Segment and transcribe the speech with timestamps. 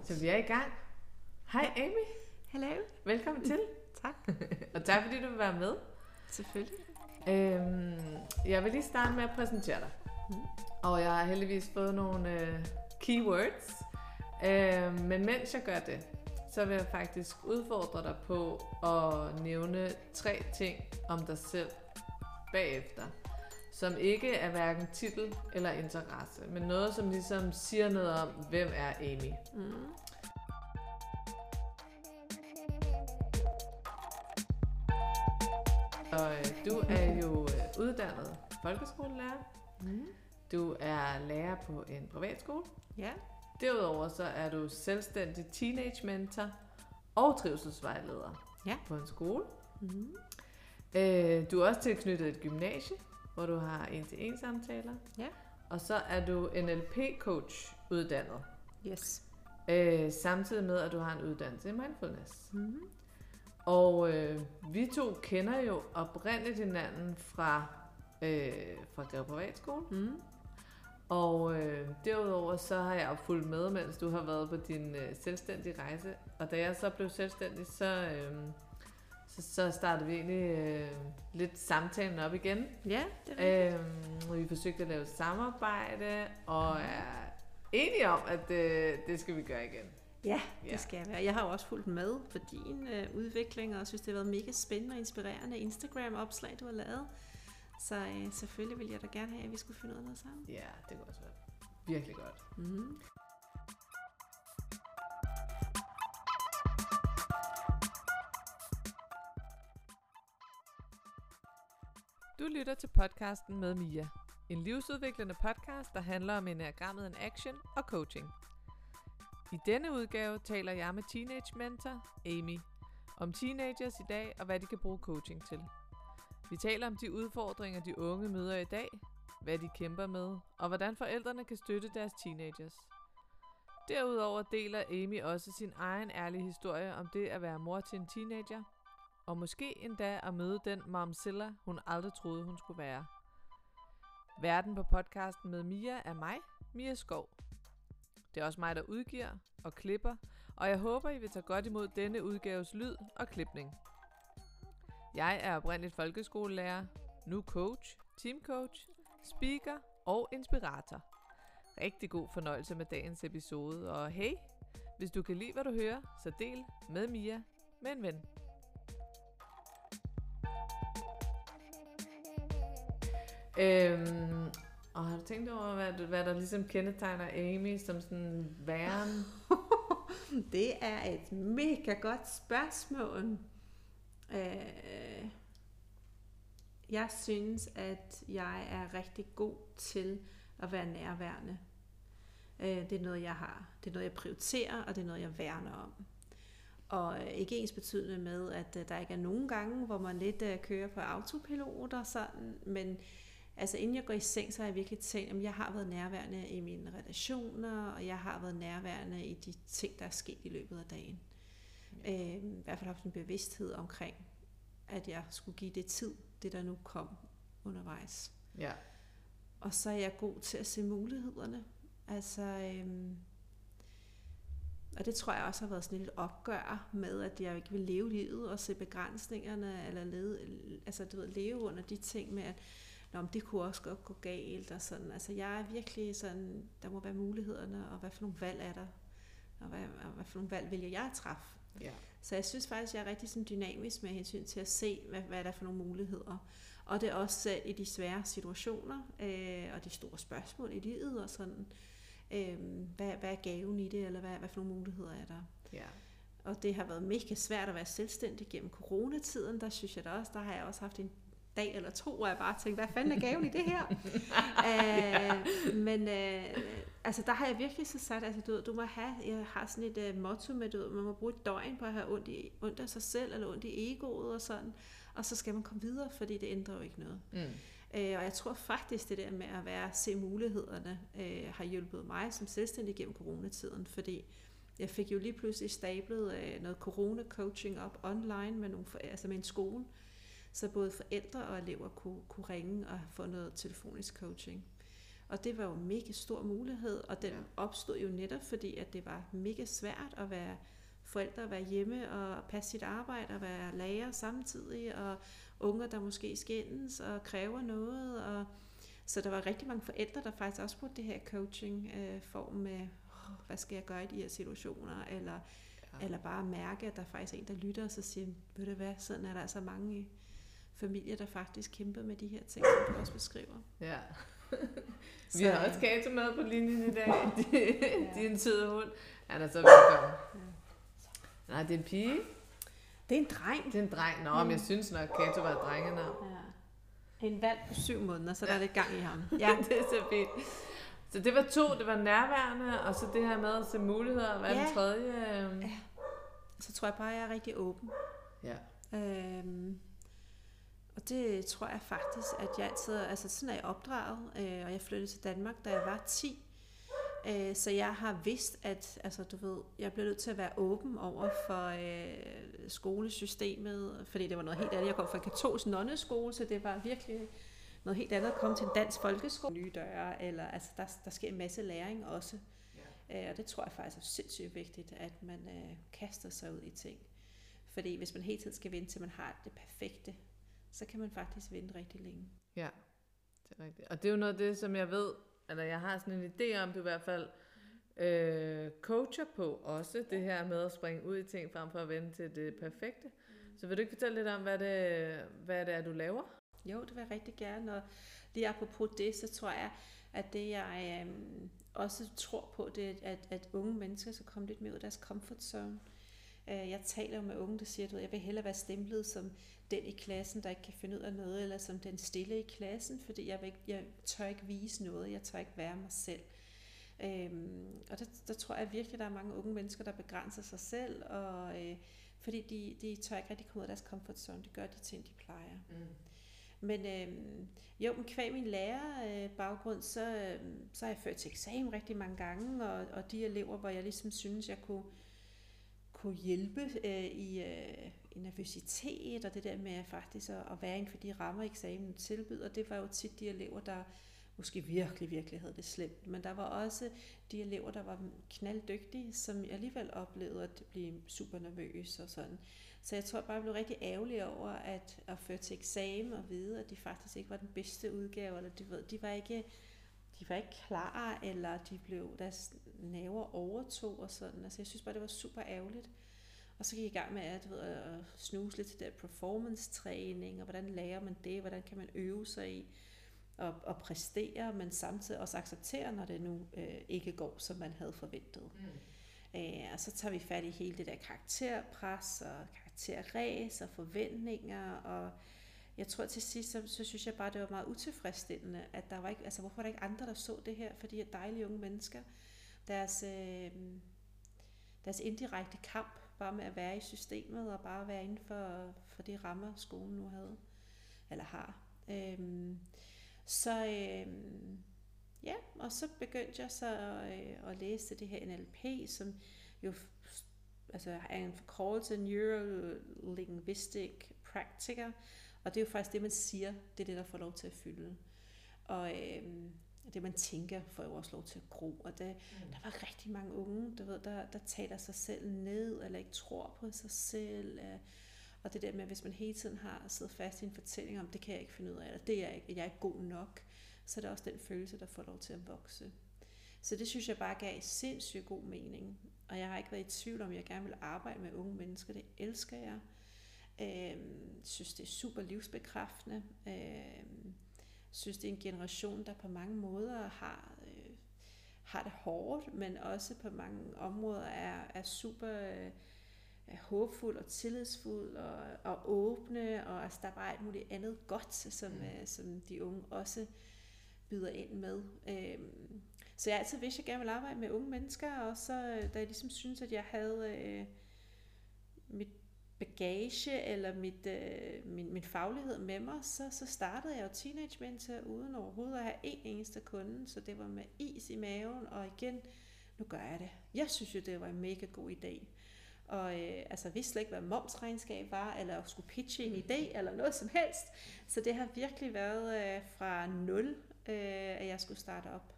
[0.00, 0.72] Så vi er i gang.
[1.52, 2.04] Hej Amy.
[2.52, 2.82] Hallo.
[3.04, 3.60] Velkommen til.
[4.02, 4.36] Tak.
[4.74, 5.76] Og tak fordi du vil være med.
[6.30, 6.78] Selvfølgelig.
[7.28, 7.98] Øhm,
[8.46, 9.90] jeg vil lige starte med at præsentere dig.
[10.30, 10.36] Mm.
[10.82, 12.64] Og jeg har heldigvis fået nogle øh,
[13.00, 13.72] keywords.
[14.44, 16.06] Øh, men mens jeg gør det,
[16.50, 21.70] så vil jeg faktisk udfordre dig på at nævne tre ting om dig selv
[22.52, 23.02] bagefter.
[23.72, 28.68] Som ikke er hverken titel eller interesse, men noget, som ligesom siger noget om, hvem
[28.74, 29.32] er Amy.
[29.54, 29.86] Mm.
[36.12, 39.52] Og øh, du er jo øh, uddannet folkeskolelærer.
[39.80, 40.06] Mm.
[40.52, 42.62] Du er lærer på en privatskole.
[42.98, 43.10] Ja.
[43.60, 46.50] Derudover så er du selvstændig teenage mentor
[47.14, 48.76] og trivselsvejleder Ja.
[48.88, 49.44] på en skole.
[49.80, 50.16] Mm.
[50.94, 52.96] Øh, du er også tilknyttet et gymnasie,
[53.34, 54.92] hvor du har en-til-en samtaler.
[55.18, 55.28] Ja.
[55.70, 58.44] Og så er du NLP-coach uddannet.
[58.86, 59.22] Yes.
[59.68, 62.52] Øh, samtidig med, at du har en uddannelse i mindfulness.
[62.52, 62.80] Mm.
[63.66, 64.40] Og øh,
[64.70, 67.66] vi to kender jo oprindeligt hinanden fra,
[68.22, 68.52] øh,
[68.94, 69.82] fra Greve Privatskole.
[69.90, 70.20] Mm.
[71.08, 75.16] Og øh, derudover så har jeg fulgt med, mens du har været på din øh,
[75.16, 76.14] selvstændige rejse.
[76.38, 78.36] Og da jeg så blev selvstændig, så, øh,
[79.36, 80.88] så, så startede vi egentlig øh,
[81.32, 82.66] lidt samtalen op igen.
[82.86, 83.80] Ja, det er rigtigt.
[84.24, 87.24] Øh, og vi forsøgte at lave samarbejde, og er
[87.72, 89.84] enige om, at øh, det skal vi gøre igen.
[90.24, 90.70] Ja, Ja.
[90.70, 91.24] det skal jeg være.
[91.24, 94.26] Jeg har jo også fulgt med på din øh, udvikling, og synes, det har været
[94.34, 97.06] mega spændende og inspirerende Instagram-opslag, du har lavet.
[97.80, 100.18] Så øh, selvfølgelig vil jeg da gerne have, at vi skulle finde ud af noget
[100.18, 100.44] sammen.
[100.48, 101.30] Ja, det kunne også være
[101.94, 102.58] virkelig godt.
[102.58, 102.98] Mm.
[112.42, 114.08] Du lytter til podcasten med Mia.
[114.48, 118.28] En livsudviklende podcast, der handler om enagrammet en action og coaching.
[119.52, 122.58] I denne udgave taler jeg med teenage mentor Amy
[123.18, 125.60] om teenagers i dag og hvad de kan bruge coaching til.
[126.50, 128.88] Vi taler om de udfordringer, de unge møder i dag,
[129.42, 132.74] hvad de kæmper med, og hvordan forældrene kan støtte deres teenagers.
[133.88, 138.06] Derudover deler Amy også sin egen ærlige historie om det at være mor til en
[138.06, 138.62] teenager,
[139.26, 143.06] og måske endda at møde den momzilla, hun aldrig troede, hun skulle være.
[144.40, 146.36] Verden på podcasten med Mia er mig,
[146.74, 147.28] Mia Skov.
[148.34, 149.30] Det er også mig, der udgiver
[149.64, 150.16] og klipper,
[150.56, 153.70] og jeg håber, I vil tage godt imod denne udgaves lyd og klipning.
[155.14, 156.84] Jeg er oprindeligt folkeskolelærer,
[157.26, 158.88] nu coach, teamcoach,
[159.22, 161.00] speaker og inspirator.
[161.80, 164.32] Rigtig god fornøjelse med dagens episode, og hey,
[164.98, 167.42] hvis du kan lide, hvad du hører, så del med Mia
[167.80, 168.22] med en ven.
[173.58, 174.46] Øhm,
[174.94, 179.24] og har du tænkt over, hvad, hvad der ligesom kendetegner Amy som sådan væren?
[180.52, 183.38] Det er et mega godt spørgsmål.
[184.30, 185.30] Øh,
[186.90, 190.20] jeg synes, at jeg er rigtig god til
[190.58, 191.58] at være nærværende.
[192.60, 193.68] Øh, det er noget, jeg har.
[193.84, 195.92] Det er noget, jeg prioriterer, og det er noget, jeg værner om.
[196.88, 200.42] Og ikke ens betydende med, at øh, der ikke er nogen gange, hvor man lidt
[200.42, 202.98] øh, kører på autopilot og sådan, men
[203.56, 205.88] altså inden jeg går i seng, så har jeg virkelig tænkt, at jeg har været
[205.88, 210.38] nærværende i mine relationer, og jeg har været nærværende i de ting, der er sket
[210.44, 211.20] i løbet af dagen.
[212.06, 214.16] Øh, I hvert fald haft en bevidsthed omkring,
[214.88, 217.08] at jeg skulle give det tid, det der nu kom
[217.64, 218.32] undervejs.
[218.58, 218.72] Ja.
[219.60, 221.64] Og så er jeg god til at se mulighederne.
[222.08, 223.16] Altså, øhm,
[224.96, 227.80] og det tror jeg også har været sådan lidt opgør med, at jeg ikke vil
[227.80, 230.38] leve livet og se begrænsningerne, eller leve,
[230.86, 232.62] altså, du ved, leve under de ting med, at
[233.12, 235.12] Nå, men det kunne også godt gå galt og sådan.
[235.12, 238.72] Altså jeg er virkelig sådan, der må være mulighederne, og hvad for nogle valg er
[238.72, 238.86] der,
[239.60, 241.42] og hvad, og hvad for nogle valg vælger jeg at træffe.
[241.80, 241.92] ja.
[242.24, 245.20] Så jeg synes faktisk, jeg er rigtig sådan dynamisk med hensyn til at se, hvad,
[245.20, 246.46] hvad er der for nogle muligheder.
[246.84, 250.78] Og det er også selv i de svære situationer, øh, og de store spørgsmål i
[250.78, 251.66] livet, og sådan,
[252.30, 252.58] øh,
[252.96, 255.42] hvad, hvad er gaven i det, eller hvad, hvad for nogle muligheder er der.
[255.72, 255.86] Ja.
[256.44, 260.10] Og det har været mega svært at være selvstændig gennem coronatiden, der synes jeg da
[260.10, 261.10] også, der har jeg også haft en
[261.56, 263.82] dag eller to, hvor jeg bare tænkte, hvad fanden er gaven i det her?
[264.68, 266.44] øh, men øh,
[267.04, 269.66] altså, der har jeg virkelig så sat, altså du, ved, du må have, jeg har
[269.66, 272.12] sådan et uh, motto med, du ved, man må bruge et døgn på at have
[272.12, 274.74] ondt, i, ondt af sig selv, eller ondt i egoet og sådan,
[275.14, 277.20] og så skal man komme videre, fordi det ændrer jo ikke noget.
[277.32, 277.38] Mm.
[277.94, 282.06] Øh, og jeg tror faktisk, det der med at være se mulighederne, øh, har hjulpet
[282.06, 284.24] mig som selvstændig gennem coronatiden, fordi
[284.78, 289.36] jeg fik jo lige pludselig stablet øh, noget corona-coaching op online med, nogle, altså med
[289.36, 289.84] en skole,
[290.52, 294.64] så både forældre og elever kunne, kunne ringe og få noget telefonisk coaching.
[295.28, 298.92] Og det var jo en mega stor mulighed, og den opstod jo netop fordi, at
[298.92, 300.56] det var mega svært at være
[301.04, 305.16] forældre, at være hjemme og passe sit arbejde og være lærer samtidig, og
[305.60, 308.24] unger, der måske skændes og kræver noget.
[308.24, 308.44] Og
[309.06, 313.46] så der var rigtig mange forældre, der faktisk også brugte det her coaching-form med, oh,
[313.46, 315.40] hvad skal jeg gøre i de her situationer, eller,
[316.00, 316.04] ja.
[316.04, 318.26] eller bare mærke, at der faktisk er en, der lytter og så siger,
[318.56, 320.08] ved du hvad, sådan er der altså mange
[320.86, 323.54] familier, der faktisk kæmper med de her ting, som du også beskriver.
[323.80, 323.98] Ja.
[325.38, 327.32] Vi har også Kato med på linjen i dag.
[327.52, 327.88] ja.
[328.20, 328.90] Din søde hund.
[329.26, 330.10] Han er så velkommen.
[330.34, 330.40] Ja.
[331.48, 332.20] Nej, det er en pige.
[333.08, 333.64] Det er en dreng.
[333.64, 334.24] Det er en dreng.
[334.24, 334.38] Nå, mm.
[334.38, 336.26] men jeg synes nok, Kato var et drengenavn.
[336.30, 337.26] Ja.
[337.26, 339.22] En valg på syv måneder, så der er lidt gang i ham.
[339.38, 340.46] Ja, det er så fint.
[341.10, 344.38] Så det var to, det var nærværende, og så det her med at se muligheder.
[344.38, 344.66] Hvad er ja.
[344.66, 345.12] den tredje?
[345.60, 345.70] Ja.
[346.60, 347.90] Så tror jeg bare, at jeg er rigtig åben.
[348.42, 348.56] Ja.
[348.98, 349.78] Øhm,
[350.96, 354.72] og det tror jeg faktisk, at jeg altid, altså sådan er jeg opdraget, øh, og
[354.72, 356.44] jeg flyttede til Danmark, da jeg var 10.
[357.28, 360.50] Øh, så jeg har vidst, at altså, du ved, jeg blev nødt til at være
[360.56, 364.86] åben over for øh, skolesystemet, fordi det var noget helt andet.
[364.86, 367.28] Jeg kom fra en katolsk nonneskole, så det var virkelig
[367.84, 369.54] noget helt andet at komme til en dansk folkeskole.
[369.54, 372.38] Nye døre, eller altså, der, der sker en masse læring også.
[373.10, 373.24] Ja.
[373.24, 376.62] Øh, og det tror jeg faktisk er sindssygt vigtigt, at man øh, kaster sig ud
[376.62, 376.98] i ting.
[377.68, 380.14] Fordi hvis man hele tiden skal vente til man har det perfekte,
[380.72, 382.28] så kan man faktisk vente rigtig længe.
[382.56, 382.68] Ja,
[383.48, 383.88] det er rigtigt.
[383.88, 385.12] Og det er jo noget af det, som jeg ved,
[385.48, 387.28] eller jeg har sådan en idé om, du i hvert fald
[387.96, 391.88] øh, coacher på også, det her med at springe ud i ting, frem for at
[391.88, 393.10] vente til det perfekte.
[393.56, 396.22] Så vil du ikke fortælle lidt om, hvad det, hvad det er, du laver?
[396.64, 397.82] Jo, det vil jeg rigtig gerne, og
[398.34, 399.70] lige apropos det, så tror jeg,
[400.12, 401.12] at det jeg øh,
[401.74, 404.80] også tror på, det er, at, at unge mennesker skal komme lidt mere ud af
[404.80, 405.80] deres comfort zone.
[406.46, 409.30] Jeg taler jo med unge, der siger, at jeg vil hellere være stemplet som
[409.70, 412.42] den i klassen, der ikke kan finde ud af noget, eller som den stille i
[412.42, 415.92] klassen, fordi jeg, vil ikke, jeg tør ikke vise noget, jeg tør ikke være mig
[415.92, 416.20] selv.
[417.00, 420.42] Øhm, og der, der tror jeg virkelig, at der er mange unge mennesker, der begrænser
[420.42, 421.76] sig selv, og, øh,
[422.18, 424.78] fordi de, de tør ikke rigtig komme ud af deres comfort zone, de gør de
[424.78, 425.56] ting, de plejer.
[425.70, 425.86] Mm.
[426.60, 427.08] Men øh,
[427.80, 430.40] jo, men kvæg min lærer øh, baggrund, så, øh,
[430.72, 433.82] så har jeg ført til eksamen rigtig mange gange, og, og de elever, hvor jeg
[433.82, 434.84] ligesom synes, jeg kunne,
[436.02, 440.78] kunne hjælpe øh, i, øh, i nervøsitet, og det der med faktisk at, at være
[440.78, 443.84] inden for de rammer, eksamen tilbyder, det var jo tit de elever, der
[444.36, 446.06] måske virkelig, virkelig havde det slemt.
[446.06, 446.90] Men der var også
[447.32, 447.98] de elever, der var
[448.30, 452.38] knalddygtige, som alligevel oplevede at blive super nervøs og sådan.
[452.82, 456.30] Så jeg tror bare, jeg blev rigtig ærgerlig over at, at føre til eksamen og
[456.30, 459.44] vide, at de faktisk ikke var den bedste udgave, eller de, ved, de var ikke
[460.22, 464.44] de var ikke klar, eller de blev, deres naver overtog og sådan.
[464.44, 465.90] Altså jeg synes bare, det var super ærgerligt.
[466.58, 470.38] Og så gik jeg i gang med at, ved, at snuse lidt til der performance-træning,
[470.38, 472.66] og hvordan lærer man det, hvordan kan man øve sig i
[473.38, 477.72] at, at præstere, men samtidig også acceptere, når det nu øh, ikke går, som man
[477.72, 478.42] havde forventet.
[478.42, 479.40] Mm.
[479.40, 484.72] Øh, og så tager vi fat i hele det der karakterpres og karakterræs og forventninger,
[484.72, 485.10] og
[485.78, 488.98] jeg tror til sidst, så, så synes jeg bare, det var meget utilfredsstillende, at der
[488.98, 491.46] var ikke, altså hvorfor var der ikke andre, der så det her, fordi her dejlige
[491.46, 492.02] unge mennesker,
[492.68, 493.50] deres, øh,
[494.84, 499.02] deres indirekte kamp bare med at være i systemet og bare være inden for, for
[499.02, 500.36] de rammer, skolen nu havde,
[501.10, 501.58] eller har.
[501.88, 502.18] Øh,
[503.26, 504.06] så øh,
[505.22, 509.14] ja, og så begyndte jeg så øh, at læse det her NLP, som
[509.62, 509.72] jo
[510.72, 514.92] altså er en forkortelse Neuro-Linguistic Practitioner,
[515.44, 517.46] og det er jo faktisk det, man siger, det er det, der får lov til
[517.46, 517.96] at fylde.
[518.64, 519.50] Og øhm,
[519.94, 521.80] det, man tænker, får jo også lov til at gro.
[521.84, 522.50] Og det, mm.
[522.50, 526.10] der var rigtig mange unge, du ved, der, der taler sig selv ned, eller ikke
[526.10, 527.58] tror på sig selv.
[527.58, 527.78] Øh,
[528.42, 531.06] og det der med, hvis man hele tiden har siddet fast i en fortælling om,
[531.06, 532.80] det kan jeg ikke finde ud af, eller det er jeg ikke, jeg er ikke
[532.80, 533.42] god nok,
[533.86, 535.92] så er det også den følelse, der får lov til at vokse.
[536.62, 538.98] Så det synes jeg bare gav sindssygt god mening.
[539.28, 541.54] Og jeg har ikke været i tvivl om, at jeg gerne vil arbejde med unge
[541.54, 541.92] mennesker.
[541.92, 542.80] Det elsker jeg.
[543.60, 543.96] Øh,
[544.42, 546.22] synes, det er super livsbekræftende.
[546.48, 547.04] Øh,
[547.90, 550.96] synes, det er en generation, der på mange måder har, øh,
[551.64, 555.70] har det hårdt, men også på mange områder er, er super øh,
[556.46, 561.06] er håbfuld og tillidsfuld og, og åbne, og altså, der er bare alt muligt andet
[561.06, 561.82] godt, som, mm.
[561.82, 563.26] øh, som de unge også
[564.08, 564.82] byder ind med.
[565.08, 565.38] Øh,
[566.16, 568.52] så jeg altid vidste, at jeg gerne vil arbejde med unge mennesker, og så
[568.94, 570.66] da jeg ligesom synes, at jeg havde øh,
[571.88, 572.21] mit
[572.64, 577.56] bagage eller mit, øh, min, min faglighed med mig, så, så startede jeg jo Teenage
[577.60, 581.66] Mentor uden overhovedet at have en eneste kunde, så det var med is i maven,
[581.66, 582.20] og igen,
[582.78, 583.30] nu gør jeg det.
[583.54, 585.24] Jeg synes jo, det var en mega god idé.
[585.88, 589.78] Og øh, altså, jeg vidste slet ikke, hvad momsregnskab var, eller skulle pitche en idé,
[589.78, 590.66] eller noget som helst.
[591.08, 593.56] Så det har virkelig været øh, fra nul
[593.88, 595.34] øh, at jeg skulle starte op.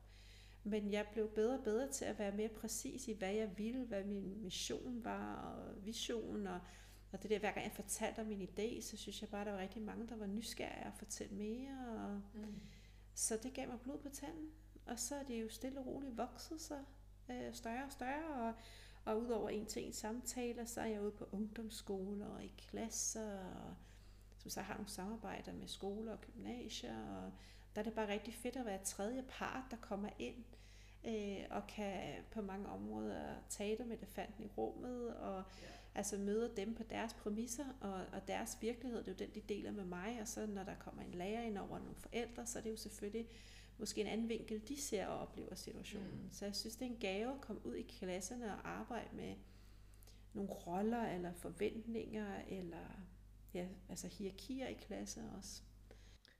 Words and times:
Men 0.64 0.92
jeg 0.92 1.06
blev 1.12 1.28
bedre 1.28 1.58
og 1.58 1.64
bedre 1.64 1.88
til 1.88 2.04
at 2.04 2.18
være 2.18 2.32
mere 2.32 2.48
præcis 2.48 3.08
i, 3.08 3.12
hvad 3.12 3.32
jeg 3.32 3.50
ville, 3.58 3.84
hvad 3.84 4.04
min 4.04 4.42
mission 4.42 5.04
var, 5.04 5.34
og 5.34 5.86
vision, 5.86 6.46
og, 6.46 6.60
og 7.14 7.22
det 7.22 7.30
der, 7.30 7.38
hver 7.38 7.52
gang 7.52 7.64
jeg 7.64 7.72
fortalte 7.72 8.20
om 8.20 8.26
min 8.26 8.42
idé, 8.42 8.82
så 8.82 8.96
synes 8.96 9.20
jeg 9.20 9.30
bare, 9.30 9.40
at 9.40 9.46
der 9.46 9.52
var 9.52 9.60
rigtig 9.60 9.82
mange, 9.82 10.08
der 10.08 10.16
var 10.16 10.26
nysgerrige 10.26 10.84
at 10.84 10.94
fortælle 10.94 11.34
mere, 11.34 11.96
og 11.98 12.20
mm. 12.34 12.60
så 13.14 13.38
det 13.42 13.54
gav 13.54 13.68
mig 13.68 13.80
blod 13.80 13.98
på 13.98 14.08
tanden. 14.08 14.50
Og 14.86 14.98
så 14.98 15.14
er 15.14 15.22
det 15.22 15.42
jo 15.42 15.48
stille 15.48 15.80
og 15.80 15.86
roligt 15.86 16.16
vokset 16.16 16.60
sig 16.60 16.84
øh, 17.30 17.54
større 17.54 17.84
og 17.84 17.92
større, 17.92 18.48
og, 18.48 18.54
og 19.04 19.20
udover 19.20 19.48
en 19.48 19.66
til 19.66 19.86
en 19.86 19.92
samtaler, 19.92 20.64
så 20.64 20.80
er 20.80 20.86
jeg 20.86 21.02
ude 21.02 21.12
på 21.12 21.28
ungdomsskoler 21.32 22.26
og 22.26 22.44
i 22.44 22.52
klasser, 22.58 23.38
og 23.38 23.74
som 24.38 24.50
så 24.50 24.60
har 24.60 24.74
nogle 24.74 24.90
samarbejder 24.90 25.52
med 25.52 25.68
skoler 25.68 26.12
og 26.12 26.20
gymnasier, 26.20 26.98
og 26.98 27.32
der 27.74 27.80
er 27.80 27.84
det 27.84 27.94
bare 27.94 28.08
rigtig 28.08 28.34
fedt 28.34 28.56
at 28.56 28.66
være 28.66 28.84
tredje 28.84 29.22
part, 29.22 29.64
der 29.70 29.76
kommer 29.76 30.08
ind 30.18 30.44
øh, 31.06 31.44
og 31.50 31.66
kan 31.66 32.24
på 32.30 32.42
mange 32.42 32.68
områder 32.68 33.34
tale 33.48 33.84
med 33.84 33.96
elefanten 33.96 34.44
i 34.44 34.48
rummet, 34.58 35.16
og 35.16 35.44
ja. 35.62 35.66
Altså 35.94 36.18
møder 36.18 36.54
dem 36.54 36.74
på 36.74 36.82
deres 36.82 37.14
præmisser 37.14 37.64
og, 37.80 38.06
og 38.12 38.28
deres 38.28 38.58
virkelighed. 38.60 38.98
Det 38.98 39.08
er 39.08 39.12
jo 39.12 39.18
den, 39.18 39.34
de 39.34 39.54
deler 39.54 39.72
med 39.72 39.84
mig, 39.84 40.18
og 40.20 40.28
så 40.28 40.46
når 40.46 40.62
der 40.62 40.74
kommer 40.74 41.02
en 41.02 41.14
lærer 41.14 41.42
ind 41.42 41.58
over 41.58 41.78
nogle 41.78 41.94
forældre, 41.96 42.46
så 42.46 42.58
er 42.58 42.62
det 42.62 42.70
jo 42.70 42.76
selvfølgelig 42.76 43.28
måske 43.78 44.00
en 44.00 44.06
anden 44.06 44.28
vinkel, 44.28 44.68
de 44.68 44.80
ser 44.80 45.06
og 45.06 45.18
oplever 45.18 45.54
situationen. 45.54 46.22
Mm. 46.22 46.32
Så 46.32 46.44
jeg 46.44 46.54
synes, 46.54 46.76
det 46.76 46.86
er 46.86 46.90
en 46.90 47.00
gave 47.00 47.34
at 47.34 47.40
komme 47.40 47.66
ud 47.66 47.74
i 47.74 47.82
klasserne 47.82 48.52
og 48.52 48.68
arbejde 48.68 49.16
med 49.16 49.34
nogle 50.32 50.50
roller 50.50 51.08
eller 51.08 51.32
forventninger, 51.32 52.40
eller 52.48 53.06
ja, 53.54 53.68
altså 53.88 54.08
hierarkier 54.08 54.66
i 54.66 54.74
klasser 54.74 55.22
også. 55.36 55.62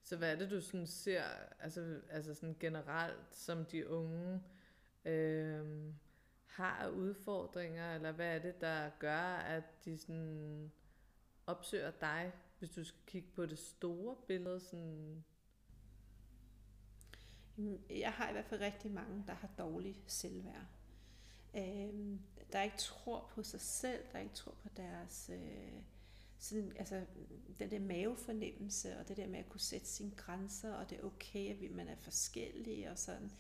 Så 0.02 0.16
hvad 0.16 0.32
er 0.32 0.36
det, 0.36 0.50
du 0.50 0.60
sådan 0.60 0.86
ser, 0.86 1.22
altså, 1.60 2.00
altså 2.10 2.34
sådan 2.34 2.56
generelt, 2.60 3.34
som 3.34 3.64
de 3.64 3.88
unge 3.88 4.40
øh, 5.04 5.92
har 6.54 6.76
af 6.76 6.88
udfordringer, 6.88 7.94
eller 7.94 8.12
hvad 8.12 8.34
er 8.34 8.38
det, 8.38 8.60
der 8.60 8.90
gør, 8.98 9.22
at 9.36 9.64
de 9.84 9.98
sådan 9.98 10.72
opsøger 11.46 11.90
dig, 11.90 12.32
hvis 12.58 12.70
du 12.70 12.84
skal 12.84 13.00
kigge 13.06 13.28
på 13.34 13.46
det 13.46 13.58
store 13.58 14.16
billede? 14.26 14.60
Sådan 14.60 15.24
jeg 17.90 18.12
har 18.12 18.28
i 18.28 18.32
hvert 18.32 18.46
fald 18.46 18.60
rigtig 18.60 18.90
mange, 18.90 19.24
der 19.26 19.34
har 19.34 19.48
dårlig 19.58 20.02
selvværd. 20.06 20.66
Øh, 21.56 22.18
der 22.52 22.62
ikke 22.62 22.76
tror 22.76 23.30
på 23.34 23.42
sig 23.42 23.60
selv, 23.60 24.04
der 24.12 24.18
ikke 24.18 24.34
tror 24.34 24.54
på 24.62 24.68
deres... 24.76 25.30
Øh, 25.32 25.82
sådan, 26.38 26.72
altså, 26.76 27.06
den 27.58 27.70
der 27.70 27.78
mavefornemmelse, 27.78 28.98
og 28.98 29.08
det 29.08 29.16
der 29.16 29.26
med 29.26 29.38
at 29.38 29.48
kunne 29.48 29.60
sætte 29.60 29.86
sine 29.86 30.10
grænser, 30.16 30.74
og 30.74 30.90
det 30.90 30.98
er 30.98 31.04
okay, 31.04 31.64
at 31.64 31.70
man 31.70 31.88
er 31.88 31.96
forskellige, 31.96 32.90
og 32.90 32.98
sådan. 32.98 33.30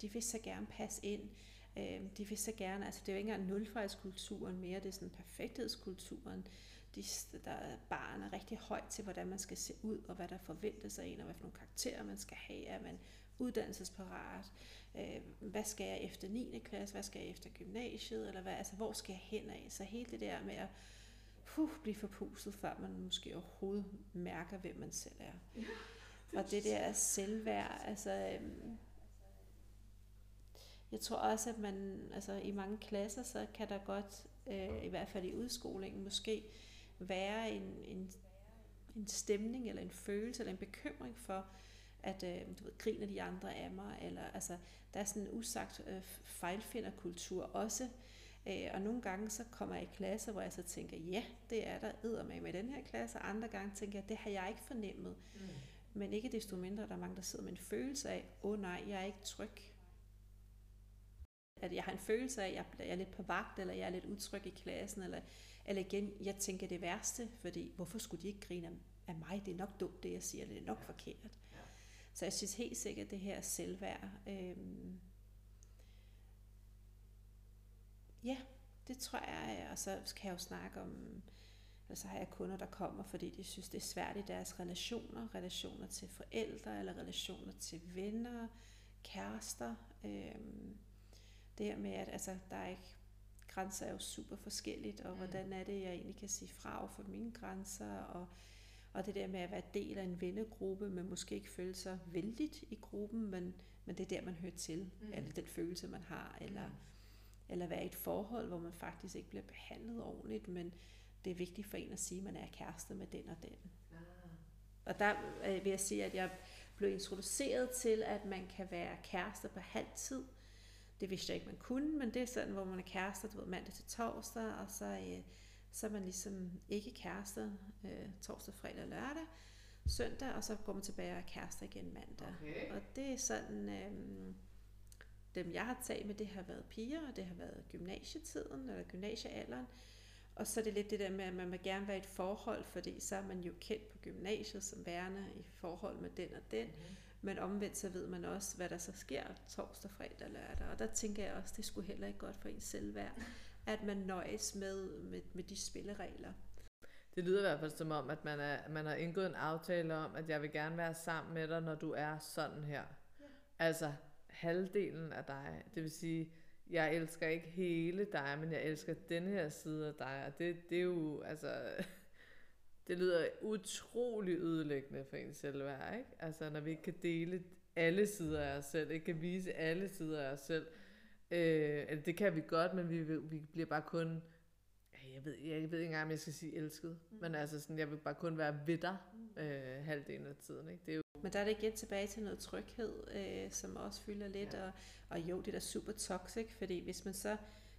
De 0.00 0.12
vil 0.12 0.22
så 0.22 0.38
gerne 0.38 0.66
passe 0.66 1.06
ind. 1.06 1.30
Øh, 1.76 2.00
de 2.16 2.28
vil 2.28 2.38
så 2.38 2.52
gerne, 2.56 2.86
altså 2.86 3.00
det 3.00 3.08
er 3.08 3.12
jo 3.12 3.18
ikke 3.18 3.30
engang 3.30 3.48
nulfejlskulturen 3.48 4.58
mere, 4.58 4.80
det 4.80 4.88
er 4.88 4.92
sådan 4.92 5.10
perfekthedskulturen. 5.10 6.46
De, 6.94 7.04
der 7.44 7.50
er 7.50 7.76
barn 7.88 8.22
er 8.22 8.32
rigtig 8.32 8.58
højt 8.58 8.84
til, 8.90 9.04
hvordan 9.04 9.26
man 9.26 9.38
skal 9.38 9.56
se 9.56 9.74
ud, 9.82 9.98
og 10.08 10.14
hvad 10.14 10.28
der 10.28 10.38
forventes 10.38 10.98
af 10.98 11.06
en, 11.06 11.18
og 11.18 11.24
hvad 11.24 11.34
for 11.34 11.42
nogle 11.42 11.58
karakterer 11.58 12.02
man 12.04 12.18
skal 12.18 12.36
have, 12.36 12.68
at 12.68 12.82
man 12.82 12.98
uddannelsesparat, 13.38 14.52
øh, 14.94 15.20
hvad 15.40 15.64
skal 15.64 15.86
jeg 15.86 16.00
efter 16.00 16.28
9. 16.28 16.62
klasse, 16.64 16.94
hvad 16.94 17.02
skal 17.02 17.20
jeg 17.20 17.30
efter 17.30 17.50
gymnasiet, 17.50 18.28
eller 18.28 18.42
hvad, 18.42 18.52
altså 18.52 18.76
hvor 18.76 18.92
skal 18.92 19.12
jeg 19.12 19.20
hen 19.22 19.50
af? 19.50 19.66
Så 19.68 19.84
hele 19.84 20.10
det 20.10 20.20
der 20.20 20.44
med 20.44 20.54
at 20.54 20.68
puh, 21.44 21.70
blive 21.82 21.94
forpustet, 21.94 22.54
før 22.54 22.78
man 22.80 22.98
måske 22.98 23.36
overhovedet 23.36 23.84
mærker, 24.12 24.58
hvem 24.58 24.76
man 24.76 24.92
selv 24.92 25.16
er. 25.20 25.60
Ja, 26.32 26.38
og 26.38 26.50
det 26.50 26.64
der 26.64 26.92
selvværd, 26.92 27.82
altså... 27.84 28.10
Øhm, 28.40 28.78
jeg 30.92 31.00
tror 31.00 31.16
også, 31.16 31.50
at 31.50 31.58
man 31.58 32.00
altså, 32.14 32.32
i 32.32 32.50
mange 32.50 32.78
klasser, 32.78 33.22
så 33.22 33.46
kan 33.54 33.68
der 33.68 33.78
godt, 33.78 34.26
øh, 34.46 34.84
i 34.84 34.88
hvert 34.88 35.08
fald 35.08 35.24
i 35.24 35.32
udskolingen, 35.32 36.04
måske 36.04 36.44
være 36.98 37.50
en, 37.50 37.74
en, 37.84 38.12
en 38.96 39.08
stemning 39.08 39.68
eller 39.68 39.82
en 39.82 39.90
følelse 39.90 40.42
eller 40.42 40.52
en 40.52 40.58
bekymring 40.58 41.18
for, 41.18 41.46
at 42.02 42.22
øh, 42.22 42.58
du 42.58 42.64
ved, 42.64 42.78
griner 42.78 43.06
de 43.06 43.22
andre 43.22 43.54
af 43.54 43.70
mig, 43.70 43.98
eller 44.02 44.22
altså, 44.34 44.56
der 44.94 45.00
er 45.00 45.04
sådan 45.04 45.22
en 45.22 45.38
usagt 45.38 45.80
øh, 45.86 46.02
fejlfinderkultur 46.24 47.42
også, 47.42 47.88
øh, 48.46 48.68
og 48.74 48.80
nogle 48.80 49.02
gange 49.02 49.30
så 49.30 49.44
kommer 49.50 49.74
jeg 49.74 49.84
i 49.84 49.96
klasser, 49.96 50.32
hvor 50.32 50.40
jeg 50.40 50.52
så 50.52 50.62
tænker, 50.62 50.96
ja, 50.96 51.24
det 51.50 51.68
er 51.68 51.78
der 51.78 51.92
æder 52.04 52.22
med 52.22 52.48
i 52.48 52.52
den 52.52 52.68
her 52.68 52.82
klasse, 52.82 53.18
og 53.18 53.30
andre 53.30 53.48
gange 53.48 53.72
tænker 53.74 53.98
jeg, 53.98 54.08
det 54.08 54.16
har 54.16 54.30
jeg 54.30 54.46
ikke 54.48 54.62
fornemmet. 54.62 55.16
Mm. 55.34 55.40
Men 55.94 56.12
ikke 56.12 56.28
desto 56.32 56.56
mindre, 56.56 56.86
der 56.86 56.92
er 56.92 56.98
mange, 56.98 57.16
der 57.16 57.22
sidder 57.22 57.44
med 57.44 57.52
en 57.52 57.58
følelse 57.58 58.10
af, 58.10 58.24
åh 58.42 58.50
oh, 58.50 58.60
nej, 58.60 58.84
jeg 58.88 59.00
er 59.00 59.04
ikke 59.04 59.22
tryg. 59.24 59.71
At 61.62 61.72
jeg 61.72 61.84
har 61.84 61.92
en 61.92 61.98
følelse 61.98 62.42
af, 62.42 62.48
at 62.48 62.78
jeg 62.78 62.88
er 62.88 62.94
lidt 62.94 63.10
på 63.10 63.22
vagt, 63.22 63.58
eller 63.58 63.74
jeg 63.74 63.86
er 63.86 63.90
lidt 63.90 64.04
utryg 64.04 64.46
i 64.46 64.50
klassen, 64.50 65.02
eller, 65.02 65.20
eller 65.66 65.82
igen, 65.82 66.12
jeg 66.20 66.36
tænker 66.36 66.66
det 66.66 66.80
værste, 66.80 67.28
fordi 67.40 67.72
hvorfor 67.76 67.98
skulle 67.98 68.22
de 68.22 68.28
ikke 68.28 68.40
grine 68.40 68.78
af 69.06 69.14
mig? 69.14 69.42
Det 69.46 69.54
er 69.54 69.58
nok 69.58 69.80
dumt, 69.80 70.02
det 70.02 70.12
jeg 70.12 70.22
siger, 70.22 70.46
det 70.46 70.58
er 70.58 70.66
nok 70.66 70.82
forkert. 70.82 71.40
Så 72.14 72.24
jeg 72.24 72.32
synes 72.32 72.54
helt 72.54 72.76
sikkert, 72.76 73.10
det 73.10 73.18
her 73.18 73.40
selvværd. 73.40 74.08
Øhm, 74.28 75.00
ja, 78.24 78.36
det 78.88 78.98
tror 78.98 79.18
jeg, 79.18 79.68
og 79.70 79.78
så 79.78 80.12
kan 80.16 80.26
jeg 80.28 80.32
jo 80.32 80.38
snakke 80.38 80.80
om, 80.80 81.22
eller 81.88 81.96
så 81.96 82.08
har 82.08 82.18
jeg 82.18 82.30
kunder, 82.30 82.56
der 82.56 82.66
kommer, 82.66 83.02
fordi 83.02 83.30
de 83.30 83.44
synes, 83.44 83.68
det 83.68 83.78
er 83.78 83.82
svært 83.82 84.16
i 84.16 84.22
deres 84.26 84.60
relationer, 84.60 85.34
relationer 85.34 85.86
til 85.86 86.08
forældre, 86.08 86.78
eller 86.78 86.92
relationer 86.92 87.52
til 87.52 87.94
venner, 87.94 88.48
kærester. 89.04 89.74
Øhm, 90.04 90.76
det 91.58 91.66
her 91.66 91.78
med, 91.78 91.92
at 91.92 92.08
altså, 92.08 92.36
der 92.50 92.56
er 92.56 92.68
ikke, 92.68 92.96
grænser 93.48 93.86
er 93.86 93.92
jo 93.92 93.98
super 93.98 94.36
forskelligt, 94.36 95.00
og 95.00 95.12
mm. 95.12 95.16
hvordan 95.18 95.52
er 95.52 95.64
det, 95.64 95.82
jeg 95.82 95.92
egentlig 95.92 96.16
kan 96.16 96.28
sige 96.28 96.48
fra 96.48 96.78
over 96.78 96.88
for 96.88 97.02
mine 97.02 97.32
grænser, 97.32 97.98
og 97.98 98.26
og 98.92 99.06
det 99.06 99.14
der 99.14 99.26
med 99.26 99.40
at 99.40 99.50
være 99.50 99.62
del 99.74 99.98
af 99.98 100.02
en 100.02 100.20
vennegruppe, 100.20 100.90
men 100.90 101.10
måske 101.10 101.34
ikke 101.34 101.50
føle 101.50 101.74
sig 101.74 101.98
vældigt 102.06 102.64
i 102.70 102.78
gruppen, 102.80 103.30
men, 103.30 103.54
men 103.84 103.98
det 103.98 104.04
er 104.04 104.08
der, 104.18 104.24
man 104.24 104.34
hører 104.34 104.56
til. 104.56 104.90
Mm. 105.00 105.12
Eller 105.12 105.32
den 105.32 105.46
følelse, 105.46 105.88
man 105.88 106.02
har. 106.02 106.38
Eller, 106.40 106.66
mm. 106.66 106.74
eller 107.48 107.66
være 107.66 107.82
i 107.82 107.86
et 107.86 107.94
forhold, 107.94 108.48
hvor 108.48 108.58
man 108.58 108.72
faktisk 108.72 109.14
ikke 109.16 109.28
bliver 109.28 109.42
behandlet 109.42 110.02
ordentligt, 110.02 110.48
men 110.48 110.74
det 111.24 111.30
er 111.30 111.34
vigtigt 111.34 111.66
for 111.66 111.76
en 111.76 111.92
at 111.92 112.00
sige, 112.00 112.18
at 112.18 112.24
man 112.24 112.36
er 112.36 112.46
kæreste 112.52 112.94
med 112.94 113.06
den 113.06 113.28
og 113.28 113.36
den. 113.42 113.56
Ah. 113.92 113.98
Og 114.84 114.98
der 114.98 115.14
øh, 115.44 115.64
vil 115.64 115.70
jeg 115.70 115.80
sige, 115.80 116.04
at 116.04 116.14
jeg 116.14 116.30
blev 116.76 116.92
introduceret 116.92 117.70
til, 117.70 118.02
at 118.02 118.24
man 118.24 118.46
kan 118.56 118.70
være 118.70 118.96
kærester 119.02 119.48
på 119.48 119.60
halv 119.60 119.86
tid. 119.96 120.24
Det 121.02 121.10
vidste 121.10 121.30
jeg 121.30 121.34
ikke, 121.34 121.46
man 121.46 121.56
kunne, 121.56 121.98
men 121.98 122.14
det 122.14 122.22
er 122.22 122.26
sådan, 122.26 122.52
hvor 122.52 122.64
man 122.64 122.78
er 122.78 122.82
kærester, 122.82 123.28
du 123.28 123.38
ved, 123.38 123.46
mandag 123.46 123.74
til 123.74 123.84
torsdag, 123.84 124.54
og 124.54 124.70
så 124.70 124.84
øh, 124.84 125.22
så 125.72 125.86
er 125.86 125.90
man 125.90 126.02
ligesom 126.02 126.50
ikke 126.68 126.94
kærester 126.94 127.50
øh, 127.84 128.08
torsdag, 128.22 128.54
fredag 128.54 128.82
og 128.82 128.88
lørdag, 128.88 129.22
søndag, 129.86 130.32
og 130.32 130.44
så 130.44 130.56
går 130.56 130.72
man 130.72 130.82
tilbage 130.82 131.12
og 131.12 131.18
er 131.18 131.22
kærester 131.26 131.66
igen 131.66 131.94
mandag. 131.94 132.34
Okay. 132.42 132.70
Og 132.70 132.82
det 132.96 133.12
er 133.12 133.16
sådan, 133.16 133.68
øh, 133.68 133.92
dem 135.34 135.52
jeg 135.52 135.66
har 135.66 135.82
talt 135.84 136.06
med, 136.06 136.14
det 136.14 136.26
har 136.26 136.42
været 136.42 136.64
piger, 136.64 137.08
og 137.08 137.16
det 137.16 137.24
har 137.24 137.34
været 137.34 137.64
gymnasietiden, 137.70 138.68
eller 138.70 138.84
gymnasiealderen, 138.84 139.66
og 140.34 140.46
så 140.46 140.60
er 140.60 140.64
det 140.64 140.74
lidt 140.74 140.90
det 140.90 141.00
der 141.00 141.10
med, 141.10 141.24
at 141.24 141.34
man 141.34 141.52
vil 141.52 141.62
gerne 141.62 141.86
være 141.86 141.96
i 141.96 142.00
et 142.00 142.06
forhold, 142.06 142.64
fordi 142.64 143.00
så 143.00 143.16
er 143.16 143.26
man 143.26 143.40
jo 143.40 143.52
kendt 143.60 143.88
på 143.88 143.98
gymnasiet 143.98 144.64
som 144.64 144.86
værende 144.86 145.26
i 145.36 145.42
forhold 145.54 145.96
med 145.96 146.10
den 146.10 146.34
og 146.34 146.50
den. 146.50 146.66
Mm. 146.66 146.96
Men 147.22 147.38
omvendt 147.38 147.76
så 147.76 147.88
ved 147.88 148.06
man 148.06 148.24
også, 148.24 148.56
hvad 148.56 148.68
der 148.68 148.78
så 148.78 148.92
sker 148.92 149.24
torsdag, 149.48 149.90
fredag 149.90 150.28
lørdag. 150.28 150.66
Og 150.72 150.78
der 150.78 150.86
tænker 150.86 151.24
jeg 151.24 151.34
også, 151.34 151.54
det 151.56 151.64
skulle 151.64 151.86
heller 151.86 152.06
ikke 152.06 152.18
godt 152.18 152.36
for 152.36 152.48
ens 152.48 152.64
selvværd 152.64 153.22
at 153.66 153.82
man 153.82 153.96
nøjes 153.96 154.54
med, 154.54 155.02
med, 155.02 155.20
med 155.32 155.44
de 155.44 155.56
spilleregler. 155.56 156.32
Det 157.14 157.24
lyder 157.24 157.38
i 157.38 157.42
hvert 157.42 157.60
fald 157.60 157.70
som 157.70 157.90
om, 157.90 158.10
at 158.10 158.24
man, 158.24 158.40
er, 158.40 158.68
man 158.68 158.86
har 158.86 158.94
indgået 158.94 159.26
en 159.26 159.34
aftale 159.34 159.94
om, 159.94 160.16
at 160.16 160.28
jeg 160.28 160.42
vil 160.42 160.52
gerne 160.52 160.76
være 160.76 160.94
sammen 160.94 161.34
med 161.34 161.48
dig, 161.48 161.62
når 161.62 161.74
du 161.74 161.92
er 161.92 162.18
sådan 162.18 162.64
her. 162.64 162.82
Ja. 163.20 163.24
Altså 163.58 163.92
halvdelen 164.26 165.12
af 165.12 165.24
dig. 165.24 165.64
Det 165.74 165.82
vil 165.82 165.90
sige, 165.90 166.32
jeg 166.70 166.94
elsker 166.94 167.28
ikke 167.28 167.48
hele 167.48 168.04
dig, 168.12 168.38
men 168.40 168.52
jeg 168.52 168.62
elsker 168.62 168.94
den 169.08 169.26
her 169.26 169.48
side 169.48 169.88
af 169.88 169.94
dig. 169.94 170.24
Og 170.26 170.38
det, 170.38 170.70
det 170.70 170.78
er 170.78 170.82
jo, 170.82 171.22
altså, 171.22 171.52
det 172.86 172.98
lyder 172.98 173.26
utrolig 173.40 174.36
ødelæggende 174.36 175.04
for 175.04 175.16
en 175.16 175.34
selv 175.34 175.64
være, 175.64 175.98
ikke? 175.98 176.10
Altså, 176.18 176.50
når 176.50 176.60
vi 176.60 176.70
ikke 176.70 176.82
kan 176.82 176.94
dele 177.02 177.42
alle 177.76 178.06
sider 178.06 178.42
af 178.42 178.58
os 178.58 178.64
selv, 178.64 178.90
ikke 178.90 179.04
kan 179.04 179.22
vise 179.22 179.52
alle 179.52 179.88
sider 179.88 180.22
af 180.22 180.32
os 180.32 180.40
selv, 180.40 180.66
Øh, 181.32 181.86
altså 181.88 182.04
det 182.06 182.16
kan 182.16 182.36
vi 182.36 182.42
godt, 182.48 182.74
men 182.74 182.90
vi, 182.90 183.02
vi 183.18 183.38
bliver 183.38 183.66
bare 183.66 183.82
kun... 183.82 184.22
Jeg 185.14 185.24
ved, 185.24 185.34
jeg 185.34 185.70
ved 185.70 185.78
ikke 185.78 185.84
engang, 185.84 186.04
om 186.04 186.10
jeg 186.10 186.18
skal 186.18 186.32
sige 186.32 186.56
elsket. 186.56 186.98
Mm. 187.10 187.18
Men 187.20 187.34
altså 187.34 187.60
sådan, 187.60 187.78
jeg 187.78 187.90
vil 187.90 187.96
bare 187.96 188.14
kun 188.14 188.38
være 188.38 188.60
ved 188.66 188.78
dig 188.78 188.96
øh, 189.36 189.84
halvdelen 189.84 190.26
af 190.26 190.36
tiden. 190.36 190.68
Ikke? 190.68 190.82
Det 190.86 190.92
er 190.92 190.96
jo... 190.96 191.02
Men 191.22 191.32
der 191.32 191.38
er 191.38 191.44
det 191.44 191.56
igen 191.58 191.72
tilbage 191.72 192.06
til 192.06 192.22
noget 192.22 192.38
tryghed, 192.38 192.94
øh, 193.14 193.50
som 193.50 193.76
også 193.76 194.02
fylder 194.02 194.28
lidt. 194.28 194.54
Ja. 194.54 194.66
Og, 194.66 194.72
og 195.08 195.20
jo, 195.20 195.38
det 195.38 195.48
er 195.48 195.52
da 195.52 195.58
super 195.58 195.92
toxic, 195.92 196.52
fordi 196.52 196.84
hvis 196.84 197.04
man 197.04 197.14
så 197.14 197.36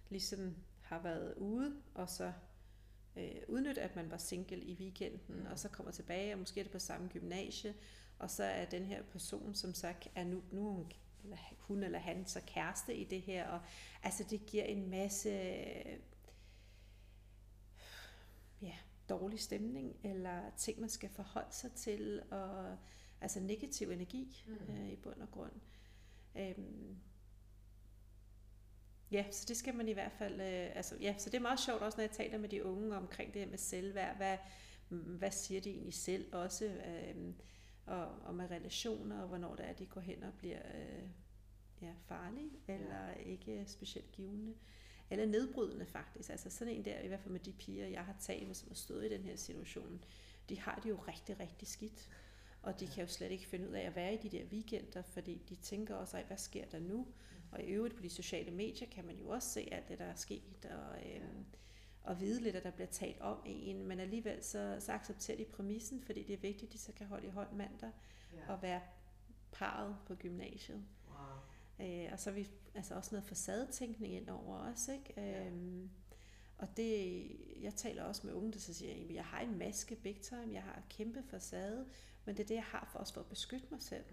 ligesom 0.08 0.56
har 0.80 1.02
været 1.02 1.34
ude, 1.36 1.76
og 1.94 2.08
så 2.08 2.32
øh, 3.16 3.42
udnytte, 3.48 3.82
at 3.82 3.96
man 3.96 4.10
var 4.10 4.16
single 4.16 4.64
i 4.64 4.74
weekenden, 4.74 5.20
mm. 5.28 5.46
og 5.50 5.58
så 5.58 5.68
kommer 5.68 5.92
tilbage, 5.92 6.32
og 6.32 6.38
måske 6.38 6.60
er 6.60 6.64
det 6.64 6.72
på 6.72 6.78
samme 6.78 7.08
gymnasie, 7.08 7.74
Og 8.18 8.30
så 8.30 8.44
er 8.44 8.64
den 8.64 8.84
her 8.84 9.02
person, 9.02 9.54
som 9.54 9.74
sagt 9.74 10.08
er 10.14 10.24
nu, 10.24 10.42
nu 10.52 10.72
hun, 10.72 10.92
eller 11.22 11.36
hun 11.58 11.82
eller 11.82 11.98
han 11.98 12.26
så 12.26 12.40
kæreste 12.46 12.94
i 12.94 13.04
det 13.04 13.20
her, 13.22 13.48
og 13.48 13.60
altså 14.02 14.24
det 14.30 14.46
giver 14.46 14.64
en 14.64 14.90
masse 14.90 15.30
ja, 18.62 18.76
dårlig 19.08 19.40
stemning, 19.40 19.96
eller 20.04 20.50
ting, 20.56 20.80
man 20.80 20.88
skal 20.88 21.10
forholde 21.10 21.52
sig 21.52 21.72
til, 21.72 22.22
og 22.30 22.76
altså 23.20 23.40
negativ 23.40 23.90
energi 23.90 24.44
mm. 24.46 24.74
øh, 24.74 24.88
i 24.88 24.96
bund 24.96 25.20
og 25.20 25.30
grund. 25.30 25.52
Øhm, 26.36 26.96
ja, 29.14 29.24
så 29.30 29.44
det 29.48 29.56
skal 29.56 29.74
man 29.74 29.88
i 29.88 29.92
hvert 29.92 30.12
fald, 30.12 30.40
øh, 30.40 30.76
altså 30.76 30.96
ja, 31.00 31.14
så 31.18 31.30
det 31.30 31.36
er 31.36 31.42
meget 31.42 31.60
sjovt 31.60 31.82
også, 31.82 31.96
når 31.96 32.02
jeg 32.02 32.10
taler 32.10 32.38
med 32.38 32.48
de 32.48 32.64
unge 32.64 32.96
omkring 32.96 33.34
det 33.34 33.42
her 33.42 33.48
med 33.48 33.58
selvværd, 33.58 34.16
hvad, 34.16 34.36
hvad 34.88 35.30
siger 35.30 35.60
de 35.60 35.70
egentlig 35.70 35.94
selv 35.94 36.34
også, 36.34 36.64
øh, 36.64 37.32
og, 37.86 38.08
og 38.24 38.34
med 38.34 38.50
relationer, 38.50 39.22
og 39.22 39.28
hvornår 39.28 39.54
det 39.54 39.68
er, 39.68 39.72
de 39.72 39.86
går 39.86 40.00
hen 40.00 40.22
og 40.22 40.32
bliver 40.38 40.60
øh, 40.74 41.08
ja, 41.82 41.92
farlige, 42.06 42.50
eller 42.68 43.08
ja. 43.08 43.22
ikke 43.22 43.64
specielt 43.66 44.12
givende, 44.12 44.54
eller 45.10 45.26
nedbrydende 45.26 45.86
faktisk. 45.86 46.30
Altså 46.30 46.50
sådan 46.50 46.74
en 46.74 46.84
der, 46.84 47.00
i 47.00 47.08
hvert 47.08 47.20
fald 47.20 47.32
med 47.32 47.40
de 47.40 47.52
piger, 47.52 47.86
jeg 47.86 48.04
har 48.04 48.16
talt 48.20 48.46
med, 48.46 48.54
som 48.54 48.68
har 48.68 48.74
stået 48.74 49.06
i 49.06 49.08
den 49.08 49.24
her 49.24 49.36
situation, 49.36 50.04
de 50.48 50.60
har 50.60 50.80
det 50.82 50.90
jo 50.90 50.98
rigtig, 51.08 51.40
rigtig 51.40 51.68
skidt. 51.68 52.08
Og 52.62 52.80
de 52.80 52.86
kan 52.86 53.04
jo 53.04 53.06
slet 53.06 53.30
ikke 53.30 53.46
finde 53.46 53.68
ud 53.68 53.74
af 53.74 53.86
at 53.86 53.96
være 53.96 54.14
i 54.14 54.16
de 54.16 54.28
der 54.28 54.44
weekender, 54.44 55.02
fordi 55.02 55.42
de 55.48 55.54
tænker 55.54 55.94
også, 55.94 56.22
hvad 56.26 56.36
sker 56.36 56.64
der 56.64 56.78
nu? 56.78 57.06
Og 57.54 57.62
i 57.62 57.66
øvrigt 57.66 57.96
på 57.96 58.02
de 58.02 58.10
sociale 58.10 58.50
medier 58.50 58.88
kan 58.88 59.04
man 59.04 59.16
jo 59.16 59.28
også 59.28 59.48
se 59.48 59.68
alt 59.72 59.88
det, 59.88 59.98
der 59.98 60.04
er 60.04 60.14
sket, 60.14 60.64
og, 60.64 61.06
øhm, 61.06 61.44
og 62.02 62.20
vide 62.20 62.40
lidt, 62.40 62.56
at 62.56 62.64
der 62.64 62.70
bliver 62.70 62.88
talt 62.88 63.20
om 63.20 63.42
en, 63.46 63.86
men 63.86 64.00
alligevel 64.00 64.42
så, 64.42 64.76
så 64.80 64.92
accepterer 64.92 65.36
de 65.36 65.44
præmissen, 65.44 66.02
fordi 66.02 66.22
det 66.22 66.32
er 66.32 66.38
vigtigt, 66.38 66.68
at 66.68 66.72
de 66.72 66.78
så 66.78 66.92
kan 66.92 67.06
holde 67.06 67.26
i 67.26 67.30
hånd 67.30 67.52
mandag 67.52 67.90
ja. 68.32 68.52
og 68.52 68.62
være 68.62 68.80
parret 69.52 69.96
på 70.06 70.14
gymnasiet. 70.14 70.84
Wow. 71.08 71.86
Øh, 71.86 72.08
og 72.12 72.18
så 72.18 72.30
er 72.30 72.34
vi 72.34 72.48
altså 72.74 72.94
også 72.94 73.14
noget 73.14 73.28
facadetænkning 73.28 74.14
ind 74.14 74.28
over 74.28 74.58
os, 74.58 74.88
ikke? 74.88 75.14
Ja. 75.16 75.46
Øhm, 75.46 75.90
og 76.58 76.76
det, 76.76 77.26
jeg 77.60 77.74
taler 77.74 78.02
også 78.02 78.26
med 78.26 78.34
unge, 78.34 78.52
der 78.52 78.58
så 78.58 78.74
siger, 78.74 78.92
at 78.92 79.14
jeg 79.14 79.24
har 79.24 79.40
en 79.40 79.58
maske 79.58 79.96
big 79.96 80.20
time, 80.20 80.52
jeg 80.52 80.62
har 80.62 80.82
kæmpe 80.90 81.22
facade, 81.22 81.86
men 82.24 82.36
det 82.36 82.42
er 82.42 82.46
det, 82.46 82.54
jeg 82.54 82.64
har 82.64 82.88
for 82.92 82.98
også 82.98 83.14
for 83.14 83.20
at 83.20 83.26
beskytte 83.26 83.66
mig 83.70 83.82
selv. 83.82 84.04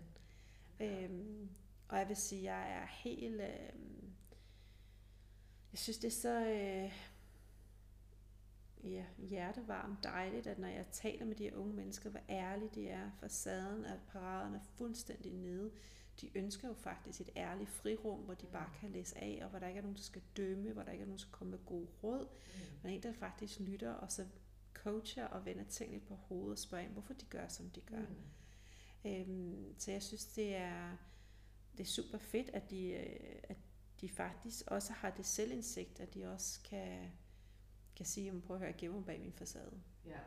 Ja. 0.79 1.03
Øhm, 1.03 1.49
og 1.91 1.97
jeg 1.97 2.07
vil 2.07 2.15
sige, 2.15 2.53
jeg 2.53 2.71
er 2.71 2.85
helt... 2.85 3.41
Øh, 3.41 3.69
jeg 5.71 5.79
synes, 5.79 5.97
det 5.97 6.07
er 6.07 6.11
så 6.11 6.45
øh, 6.45 6.93
ja, 8.91 9.05
hjertevarmt 9.17 10.03
dejligt, 10.03 10.47
at 10.47 10.59
når 10.59 10.67
jeg 10.67 10.85
taler 10.91 11.25
med 11.25 11.35
de 11.35 11.43
her 11.43 11.55
unge 11.55 11.73
mennesker, 11.73 12.09
hvor 12.09 12.19
ærlige 12.29 12.69
de 12.75 12.87
er, 12.87 13.11
facaden 13.19 13.85
af 13.85 13.99
paraderne 14.07 14.57
er 14.57 14.61
fuldstændig 14.77 15.33
nede. 15.33 15.71
De 16.21 16.37
ønsker 16.37 16.67
jo 16.67 16.73
faktisk 16.73 17.21
et 17.21 17.29
ærligt 17.35 17.69
frirum, 17.69 18.19
hvor 18.19 18.33
de 18.33 18.45
bare 18.45 18.69
kan 18.79 18.91
læse 18.91 19.17
af, 19.17 19.39
og 19.43 19.49
hvor 19.49 19.59
der 19.59 19.67
ikke 19.67 19.77
er 19.77 19.81
nogen, 19.81 19.97
der 19.97 20.03
skal 20.03 20.21
dømme, 20.37 20.73
hvor 20.73 20.83
der 20.83 20.91
ikke 20.91 21.01
er 21.01 21.05
nogen, 21.05 21.17
der 21.17 21.21
skal 21.21 21.31
komme 21.31 21.51
med 21.51 21.65
gode 21.65 21.87
råd, 22.03 22.25
mm. 22.25 22.59
men 22.83 22.93
en, 22.93 23.03
der 23.03 23.13
faktisk 23.13 23.59
lytter, 23.59 23.91
og 23.91 24.11
så 24.11 24.25
coacher 24.73 25.27
og 25.27 25.45
vender 25.45 25.63
tingene 25.63 26.01
på 26.01 26.15
hovedet 26.15 26.51
og 26.51 26.59
spørger 26.59 26.83
ind, 26.83 26.93
hvorfor 26.93 27.13
de 27.13 27.25
gør, 27.25 27.47
som 27.47 27.69
de 27.69 27.81
gør. 27.81 28.05
Mm. 29.03 29.11
Øhm, 29.11 29.75
så 29.77 29.91
jeg 29.91 30.03
synes, 30.03 30.25
det 30.25 30.55
er 30.55 30.97
det 31.77 31.79
er 31.79 31.87
super 31.87 32.17
fedt, 32.17 32.49
at 32.49 32.69
de, 32.69 32.91
øh, 32.91 33.39
at 33.43 33.57
de 34.01 34.09
faktisk 34.09 34.67
også 34.67 34.93
har 34.93 35.09
det 35.09 35.25
selvindsigt, 35.25 35.99
at 35.99 36.13
de 36.13 36.31
også 36.31 36.59
kan, 36.63 37.11
kan 37.95 38.05
sige, 38.05 38.41
prøv 38.41 38.55
at 38.55 38.59
høre, 38.59 38.73
jeg 38.81 39.03
bag 39.05 39.21
min 39.21 39.33
facade. 39.33 39.81
Ja. 40.05 40.19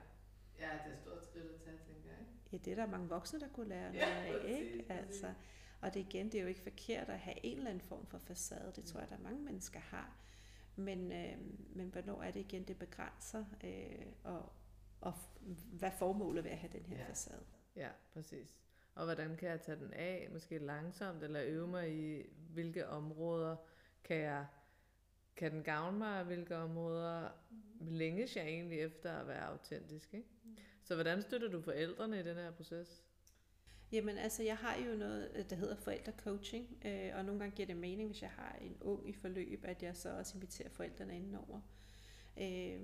ja, 0.59 0.79
det 0.87 0.93
er 0.93 0.97
stort 0.97 1.25
skridt 1.25 1.45
at 1.45 1.61
tage, 1.61 1.79
tænker 1.87 2.09
jeg. 2.11 2.27
Ja, 2.53 2.57
det 2.57 2.71
er 2.71 2.75
der 2.75 2.87
mange 2.87 3.09
voksne, 3.09 3.41
der 3.41 3.49
kunne 3.49 3.69
lære 3.69 3.93
ja, 3.93 4.25
af, 4.25 4.49
ikke? 4.59 4.85
Altså, 4.89 5.35
og 5.81 5.95
det 5.95 6.01
igen, 6.01 6.27
det 6.27 6.35
er 6.35 6.43
jo 6.43 6.49
ikke 6.49 6.61
forkert 6.61 7.09
at 7.09 7.19
have 7.19 7.47
en 7.47 7.57
eller 7.57 7.71
anden 7.71 7.89
form 7.89 8.07
for 8.07 8.19
facade. 8.19 8.73
Det 8.77 8.85
tror 8.85 9.01
jeg, 9.01 9.09
der 9.09 9.17
er 9.17 9.21
mange 9.21 9.43
mennesker 9.43 9.81
har. 9.81 10.17
Men, 10.77 11.13
øh, 11.13 11.39
men 11.77 11.89
hvornår 11.89 12.23
er 12.23 12.31
det 12.31 12.41
igen, 12.41 12.65
det 12.65 12.79
begrænser, 12.79 13.45
øh, 13.65 14.07
og, 14.25 14.53
og 15.01 15.15
hvad 15.73 15.91
formålet 15.99 16.45
ved 16.45 16.51
at 16.51 16.59
have 16.59 16.73
den 16.73 16.87
her 16.87 16.99
ja. 16.99 17.09
facade? 17.09 17.45
Ja, 17.77 17.89
præcis 18.13 18.64
og 18.95 19.05
hvordan 19.05 19.37
kan 19.37 19.49
jeg 19.49 19.61
tage 19.61 19.79
den 19.79 19.93
af, 19.93 20.29
måske 20.33 20.59
langsomt, 20.59 21.23
eller 21.23 21.43
øve 21.45 21.69
mig 21.69 21.95
i, 21.95 22.23
hvilke 22.53 22.89
områder 22.89 23.57
kan 24.05 24.17
jeg 24.17 24.47
kan 25.37 25.53
den 25.53 25.63
gavne 25.63 25.99
mig, 25.99 26.19
og 26.19 26.25
hvilke 26.25 26.57
områder 26.57 27.29
længes 27.81 28.37
jeg 28.37 28.45
egentlig 28.45 28.81
efter 28.81 29.13
at 29.13 29.27
være 29.27 29.45
autentisk. 29.45 30.15
Ikke? 30.15 30.29
Så 30.85 30.95
hvordan 30.95 31.23
støtter 31.23 31.49
du 31.49 31.63
forældrene 31.63 32.21
i 32.21 32.23
den 32.23 32.37
her 32.37 32.51
proces? 32.51 33.05
Jamen 33.93 34.19
altså, 34.19 34.43
jeg 34.43 34.57
har 34.57 34.77
jo 34.77 34.97
noget, 34.97 35.31
øh, 35.35 35.51
der 35.51 35.57
hedder 35.57 35.77
forældrecoaching, 35.77 36.79
øh, 36.85 37.11
og 37.15 37.25
nogle 37.25 37.41
gange 37.41 37.57
giver 37.57 37.67
det 37.67 37.77
mening, 37.77 38.09
hvis 38.09 38.23
jeg 38.23 38.31
har 38.31 38.59
en 38.61 38.77
ung 38.81 39.09
i 39.09 39.13
forløb, 39.13 39.65
at 39.65 39.83
jeg 39.83 39.97
så 39.97 40.19
også 40.19 40.35
inviterer 40.35 40.69
forældrene 40.69 41.17
indenover. 41.17 41.61
Øh, 42.41 42.81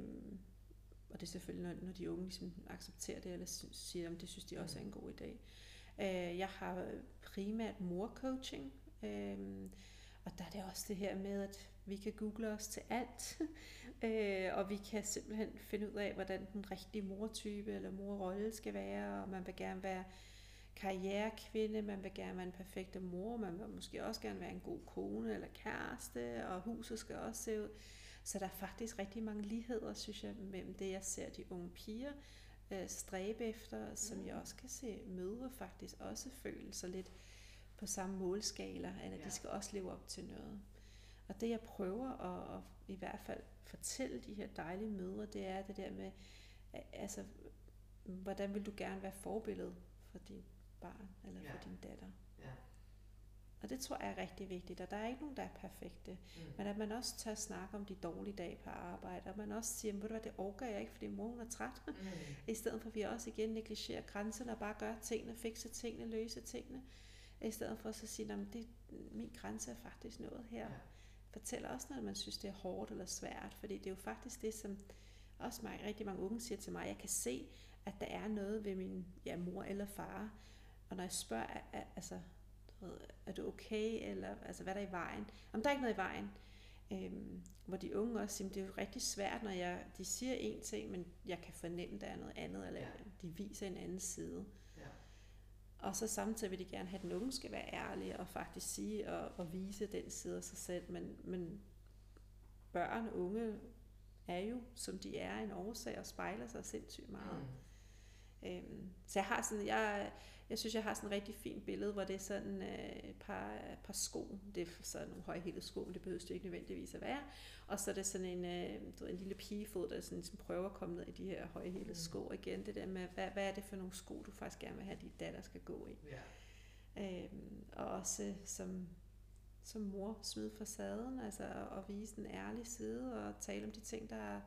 og 1.11 1.21
det 1.21 1.23
er 1.23 1.31
selvfølgelig, 1.31 1.69
når, 1.69 1.87
når 1.87 1.93
de 1.93 2.11
unge 2.11 2.25
ligesom 2.25 2.53
accepterer 2.67 3.21
det, 3.21 3.33
eller 3.33 3.47
siger, 3.73 4.09
om 4.09 4.17
det 4.17 4.29
synes 4.29 4.45
de 4.45 4.59
også 4.59 4.79
er 4.79 4.83
en 4.83 4.91
god 4.91 5.13
idé. 5.13 5.37
Øh, 6.01 6.39
jeg 6.39 6.49
har 6.49 6.87
primært 7.23 7.81
morcoaching, 7.81 8.73
øh, 9.03 9.39
og 10.25 10.33
der 10.39 10.45
er 10.45 10.51
det 10.51 10.65
også 10.65 10.85
det 10.89 10.97
her 10.97 11.19
med, 11.19 11.43
at 11.43 11.69
vi 11.87 11.97
kan 11.97 12.13
google 12.13 12.49
os 12.49 12.69
til 12.69 12.83
alt, 12.91 13.41
øh, 14.05 14.49
og 14.55 14.71
vi 14.71 14.77
kan 14.77 15.05
simpelthen 15.05 15.59
finde 15.59 15.91
ud 15.93 15.95
af, 15.95 16.15
hvordan 16.15 16.47
den 16.53 16.71
rigtige 16.71 17.03
mortype 17.03 17.73
eller 17.73 17.91
morrolle 17.91 18.53
skal 18.53 18.75
være, 18.75 19.23
og 19.23 19.29
man 19.29 19.47
vil 19.47 19.57
gerne 19.57 19.83
være 19.83 20.05
karrierekvinde, 20.77 21.83
man 21.83 22.03
vil 22.03 22.15
gerne 22.15 22.37
være 22.37 22.47
en 22.47 22.53
perfekt 22.53 23.03
mor, 23.03 23.37
man 23.37 23.59
vil 23.59 23.69
måske 23.69 24.05
også 24.05 24.21
gerne 24.21 24.41
være 24.41 24.51
en 24.51 24.61
god 24.61 24.81
kone 24.87 25.35
eller 25.35 25.49
kæreste, 25.55 26.49
og 26.49 26.61
huset 26.61 26.99
skal 26.99 27.17
også 27.17 27.43
se 27.43 27.63
ud. 27.63 27.69
Så 28.25 28.39
der 28.39 28.45
er 28.45 28.49
faktisk 28.49 28.99
rigtig 28.99 29.23
mange 29.23 29.43
ligheder, 29.43 29.95
synes 29.95 30.25
jeg, 30.25 30.35
mellem 30.37 30.75
det, 30.75 30.91
jeg 30.91 31.05
ser 31.05 31.31
de 31.31 31.53
unge 31.53 31.69
piger, 31.71 32.13
øh, 32.71 32.89
stræbe 32.89 33.45
efter, 33.45 33.95
som 33.95 34.19
mm. 34.19 34.27
jeg 34.27 34.35
også 34.35 34.57
kan 34.57 34.69
se 34.69 35.03
mødre 35.07 35.51
faktisk 35.51 36.01
også 36.01 36.31
føle 36.31 36.73
sig 36.73 36.91
lidt 36.91 37.13
på 37.77 37.87
samme 37.87 38.17
målskala, 38.17 38.95
eller 39.05 39.17
ja. 39.17 39.25
de 39.25 39.31
skal 39.31 39.51
også 39.51 39.71
leve 39.73 39.93
op 39.93 40.09
til 40.09 40.25
noget. 40.25 40.61
Og 41.29 41.41
det 41.41 41.51
jeg 41.51 41.61
prøver 41.61 42.09
at, 42.11 42.57
at 42.57 42.63
i 42.89 42.95
hvert 42.97 43.21
fald 43.21 43.43
fortælle 43.65 44.21
de 44.21 44.35
her 44.35 44.47
dejlige 44.47 44.91
mødre, 44.91 45.27
det 45.27 45.47
er 45.47 45.63
det 45.63 45.77
der 45.77 45.91
med, 45.91 46.11
altså, 46.93 47.25
hvordan 48.05 48.55
vil 48.55 48.67
du 48.67 48.73
gerne 48.77 49.03
være 49.03 49.13
forbillede 49.13 49.75
for 50.09 50.19
dit 50.19 50.45
barn 50.81 51.09
eller 51.25 51.41
ja. 51.41 51.53
for 51.53 51.59
din 51.59 51.77
datter? 51.83 52.07
Og 53.63 53.69
det 53.69 53.81
tror 53.81 53.97
jeg 54.01 54.11
er 54.11 54.23
rigtig 54.23 54.51
vigtigt, 54.51 54.81
og 54.81 54.91
der 54.91 54.97
er 54.97 55.09
ikke 55.09 55.21
nogen, 55.21 55.37
der 55.37 55.43
er 55.43 55.49
perfekte. 55.55 56.11
Mm. 56.11 56.43
Men 56.59 56.67
at 56.67 56.79
man 56.79 56.93
også 56.93 57.17
tør 57.19 57.35
snakke 57.35 57.77
om 57.77 57.85
de 57.85 57.95
dårlige 57.95 58.37
dage 58.37 58.59
på 58.65 58.71
arbejde, 58.71 59.31
og 59.31 59.39
man 59.39 59.53
også 59.53 59.75
siger, 59.75 59.95
ved 59.95 60.01
du 60.01 60.09
hvad, 60.09 60.21
det 60.21 60.33
orker 60.39 60.67
jeg 60.67 60.81
ikke, 60.81 60.93
fordi 60.93 61.07
mor 61.07 61.29
hun 61.29 61.41
er 61.41 61.49
træt. 61.51 61.83
Mm. 61.87 61.95
I 62.49 62.55
stedet 62.55 62.81
for 62.81 62.89
at 62.89 62.95
vi 62.95 63.03
også 63.03 63.31
igen 63.31 63.51
negligerer 63.51 64.03
grænserne 64.03 64.53
og 64.53 64.59
bare 64.59 64.75
gør 64.79 64.95
tingene, 65.03 65.35
fikse 65.35 65.69
tingene, 65.69 66.11
løse 66.11 66.41
tingene. 66.41 66.83
I 67.41 67.51
stedet 67.51 67.79
for 67.79 67.89
at 67.89 67.95
så 67.95 68.07
sige, 68.07 68.33
at 68.33 68.39
det, 68.53 68.69
min 69.13 69.31
grænse 69.37 69.71
er 69.71 69.77
faktisk 69.77 70.21
noget 70.21 70.45
her. 70.51 70.61
Ja. 70.61 70.75
Fortæl 71.31 71.67
også, 71.67 71.87
når 71.91 72.03
man 72.03 72.15
synes, 72.15 72.39
det 72.39 72.49
er 72.49 72.55
hårdt 72.55 72.91
eller 72.91 73.07
svært, 73.07 73.57
fordi 73.61 73.79
det 73.79 73.87
er 73.87 73.91
jo 73.91 73.97
faktisk 73.97 74.43
det, 74.43 74.55
som 74.55 74.79
også 75.39 75.61
mange, 75.63 75.87
rigtig 75.87 76.07
mange 76.07 76.23
unge 76.23 76.41
siger 76.41 76.59
til 76.59 76.73
mig, 76.73 76.87
jeg 76.87 76.99
kan 76.99 77.09
se, 77.09 77.49
at 77.87 77.95
der 78.01 78.07
er 78.07 78.29
noget 78.29 78.65
ved 78.65 78.75
min 78.75 79.07
ja, 79.27 79.37
mor 79.37 79.63
eller 79.63 79.87
far, 79.87 80.31
og 80.91 80.97
når 80.97 81.05
jeg 81.05 81.13
spørger, 81.13 81.47
altså, 81.97 82.21
er 83.27 83.33
du 83.33 83.49
okay, 83.49 84.11
eller 84.11 84.35
altså, 84.45 84.63
hvad 84.63 84.75
er 84.75 84.81
der 84.81 84.89
i 84.89 84.93
vejen? 84.93 85.31
Om 85.53 85.63
der 85.63 85.71
er 85.71 85.73
ikke 85.73 85.83
noget 85.83 85.95
i 85.95 85.97
vejen. 85.97 86.31
Øhm, 86.93 87.43
hvor 87.67 87.77
de 87.77 87.97
unge 87.97 88.21
også 88.21 88.37
siger, 88.37 88.49
det 88.49 88.63
er 88.63 88.67
jo 88.67 88.73
rigtig 88.79 89.03
svært, 89.03 89.43
når 89.43 89.51
jeg, 89.51 89.85
de 89.99 90.05
siger 90.05 90.35
en 90.35 90.61
ting, 90.63 90.91
men 90.91 91.07
jeg 91.27 91.41
kan 91.43 91.55
fornemme, 91.55 91.99
der 91.99 92.07
er 92.07 92.17
noget 92.17 92.33
andet, 92.37 92.67
eller 92.67 92.81
ja. 92.81 92.87
de 93.23 93.29
viser 93.29 93.67
en 93.67 93.77
anden 93.77 94.01
side. 94.01 94.45
Ja. 94.77 94.89
Og 95.79 95.97
så 95.97 96.07
samtidig 96.07 96.51
vil 96.51 96.59
de 96.59 96.65
gerne 96.65 96.89
have, 96.89 96.99
at 96.99 97.03
den 97.03 97.13
unge 97.13 97.33
skal 97.33 97.53
være 97.53 97.75
ærlig 97.75 98.21
og 98.21 98.29
faktisk 98.29 98.75
sige 98.75 99.13
og, 99.13 99.33
og 99.37 99.53
vise 99.53 99.87
den 99.87 100.11
side 100.11 100.37
af 100.37 100.45
sig 100.45 100.59
selv. 100.59 100.93
Men, 100.93 101.17
men 101.25 101.61
børn 102.73 103.07
og 103.07 103.19
unge 103.19 103.59
er 104.29 104.39
jo, 104.39 104.63
som 104.75 104.99
de 104.99 105.19
er, 105.19 105.39
en 105.39 105.53
årsag 105.53 105.99
og 105.99 106.07
spejler 106.07 106.47
sig 106.47 106.65
sindssygt 106.65 107.11
meget. 107.11 107.47
Mm. 108.43 108.49
Øhm, 108.49 108.91
så 109.07 109.19
jeg 109.19 109.27
har 109.27 109.43
sådan, 109.43 109.67
jeg, 109.67 110.13
jeg 110.51 110.59
synes, 110.59 110.75
jeg 110.75 110.83
har 110.83 110.95
sådan 110.95 111.07
et 111.07 111.13
rigtig 111.13 111.35
fint 111.35 111.67
billede, 111.67 111.93
hvor 111.93 112.05
det 112.05 112.15
er 112.15 112.19
sådan 112.19 112.63
øh, 112.63 113.11
et 113.11 113.17
par, 113.21 113.59
par 113.85 113.93
sko. 113.93 114.39
Det 114.55 114.63
er 114.63 114.67
sådan 114.83 115.09
nogle 115.09 115.23
højhælede 115.23 115.63
sko, 115.63 115.85
men 115.85 115.95
det 115.95 116.03
behøver 116.03 116.21
det 116.21 116.31
ikke 116.31 116.47
nødvendigvis 116.47 116.95
at 116.95 117.01
være. 117.01 117.21
Og 117.67 117.81
så 117.81 117.91
er 117.91 117.95
det 117.95 118.07
sådan 118.07 118.27
en, 118.27 118.45
øh, 118.45 118.81
du 118.99 119.05
ved, 119.05 119.13
en 119.13 119.19
lille 119.19 119.35
pigefod, 119.35 119.89
der 119.89 120.01
sådan, 120.01 120.25
som 120.25 120.37
prøver 120.37 120.67
at 120.67 120.75
komme 120.75 120.97
ned 120.97 121.07
i 121.07 121.11
de 121.11 121.25
her 121.25 121.47
højhælede 121.47 121.89
mm. 121.89 121.95
sko 121.95 122.33
igen. 122.33 122.67
Det 122.67 122.75
der 122.75 122.87
med, 122.87 123.09
hvad, 123.15 123.31
hvad 123.31 123.49
er 123.49 123.55
det 123.55 123.65
for 123.65 123.77
nogle 123.77 123.95
sko, 123.95 124.23
du 124.27 124.31
faktisk 124.31 124.59
gerne 124.59 124.77
vil 124.77 124.85
have, 124.85 124.97
at 124.97 125.03
din 125.03 125.13
datter 125.21 125.41
skal 125.41 125.61
gå 125.61 125.89
i. 125.89 125.99
Ja. 126.07 126.21
Øhm, 126.97 127.65
og 127.73 127.87
også 127.87 128.35
som, 128.45 128.89
som 129.63 129.83
mor 129.83 130.19
smide 130.23 130.51
facaden, 130.59 131.21
altså 131.21 131.45
at 131.77 131.89
vise 131.89 132.19
en 132.19 132.27
ærlig 132.27 132.67
side 132.67 133.27
og 133.27 133.41
tale 133.41 133.67
om 133.67 133.73
de 133.73 133.81
ting, 133.81 134.11
der 134.11 134.17
er 134.17 134.41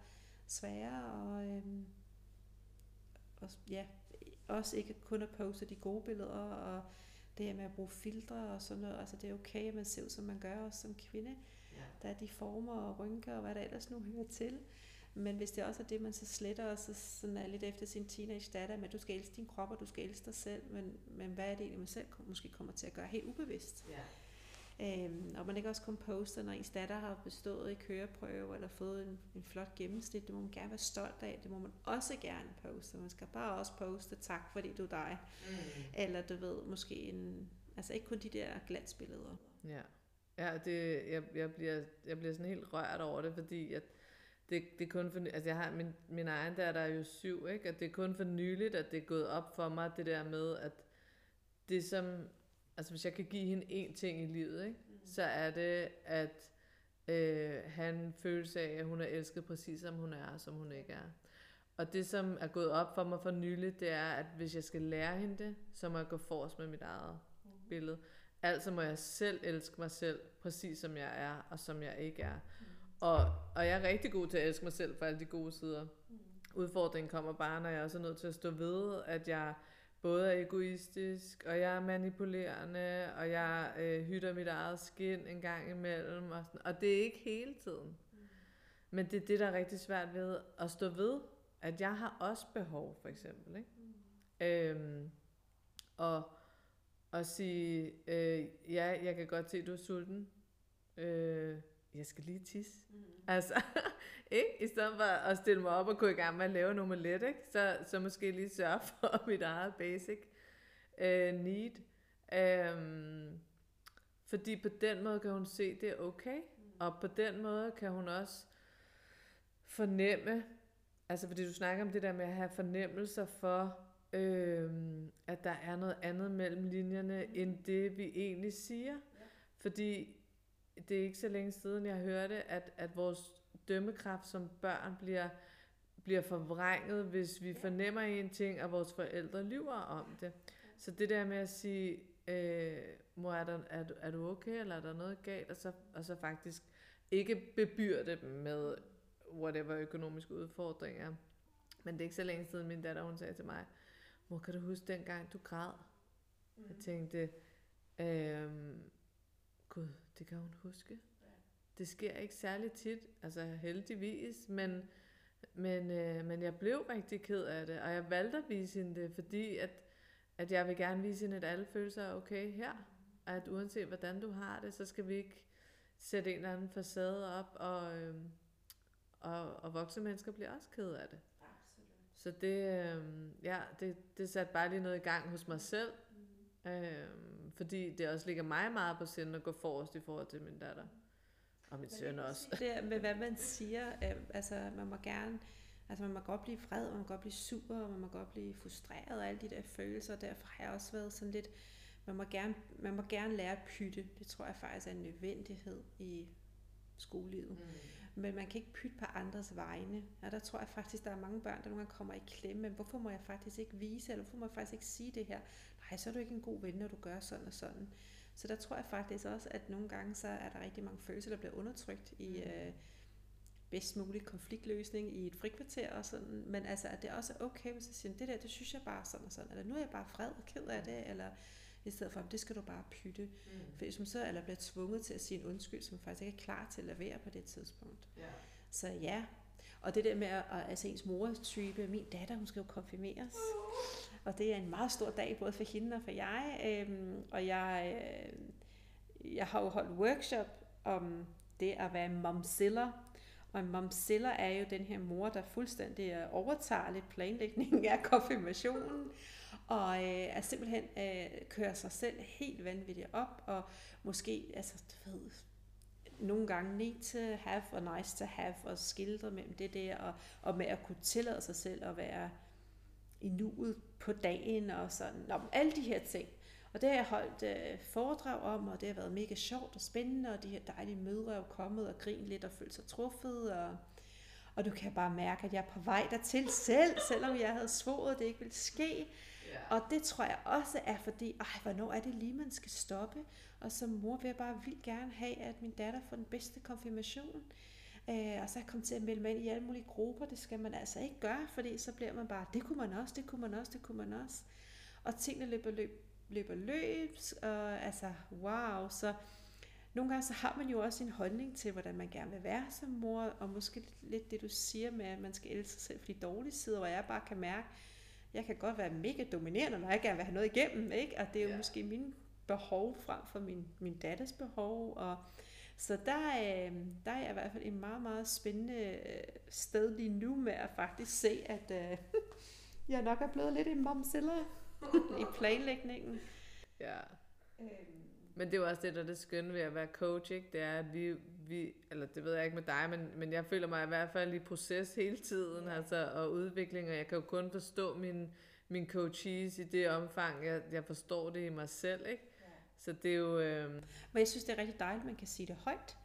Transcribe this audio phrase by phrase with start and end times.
[0.48, 1.86] svære og, øhm,
[3.42, 3.86] og ja,
[4.48, 6.84] også ikke kun at poste de gode billeder, og
[7.38, 9.00] det her med at bruge filtre og sådan noget.
[9.00, 11.36] Altså det er okay, at man ser ud, som man gør også som kvinde.
[11.76, 11.84] Ja.
[12.02, 14.60] Der er de former og rynker og hvad der ellers nu hører til.
[15.16, 17.86] Men hvis det også er det, man så sletter, og så sådan er lidt efter
[17.86, 20.64] sin teenage datter, at du skal elske din krop, og du skal elske dig selv,
[20.72, 23.86] men, men hvad er det egentlig, man selv måske kommer til at gøre helt ubevidst?
[23.90, 24.00] Ja.
[24.82, 28.68] Øhm, og man ikke også kun poster, når ens datter har bestået i køreprøve, eller
[28.68, 30.28] fået en, en flot gennemsnit.
[30.28, 31.40] Det må man gerne være stolt af.
[31.44, 32.98] Det må man også gerne poste.
[32.98, 35.18] Man skal bare også poste tak, fordi du er dig.
[35.50, 35.56] Mm.
[35.98, 37.50] Eller du ved, måske en...
[37.78, 39.36] Altså ikke kun de der glansbilleder.
[39.64, 39.82] Ja,
[40.38, 43.84] ja det, jeg, jeg, bliver, jeg bliver sådan helt rørt over det, fordi at
[44.50, 47.04] det, det er kun for, altså jeg har, min, min egen der, der er jo
[47.04, 47.70] syv, ikke?
[47.70, 50.24] Og det er kun for nyligt, at det er gået op for mig, det der
[50.24, 50.72] med, at
[51.70, 52.28] det som,
[52.78, 54.80] altså hvis jeg kan give hende én ting i livet, ikke?
[54.88, 55.00] Mm.
[55.06, 56.52] så er det, at
[57.08, 60.72] øh, han følelse af, at hun er elsket præcis som hun er, og som hun
[60.72, 61.10] ikke er.
[61.78, 64.64] Og det, som er gået op for mig for nyligt, det er, at hvis jeg
[64.64, 67.52] skal lære hende det, så må jeg gå forrest med mit eget mm.
[67.70, 67.98] billede.
[68.42, 72.22] Altså må jeg selv elske mig selv, præcis som jeg er, og som jeg ikke
[72.22, 72.36] er.
[72.60, 72.66] Mm.
[73.00, 73.18] Og,
[73.56, 75.84] og jeg er rigtig god til at elske mig selv for alle de gode sider.
[75.84, 76.20] Mm.
[76.56, 79.54] Udfordringen kommer bare, når jeg også er nødt til at stå ved, at jeg
[80.04, 85.42] både er egoistisk, og jeg er manipulerende, og jeg øh, hytter mit eget skin en
[85.42, 86.32] gang imellem.
[86.32, 86.62] Og, sådan.
[86.66, 87.88] og det er ikke hele tiden.
[87.88, 88.18] Mm.
[88.92, 91.20] Men det er det, der er rigtig svært ved at stå ved,
[91.62, 93.58] at jeg har også behov, for eksempel.
[93.58, 93.70] Ikke?
[93.78, 94.46] Mm.
[94.46, 95.12] Øhm,
[95.98, 96.24] og,
[97.12, 100.30] og sige, øh, ja, jeg kan godt se, at du er sulten.
[100.98, 101.58] Øh,
[101.96, 102.86] jeg skal lige tisse.
[102.90, 103.04] Mm.
[103.28, 103.62] Altså,
[104.32, 104.64] ikke?
[104.64, 106.96] I stedet for at stille mig op og gå i gang med at lave nummer
[106.96, 107.40] let, ikke?
[107.52, 110.20] Så, så måske lige sørge for mit eget basic
[110.98, 111.72] uh, need.
[112.76, 113.40] Um,
[114.26, 116.38] fordi på den måde kan hun se, det er okay.
[116.38, 116.64] Mm.
[116.80, 118.46] Og på den måde kan hun også
[119.66, 120.44] fornemme,
[121.10, 123.80] altså fordi du snakker om det der med at have fornemmelser for,
[124.14, 127.34] øhm, at der er noget andet mellem linjerne, mm.
[127.34, 128.94] end det vi egentlig siger.
[128.94, 129.26] Ja.
[129.58, 130.18] Fordi
[130.90, 135.30] det er ikke så længe siden, jeg hørte, at, at vores dømmekraft som børn bliver,
[136.04, 140.34] bliver forvrænget, hvis vi fornemmer en ting, og vores forældre lyver om det.
[140.78, 142.78] Så det der med at sige, øh,
[143.16, 145.72] mor, er, der, er, du, er du okay, eller er der noget galt, og så,
[145.94, 146.64] og så faktisk
[147.12, 148.76] ikke bebyrde dem med
[149.34, 151.16] whatever økonomiske udfordringer.
[151.84, 153.66] Men det er ikke så længe siden, min datter hun sagde til mig,
[154.30, 155.74] mor, kan du huske dengang, du græd?
[156.58, 156.64] Mm.
[156.68, 157.30] Jeg tænkte,
[158.00, 158.52] øh,
[159.70, 159.88] gud,
[160.20, 160.94] det kan hun huske.
[160.94, 161.28] Ja.
[161.78, 164.90] Det sker ikke særlig tit, altså heldigvis, men,
[165.54, 169.02] men, øh, men jeg blev rigtig ked af det, og jeg valgte at vise hende
[169.02, 169.70] det, fordi at,
[170.38, 172.74] at jeg vil gerne vise hende, at alle følelser er okay her,
[173.26, 175.44] at uanset hvordan du har det, så skal vi ikke
[175.98, 178.16] sætte en eller anden facade op, og, øh,
[179.20, 181.20] og, og voksne mennesker bliver også ked af det.
[181.42, 181.88] Absolut.
[182.16, 183.04] Så det, øh,
[183.44, 185.92] ja, det, det satte bare lige noget i gang hos mig selv,
[186.66, 187.08] Øh,
[187.56, 190.60] fordi det også ligger mig meget på sinde at gå forrest i forhold til min
[190.60, 190.84] datter.
[191.70, 192.48] Og min søn også.
[192.60, 195.40] Det med, hvad man siger, øh, altså man må gerne,
[195.90, 198.32] altså man må godt blive vred, man må godt blive sur, og man må godt
[198.34, 200.16] blive frustreret og alle de der følelser.
[200.16, 201.50] Derfor har jeg også været sådan lidt,
[202.06, 204.06] man må gerne, man må gerne lære at pytte.
[204.20, 206.28] Det tror jeg faktisk er en nødvendighed i
[206.98, 207.60] skolelivet.
[207.60, 210.04] Mm men man kan ikke pytte på andres vegne.
[210.22, 212.62] Og der tror jeg faktisk, der er mange børn, der nogle gange kommer i klemme,
[212.62, 215.26] men hvorfor må jeg faktisk ikke vise, eller hvorfor må jeg faktisk ikke sige det
[215.26, 215.40] her?
[215.80, 217.90] Nej, så er du ikke en god ven, når du gør sådan og sådan.
[218.36, 221.30] Så der tror jeg faktisk også, at nogle gange så er der rigtig mange følelser,
[221.30, 222.52] der bliver undertrykt i mm.
[222.52, 222.74] øh,
[223.70, 226.44] bedst mulig konfliktløsning i et frikvarter og sådan.
[226.48, 228.82] Men altså, at det også er okay, hvis jeg siger, det der, det synes jeg
[228.86, 229.52] bare sådan og sådan.
[229.52, 231.30] Eller nu er jeg bare fred og ked af det, eller
[231.86, 233.24] i stedet for, at det skal du bare pytte.
[233.24, 233.60] Mm.
[233.78, 236.38] For hvis man så eller bliver tvunget til at sige en undskyld, som faktisk ikke
[236.38, 238.08] er klar til at levere på det tidspunkt.
[238.18, 238.24] Ja.
[238.70, 239.26] Så ja,
[239.84, 243.36] og det der med at, altså ens mors type, min datter, hun skal jo konfirmeres.
[244.26, 246.62] Og det er en meget stor dag, både for hende og for jeg.
[246.66, 250.48] Øhm, og jeg, øh, jeg har jo holdt workshop
[250.84, 251.26] om
[251.60, 252.88] det at være momzilla.
[253.54, 259.12] Og en momzilla er jo den her mor, der fuldstændig overtager lidt planlægningen af konfirmationen
[259.68, 263.64] og øh, er simpelthen øh, kører sig selv helt vanvittigt op, og
[264.04, 265.32] måske, altså, du ved,
[266.20, 270.14] nogle gange need to have og nice to have, og skildre mellem det der, og,
[270.42, 272.30] og med at kunne tillade sig selv at være
[273.22, 276.30] i nuet på dagen, og sådan, om alle de her ting.
[276.74, 279.82] Og det har jeg holdt øh, foredrag om, og det har været mega sjovt og
[279.82, 282.86] spændende, og de her dejlige mødre er jo kommet og grinet lidt og følt sig
[282.86, 283.78] truffet, og,
[284.56, 287.68] og du kan bare mærke, at jeg er på vej dertil selv, selvom jeg havde
[287.68, 289.08] svoret, at det ikke ville ske.
[289.70, 293.20] Og det tror jeg også er fordi, ej, hvornår er det lige, man skal stoppe?
[293.60, 296.60] Og som mor vil jeg bare vildt gerne have, at min datter får den bedste
[296.60, 297.44] konfirmation.
[298.10, 300.26] Øh, og så er jeg kommet til at melde mig ind i alle mulige grupper.
[300.26, 303.14] Det skal man altså ikke gøre, fordi så bliver man bare, det kunne man også,
[303.18, 304.44] det kunne man også, det kunne man også.
[305.04, 308.88] Og tingene løber løb, løber løb, og altså, wow.
[308.90, 309.14] Så
[309.94, 312.66] nogle gange så har man jo også en holdning til, hvordan man gerne vil være
[312.70, 316.00] som mor, og måske lidt det, du siger med, at man skal elske sig selv
[316.00, 317.68] for de dårlige sider, hvor jeg bare kan mærke,
[318.34, 321.18] jeg kan godt være mega dominerende, når jeg gerne vil have noget igennem, ikke?
[321.18, 321.58] Og det er jo ja.
[321.58, 322.14] måske mine
[322.48, 325.18] behov frem for min, min datters behov, og
[325.78, 329.98] så der, øh, der er jeg i hvert fald en meget, meget spændende øh, sted
[329.98, 331.98] lige nu med at faktisk se, at øh,
[332.94, 334.40] jeg nok er blevet lidt en momsiller
[335.22, 336.20] i planlægningen.
[336.80, 336.98] Ja.
[337.60, 338.13] Øhm.
[338.36, 340.50] Men det er jo også det, der er det skønne ved at være coach, ikke?
[340.52, 341.16] Det er, at vi,
[341.48, 344.10] vi, eller det ved jeg ikke med dig, men, men jeg føler mig i hvert
[344.10, 345.76] fald i proces hele tiden, ja.
[345.76, 348.32] altså, og udvikling, og jeg kan jo kun forstå min,
[348.68, 352.24] min coaches i det omfang, jeg, jeg forstår det i mig selv, ikke?
[352.42, 352.46] Ja.
[352.78, 353.40] Så det er jo...
[353.40, 353.74] Øh...
[354.12, 355.98] Men jeg synes, det er rigtig dejligt, at man kan sige det højt.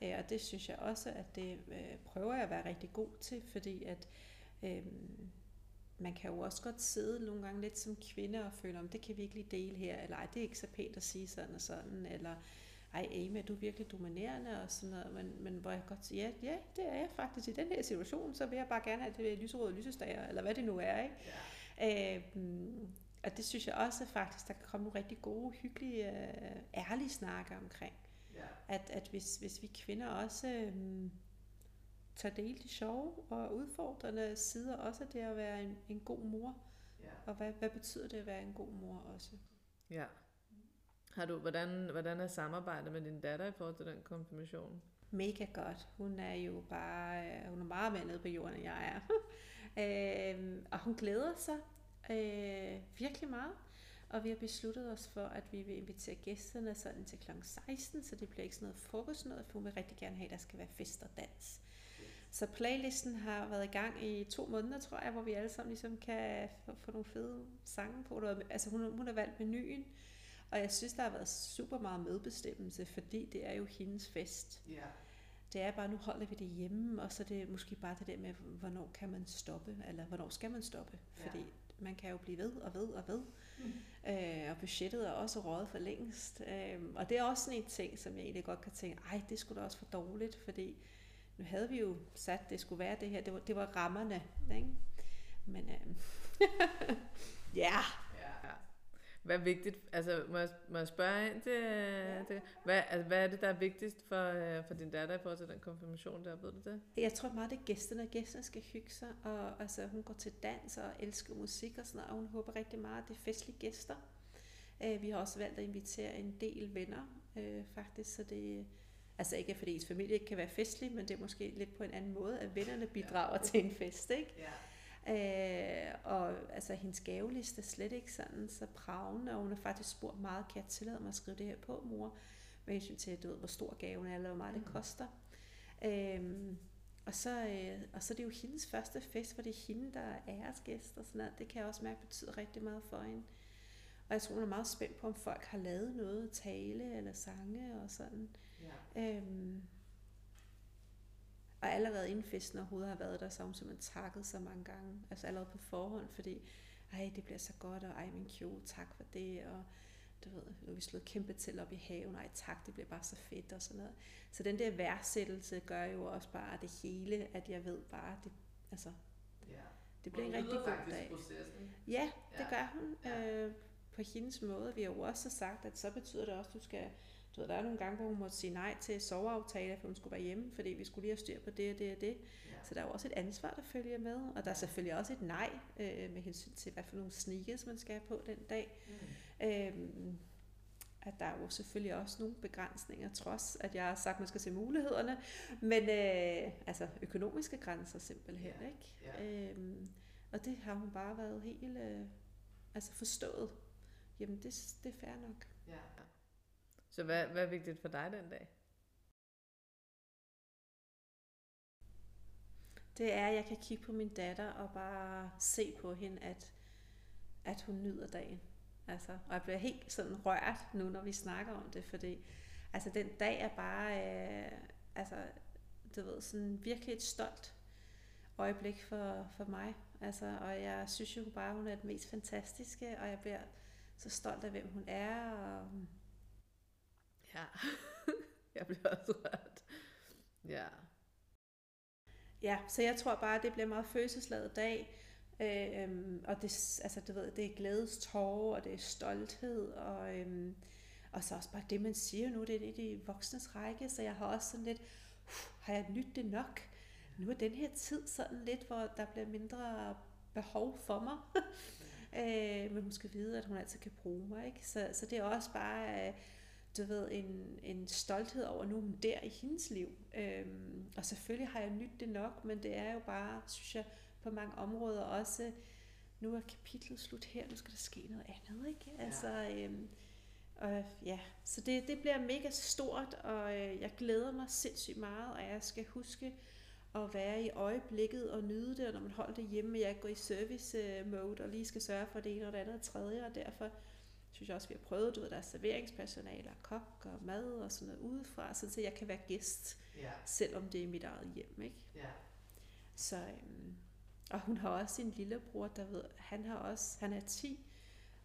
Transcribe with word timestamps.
Ja. 0.00 0.12
Øh, 0.12 0.24
og 0.24 0.30
det 0.30 0.40
synes 0.40 0.68
jeg 0.68 0.78
også, 0.78 1.10
at 1.10 1.36
det 1.36 1.58
øh, 1.68 1.96
prøver 2.04 2.34
jeg 2.34 2.42
at 2.42 2.50
være 2.50 2.68
rigtig 2.68 2.90
god 2.92 3.08
til, 3.20 3.42
fordi 3.52 3.84
at 3.84 4.08
øh, 4.62 4.82
man 5.98 6.14
kan 6.14 6.30
jo 6.30 6.38
også 6.38 6.62
godt 6.62 6.82
sidde 6.82 7.26
nogle 7.26 7.42
gange 7.42 7.60
lidt 7.60 7.78
som 7.78 7.96
kvinde 7.96 8.44
og 8.44 8.52
føle, 8.52 8.78
om 8.78 8.88
det 8.88 9.00
kan 9.00 9.16
vi 9.16 9.22
ikke 9.22 9.34
lige 9.34 9.48
dele 9.50 9.76
her, 9.76 10.02
eller 10.02 10.16
ej, 10.16 10.26
det 10.34 10.40
er 10.40 10.44
ikke 10.44 10.58
så 10.58 10.66
pænt 10.66 10.96
at 10.96 11.02
sige 11.02 11.28
sådan 11.28 11.54
og 11.54 11.60
sådan, 11.60 12.06
eller 12.10 12.34
ej 12.94 13.06
Amy, 13.12 13.42
du 13.48 13.52
er 13.52 13.58
virkelig 13.58 13.90
dominerende 13.90 14.62
og 14.62 14.70
sådan 14.70 14.90
noget, 14.90 15.12
men, 15.14 15.44
men 15.44 15.54
hvor 15.54 15.70
jeg 15.70 15.82
godt 15.86 16.06
siger, 16.06 16.28
ja, 16.28 16.32
ja, 16.42 16.56
det 16.76 16.88
er 16.88 16.94
jeg 16.94 17.08
faktisk 17.16 17.48
i 17.48 17.52
den 17.52 17.68
her 17.68 17.82
situation, 17.82 18.34
så 18.34 18.46
vil 18.46 18.56
jeg 18.56 18.66
bare 18.68 18.80
gerne 18.84 19.02
have 19.02 19.14
det 19.16 19.38
lyserøde 19.38 19.74
lysestager, 19.74 20.28
eller 20.28 20.42
hvad 20.42 20.54
det 20.54 20.64
nu 20.64 20.78
er, 20.78 21.02
ikke? 21.02 21.14
Ja. 21.78 22.16
Øh, 22.16 22.22
og 23.24 23.36
det 23.36 23.44
synes 23.44 23.66
jeg 23.66 23.74
også 23.74 24.06
faktisk, 24.06 24.48
der 24.48 24.54
kan 24.54 24.66
komme 24.66 24.84
nogle 24.84 24.98
rigtig 24.98 25.22
gode, 25.22 25.52
hyggelige, 25.52 26.10
øh, 26.10 26.56
ærlige 26.74 27.10
snakker 27.10 27.56
omkring. 27.56 27.92
Ja. 28.34 28.74
At, 28.74 28.90
at 28.90 29.08
hvis, 29.08 29.36
hvis 29.36 29.62
vi 29.62 29.66
kvinder 29.66 30.08
også 30.08 30.48
øh, 30.48 30.72
tager 32.18 32.34
del 32.34 32.62
de 32.62 32.68
sjove 32.68 33.14
og 33.30 33.54
udfordrende 33.54 34.36
sider, 34.36 34.76
også 34.76 35.04
det 35.12 35.20
at 35.20 35.36
være 35.36 35.64
en, 35.64 35.78
en 35.88 36.00
god 36.00 36.18
mor. 36.18 36.54
Ja. 37.02 37.08
Og 37.26 37.34
hvad, 37.34 37.52
hvad 37.52 37.70
betyder 37.70 38.08
det 38.08 38.16
at 38.16 38.26
være 38.26 38.42
en 38.42 38.52
god 38.52 38.72
mor 38.72 39.02
også? 39.14 39.30
Ja. 39.90 40.04
Har 41.12 41.26
du, 41.26 41.38
hvordan, 41.38 41.90
hvordan 41.90 42.20
er 42.20 42.26
samarbejdet 42.26 42.92
med 42.92 43.00
din 43.00 43.20
datter 43.20 43.46
i 43.46 43.52
forhold 43.52 43.76
til 43.76 43.86
den 43.86 44.02
konfirmation? 44.02 44.82
Mega 45.10 45.44
godt. 45.44 45.88
Hun 45.96 46.20
er 46.20 46.34
jo 46.34 46.64
bare, 46.68 47.48
hun 47.48 47.60
er 47.60 47.64
meget 47.64 47.92
mere 47.92 48.04
nede 48.04 48.18
på 48.18 48.28
jorden, 48.28 48.54
end 48.54 48.64
jeg 48.64 48.94
er. 48.94 49.00
øh, 49.82 50.62
og 50.70 50.78
hun 50.78 50.94
glæder 50.94 51.32
sig 51.36 51.58
øh, 52.10 52.80
virkelig 52.98 53.30
meget. 53.30 53.52
Og 54.10 54.24
vi 54.24 54.28
har 54.28 54.36
besluttet 54.36 54.92
os 54.92 55.08
for, 55.08 55.24
at 55.24 55.44
vi 55.52 55.62
vil 55.62 55.76
invitere 55.76 56.14
gæsterne 56.14 56.74
sådan 56.74 57.04
til 57.04 57.18
kl. 57.18 57.30
16, 57.42 58.02
så 58.02 58.16
det 58.16 58.28
bliver 58.28 58.42
ikke 58.42 58.54
sådan 58.54 58.66
noget 58.66 58.80
frokost 58.80 59.26
noget, 59.26 59.46
for 59.46 59.52
hun 59.52 59.64
vil 59.64 59.72
rigtig 59.72 59.96
gerne 59.96 60.16
have, 60.16 60.24
at 60.24 60.30
der 60.30 60.36
skal 60.36 60.58
være 60.58 60.68
fest 60.68 61.02
og 61.02 61.08
dans. 61.16 61.60
Så 62.30 62.46
playlisten 62.46 63.14
har 63.16 63.48
været 63.48 63.64
i 63.64 63.68
gang 63.68 64.04
i 64.04 64.24
to 64.24 64.46
måneder, 64.46 64.80
tror 64.80 65.00
jeg, 65.00 65.12
hvor 65.12 65.22
vi 65.22 65.32
alle 65.32 65.48
sammen 65.48 65.70
ligesom 65.70 65.96
kan 65.96 66.48
få, 66.80 66.92
nogle 66.92 67.04
fede 67.04 67.46
sange 67.64 68.04
på. 68.04 68.26
Altså 68.50 68.70
hun, 68.70 68.96
hun 68.96 69.06
har 69.06 69.14
valgt 69.14 69.40
menuen, 69.40 69.84
og 70.50 70.58
jeg 70.58 70.72
synes, 70.72 70.92
der 70.92 71.02
har 71.02 71.10
været 71.10 71.28
super 71.28 71.78
meget 71.78 72.00
medbestemmelse, 72.00 72.86
fordi 72.86 73.24
det 73.32 73.46
er 73.46 73.52
jo 73.52 73.64
hendes 73.64 74.08
fest. 74.08 74.62
Ja. 74.68 74.84
Det 75.52 75.60
er 75.60 75.70
bare, 75.70 75.88
nu 75.88 75.96
holder 75.96 76.26
vi 76.26 76.34
det 76.34 76.48
hjemme, 76.48 77.02
og 77.02 77.12
så 77.12 77.22
er 77.22 77.26
det 77.26 77.48
måske 77.48 77.74
bare 77.74 77.96
det 77.98 78.06
der 78.06 78.16
med, 78.18 78.34
hvornår 78.34 78.90
kan 78.94 79.10
man 79.10 79.26
stoppe, 79.26 79.76
eller 79.88 80.04
hvornår 80.04 80.28
skal 80.28 80.50
man 80.50 80.62
stoppe. 80.62 80.98
Fordi 81.14 81.44
man 81.78 81.94
kan 81.94 82.10
jo 82.10 82.16
blive 82.16 82.38
ved 82.38 82.52
og 82.52 82.74
ved 82.74 82.88
og 82.88 83.08
ved. 83.08 83.22
Mm. 83.58 83.72
Øh, 84.10 84.50
og 84.50 84.56
budgettet 84.60 85.08
er 85.08 85.10
også 85.10 85.40
rådet 85.40 85.68
for 85.68 85.78
længst. 85.78 86.42
Øh, 86.46 86.82
og 86.94 87.08
det 87.08 87.18
er 87.18 87.22
også 87.22 87.44
sådan 87.44 87.58
en 87.58 87.66
ting, 87.66 87.98
som 87.98 88.14
jeg 88.16 88.22
egentlig 88.22 88.44
godt 88.44 88.60
kan 88.60 88.72
tænke, 88.72 89.02
ej, 89.12 89.22
det 89.28 89.38
skulle 89.38 89.60
da 89.60 89.64
også 89.64 89.78
for 89.78 89.84
dårligt, 89.84 90.36
fordi 90.44 90.76
nu 91.38 91.44
havde 91.44 91.68
vi 91.68 91.80
jo 91.80 91.96
sat, 92.14 92.40
det 92.50 92.60
skulle 92.60 92.78
være 92.78 92.96
det 93.00 93.10
her, 93.10 93.20
det 93.20 93.32
var, 93.32 93.38
det 93.38 93.56
var 93.56 93.66
rammerne, 93.66 94.22
ikke? 94.56 94.68
Men 95.46 95.68
øh, 95.68 95.94
ja. 97.54 97.76
ja. 98.18 98.50
Hvad 99.22 99.38
er 99.38 99.44
vigtigt, 99.44 99.78
altså 99.92 100.24
må 100.28 100.38
jeg, 100.38 100.48
må 100.68 100.78
jeg 100.78 100.88
spørge 100.88 101.30
ind 101.30 101.42
til, 101.42 101.52
ja. 101.52 102.22
det, 102.22 102.42
hvad, 102.64 102.82
altså, 102.90 103.08
hvad 103.08 103.24
er 103.24 103.26
det, 103.26 103.40
der 103.40 103.48
er 103.48 103.58
vigtigst 103.58 104.08
for, 104.08 104.24
øh, 104.24 104.64
for 104.64 104.74
din 104.74 104.90
datter 104.90 105.14
i 105.14 105.18
forhold 105.18 105.38
til 105.38 105.48
den 105.48 105.60
konfirmation 105.60 106.24
der, 106.24 106.36
ved 106.36 106.52
du 106.52 106.70
det? 106.70 106.80
Jeg 106.96 107.12
tror 107.12 107.32
meget, 107.32 107.50
det 107.50 107.58
er 107.58 107.64
gæsterne, 107.64 108.06
gæsterne 108.06 108.42
skal 108.42 108.62
hygge 108.62 108.90
sig, 108.90 109.08
og 109.24 109.60
altså, 109.60 109.86
hun 109.86 110.02
går 110.02 110.14
til 110.14 110.32
dans 110.42 110.78
og 110.78 110.90
elsker 111.00 111.34
musik 111.34 111.78
og 111.78 111.86
sådan 111.86 111.98
noget, 111.98 112.10
og 112.10 112.16
hun 112.16 112.26
håber 112.26 112.56
rigtig 112.56 112.78
meget, 112.78 113.02
at 113.02 113.08
det 113.08 113.16
er 113.16 113.20
festlige 113.20 113.58
gæster. 113.58 113.96
Øh, 114.84 115.02
vi 115.02 115.10
har 115.10 115.18
også 115.18 115.38
valgt 115.38 115.58
at 115.58 115.64
invitere 115.64 116.14
en 116.14 116.36
del 116.40 116.74
venner, 116.74 117.06
øh, 117.36 117.64
faktisk, 117.74 118.14
så 118.14 118.22
det 118.22 118.66
Altså 119.18 119.36
ikke 119.36 119.54
fordi 119.54 119.74
ens 119.74 119.86
familie 119.86 120.14
ikke 120.14 120.26
kan 120.26 120.36
være 120.36 120.48
festlig, 120.48 120.92
men 120.92 121.08
det 121.08 121.14
er 121.14 121.20
måske 121.20 121.54
lidt 121.56 121.76
på 121.76 121.82
en 121.82 121.90
anden 121.90 122.12
måde, 122.12 122.38
at 122.38 122.56
vennerne 122.56 122.86
bidrager 122.86 123.32
ja. 123.32 123.42
til 123.42 123.64
en 123.64 123.74
fest, 123.74 124.10
ikke? 124.10 124.34
Ja. 124.38 124.52
Øh, 125.08 125.94
og 126.04 126.34
altså 126.52 126.74
hendes 126.74 127.00
gaveliste 127.00 127.58
er 127.60 127.64
slet 127.64 127.92
ikke 127.92 128.12
sådan 128.12 128.48
så 128.48 128.66
pravende, 128.66 129.32
og 129.32 129.42
hun 129.42 129.52
har 129.52 129.58
faktisk 129.62 129.90
spurgt 129.90 130.20
meget, 130.20 130.44
kan 130.52 130.62
jeg 130.62 130.68
tillade 130.68 131.00
mig 131.00 131.08
at 131.08 131.14
skrive 131.14 131.36
det 131.36 131.46
her 131.46 131.56
på, 131.56 131.82
mor? 131.86 132.16
Med 132.66 132.74
hensyn 132.74 132.96
til, 132.96 133.22
du 133.22 133.28
ved, 133.28 133.36
hvor 133.36 133.48
stor 133.48 133.74
gaven 133.74 134.06
er, 134.06 134.14
eller 134.14 134.28
hvor 134.28 134.36
meget 134.36 134.54
mm. 134.54 134.62
det 134.62 134.72
koster. 134.72 135.06
Øhm, 135.84 136.58
og 137.06 137.14
så, 137.14 137.46
øh, 137.46 137.80
og 137.92 138.02
så 138.02 138.14
er 138.14 138.16
det 138.16 138.24
jo 138.24 138.28
hendes 138.28 138.66
første 138.66 139.00
fest, 139.00 139.34
hvor 139.34 139.42
det 139.42 139.50
er 139.50 139.66
hende, 139.66 139.92
der 139.92 140.00
er 140.00 140.18
æresgæst 140.28 140.98
og 140.98 141.06
sådan 141.06 141.18
noget. 141.18 141.38
Det 141.38 141.48
kan 141.48 141.60
jeg 141.60 141.68
også 141.68 141.84
mærke 141.84 142.00
betyder 142.00 142.38
rigtig 142.38 142.62
meget 142.62 142.82
for 142.82 143.02
hende. 143.02 143.22
Og 144.08 144.14
jeg 144.14 144.22
tror, 144.22 144.34
hun 144.34 144.42
er 144.42 144.48
meget 144.48 144.66
spændt 144.66 144.96
på, 144.96 145.06
om 145.06 145.14
folk 145.14 145.44
har 145.44 145.58
lavet 145.58 145.96
noget, 145.96 146.30
tale 146.32 146.96
eller 146.96 147.12
sange 147.12 147.82
og 147.82 147.90
sådan. 147.90 148.28
Ja. 148.62 149.02
Øhm, 149.02 149.62
og 151.60 151.72
allerede 151.72 152.10
inden 152.10 152.24
festen 152.24 152.58
overhovedet 152.58 152.88
har 152.88 152.96
været 152.96 153.20
der, 153.20 153.28
så 153.28 153.38
har 153.38 153.44
hun 153.44 153.54
simpelthen 153.54 153.92
takket 153.92 154.26
så 154.26 154.38
mange 154.38 154.64
gange. 154.64 155.02
Altså 155.10 155.26
allerede 155.26 155.48
på 155.52 155.58
forhånd, 155.58 156.08
fordi 156.08 156.48
ej, 156.92 157.12
det 157.16 157.24
bliver 157.24 157.38
så 157.38 157.52
godt, 157.58 157.84
og 157.84 157.90
ej, 157.90 158.10
min 158.10 158.28
kjole, 158.28 158.60
tak 158.64 158.94
for 158.94 159.02
det, 159.12 159.46
og 159.46 159.64
du 160.24 160.30
ved, 160.30 160.42
nu 160.62 160.74
vi 160.74 160.80
slået 160.80 161.04
kæmpe 161.04 161.32
til 161.32 161.60
op 161.60 161.72
i 161.72 161.76
haven, 161.76 162.14
ej 162.14 162.28
tak, 162.34 162.66
det 162.66 162.74
bliver 162.74 162.86
bare 162.86 163.02
så 163.02 163.16
fedt 163.16 163.52
og 163.52 163.62
sådan 163.62 163.76
noget. 163.76 163.94
Så 164.30 164.42
den 164.42 164.58
der 164.58 164.70
værdsættelse 164.70 165.60
gør 165.60 165.84
jo 165.84 166.04
også 166.04 166.28
bare 166.32 166.58
det 166.60 166.70
hele, 166.82 167.28
at 167.36 167.48
jeg 167.48 167.64
ved 167.64 167.82
bare, 167.82 168.18
det, 168.24 168.32
altså, 168.70 168.92
ja. 169.48 169.62
det 170.04 170.12
bliver 170.12 170.26
en 170.26 170.34
rigtig 170.34 170.58
god 170.58 170.90
dag. 170.90 171.10
Processen. 171.10 171.74
Ja, 171.86 172.12
det 172.32 172.38
ja. 172.38 172.50
gør 172.50 172.72
hun. 172.74 172.96
Ja. 173.04 173.44
Øh, 173.46 173.54
på 173.98 174.02
hendes 174.14 174.42
måde. 174.42 174.74
Vi 174.74 174.82
har 174.82 174.90
jo 174.90 175.00
også 175.00 175.30
sagt, 175.30 175.64
at 175.64 175.78
så 175.78 175.90
betyder 175.90 176.24
det 176.24 176.34
også, 176.34 176.48
at 176.48 176.54
du 176.54 176.60
skal 176.60 176.90
du 177.36 177.40
ved, 177.40 177.48
der 177.48 177.54
er 177.54 177.62
nogle 177.62 177.78
gange, 177.78 177.96
hvor 177.96 178.06
hun 178.06 178.18
måtte 178.18 178.36
sige 178.36 178.52
nej 178.52 178.76
til 178.80 179.00
soveaftale, 179.00 179.76
for 179.76 179.88
hun 179.88 179.96
skulle 179.96 180.12
være 180.12 180.20
hjemme, 180.20 180.50
fordi 180.54 180.70
vi 180.70 180.84
skulle 180.84 181.02
lige 181.02 181.10
have 181.10 181.18
styr 181.18 181.40
på 181.40 181.50
det 181.50 181.72
og 181.72 181.78
det 181.78 181.94
og 181.94 182.00
det. 182.00 182.16
Ja. 182.50 182.64
Så 182.64 182.74
der 182.74 182.80
er 182.80 182.84
jo 182.84 182.90
også 182.90 183.08
et 183.08 183.12
ansvar, 183.12 183.50
der 183.56 183.62
følger 183.62 183.98
med, 183.98 184.16
og 184.36 184.44
der 184.44 184.50
er 184.50 184.54
selvfølgelig 184.54 184.96
også 184.96 185.12
et 185.12 185.22
nej 185.22 185.50
øh, 185.80 186.12
med 186.12 186.22
hensyn 186.22 186.52
til, 186.52 186.72
hvad 186.72 186.82
for 186.82 186.96
nogle 186.96 187.10
sneakers 187.10 187.66
man 187.66 187.78
skal 187.78 187.94
have 187.94 188.06
på 188.08 188.22
den 188.26 188.38
dag. 188.50 188.78
Mm. 189.40 189.46
Øhm, 189.46 190.18
at 191.02 191.14
der 191.18 191.24
er 191.24 191.40
jo 191.42 191.48
selvfølgelig 191.48 191.94
også 191.94 192.16
nogle 192.22 192.34
begrænsninger, 192.34 193.12
trods 193.14 193.56
at 193.60 193.74
jeg 193.74 193.86
har 193.86 193.94
sagt, 193.94 194.14
at 194.14 194.20
man 194.20 194.28
skal 194.28 194.40
se 194.40 194.50
mulighederne, 194.50 195.18
men 195.60 195.82
øh, 195.82 196.52
altså 196.66 196.88
økonomiske 197.02 197.56
grænser 197.56 197.98
simpelthen, 197.98 198.52
ja. 198.60 198.66
ikke? 198.66 198.92
Ja. 199.04 199.50
Øhm, 199.50 199.88
og 200.32 200.44
det 200.44 200.58
har 200.62 200.74
hun 200.74 200.90
bare 200.90 201.18
været 201.18 201.42
helt 201.42 201.78
øh, 201.78 202.00
altså 202.74 202.92
forstået. 202.92 203.50
Jamen, 204.20 204.42
det, 204.42 204.76
det 204.82 204.94
er 204.94 204.98
fair 205.00 205.16
nok. 205.16 205.46
Ja. 205.68 205.78
Så 206.90 207.04
hvad, 207.04 207.26
hvad 207.26 207.42
er 207.42 207.50
vigtigt 207.50 207.80
for 207.80 207.88
dig 207.88 208.12
den 208.12 208.30
dag? 208.30 208.48
Det 212.98 213.12
er, 213.12 213.26
at 213.26 213.34
jeg 213.34 213.44
kan 213.44 213.56
kigge 213.62 213.84
på 213.84 213.92
min 213.92 214.14
datter 214.14 214.52
og 214.52 214.70
bare 214.74 215.30
se 215.40 215.74
på 215.80 215.94
hende, 215.94 216.22
at, 216.22 216.52
at 217.44 217.62
hun 217.62 217.82
nyder 217.82 218.06
dagen. 218.06 218.40
Altså, 218.86 219.12
og 219.12 219.34
jeg 219.34 219.42
bliver 219.42 219.58
helt 219.58 219.92
sådan 219.92 220.26
rørt 220.26 220.74
nu, 220.74 220.88
når 220.88 221.02
vi 221.02 221.12
snakker 221.12 221.52
om 221.52 221.70
det, 221.70 221.84
fordi 221.84 222.24
altså, 222.72 222.90
den 222.94 223.08
dag 223.20 223.40
er 223.40 223.48
bare, 223.48 223.92
øh, 224.44 224.52
altså, 224.94 225.16
du 225.96 226.02
ved, 226.02 226.20
sådan 226.20 226.64
virkelig 226.64 226.94
et 226.94 227.02
stolt 227.02 227.54
øjeblik 228.38 228.82
for, 228.82 229.28
for 229.36 229.44
mig. 229.44 229.74
Altså, 230.00 230.38
og 230.40 230.62
jeg 230.62 230.88
synes 230.88 231.16
jo 231.16 231.24
bare, 231.34 231.54
hun 231.54 231.66
er 231.66 231.74
det 231.74 231.84
mest 231.84 232.10
fantastiske, 232.10 232.98
og 233.00 233.08
jeg 233.08 233.18
bliver 233.20 233.40
så 233.98 234.10
stolt 234.10 234.44
af, 234.44 234.50
hvem 234.50 234.68
hun 234.72 234.84
er, 234.86 235.30
og 235.30 235.70
Ja, 237.34 237.44
jeg 238.54 238.66
bliver 238.66 238.88
også 238.90 239.12
rørt. 239.24 239.62
Ja. 240.44 240.66
ja, 242.42 242.58
så 242.68 242.82
jeg 242.82 242.96
tror 242.96 243.14
bare, 243.14 243.36
at 243.36 243.42
det 243.42 243.52
bliver 243.52 243.66
meget 243.66 243.86
følelsesladet 243.86 244.56
dag. 244.56 244.94
Øhm, 245.40 246.24
og 246.28 246.42
det, 246.42 246.80
altså, 246.82 247.00
du 247.08 247.12
ved, 247.12 247.30
det 247.30 247.44
er 247.44 247.56
glædestårer, 247.56 248.56
og 248.56 248.64
det 248.64 248.74
er 248.74 248.78
stolthed, 248.78 249.72
og, 249.72 250.16
øhm, 250.16 250.56
og 251.12 251.24
så 251.24 251.34
også 251.34 251.52
bare 251.52 251.64
det, 251.70 251.80
man 251.80 251.94
siger 251.94 252.30
nu, 252.30 252.44
det 252.44 252.54
er 252.54 252.60
lidt 252.60 252.78
i 252.78 253.02
voksnes 253.06 253.56
række, 253.56 253.88
så 253.88 254.02
jeg 254.02 254.14
har 254.14 254.26
også 254.26 254.50
sådan 254.50 254.64
lidt, 254.64 254.80
uh, 254.80 255.32
har 255.60 255.72
jeg 255.72 255.86
lyttet 255.90 256.16
det 256.16 256.24
nok? 256.24 256.60
Nu 257.18 257.30
er 257.30 257.34
den 257.34 257.52
her 257.52 257.68
tid 257.74 258.06
sådan 258.06 258.44
lidt, 258.44 258.66
hvor 258.66 258.90
der 258.96 259.06
bliver 259.12 259.26
mindre 259.26 259.96
behov 260.34 260.78
for 260.86 261.00
mig. 261.00 261.16
øh, 262.18 262.72
men 262.72 262.82
hun 262.82 262.92
skal 262.92 263.12
vide, 263.12 263.38
at 263.38 263.44
hun 263.44 263.56
altid 263.56 263.78
kan 263.78 263.92
bruge 264.02 264.28
mig. 264.28 264.46
Ikke? 264.46 264.68
Så, 264.68 264.90
så 264.92 265.06
det 265.06 265.18
er 265.18 265.22
også 265.22 265.52
bare, 265.52 266.08
øh, 266.08 266.14
du 266.76 266.84
ved, 266.84 267.08
en, 267.10 267.58
en 267.62 267.88
stolthed 267.88 268.44
over, 268.44 268.64
nu 268.64 268.80
hun 268.80 268.98
der 269.02 269.20
i 269.22 269.28
hendes 269.28 269.70
liv. 269.70 269.88
Øhm, 270.16 270.84
og 270.96 271.04
selvfølgelig 271.04 271.48
har 271.48 271.60
jeg 271.60 271.70
nydt 271.70 272.00
det 272.00 272.08
nok, 272.08 272.44
men 272.44 272.62
det 272.62 272.76
er 272.76 272.92
jo 272.92 273.00
bare, 273.06 273.42
synes 273.46 273.74
jeg, 273.74 273.84
på 274.22 274.30
mange 274.30 274.54
områder 274.54 275.02
også, 275.02 275.52
nu 276.20 276.34
er 276.34 276.40
kapitlet 276.40 277.00
slut 277.00 277.24
her, 277.24 277.48
nu 277.48 277.56
skal 277.56 277.70
der 277.70 277.78
ske 277.78 278.06
noget 278.10 278.26
andet, 278.28 278.68
ikke? 278.68 278.92
Ja. 278.98 279.04
Altså, 279.04 279.48
øhm, 279.50 279.88
og 280.56 280.84
ja, 281.04 281.18
så 281.44 281.60
det, 281.60 281.86
det 281.86 281.98
bliver 282.00 282.20
mega 282.20 282.50
stort, 282.50 283.14
og 283.14 283.56
øh, 283.56 283.80
jeg 283.80 283.92
glæder 283.96 284.32
mig 284.32 284.46
sindssygt 284.48 284.96
meget, 284.96 285.32
og 285.32 285.42
jeg 285.42 285.58
skal 285.62 285.84
huske 285.84 286.32
at 287.04 287.14
være 287.14 287.42
i 287.42 287.50
øjeblikket 287.50 288.30
og 288.30 288.44
nyde 288.44 288.76
det, 288.76 288.86
og 288.86 288.92
når 288.92 289.00
man 289.00 289.10
holder 289.10 289.34
det 289.34 289.44
hjemme, 289.44 289.80
jeg 289.80 290.00
går 290.00 290.08
i 290.08 290.14
service 290.14 290.78
øh, 290.78 291.06
mode 291.06 291.42
og 291.42 291.48
lige 291.48 291.64
skal 291.64 291.80
sørge 291.80 292.06
for 292.06 292.20
det 292.20 292.36
ene 292.36 292.46
og 292.46 292.52
det 292.52 292.58
andet 292.58 292.74
og 292.74 292.82
tredje, 292.82 293.26
og 293.26 293.34
derfor 293.34 293.70
synes 294.32 294.48
jeg 294.48 294.54
også, 294.56 294.68
vi 294.68 294.74
har 294.74 294.88
prøvet, 294.88 295.16
du 295.16 295.20
ved, 295.20 295.30
der 295.30 295.36
er 295.36 295.42
serveringspersonale 295.42 296.50
og 296.50 296.56
kok 296.62 297.06
og 297.06 297.18
mad 297.22 297.44
og 297.44 297.72
sådan 297.72 297.88
noget 297.88 298.00
udefra, 298.00 298.54
så 298.54 298.80
jeg 298.80 298.94
kan 298.94 299.08
være 299.08 299.20
gæst, 299.28 299.78
ja. 299.96 300.10
selvom 300.24 300.68
det 300.68 300.84
er 300.84 300.88
mit 300.88 301.04
eget 301.04 301.32
hjem, 301.34 301.62
ikke? 301.62 301.86
Ja. 301.94 302.10
Så, 302.94 303.16
øhm, 303.16 303.76
og 304.30 304.40
hun 304.40 304.56
har 304.56 304.68
også 304.68 305.02
en 305.02 305.10
lillebror, 305.10 305.68
der 305.68 305.84
ved, 305.84 306.04
han 306.16 306.44
har 306.44 306.56
også, 306.56 306.96
han 307.00 307.12
er 307.12 307.20
10, 307.20 307.66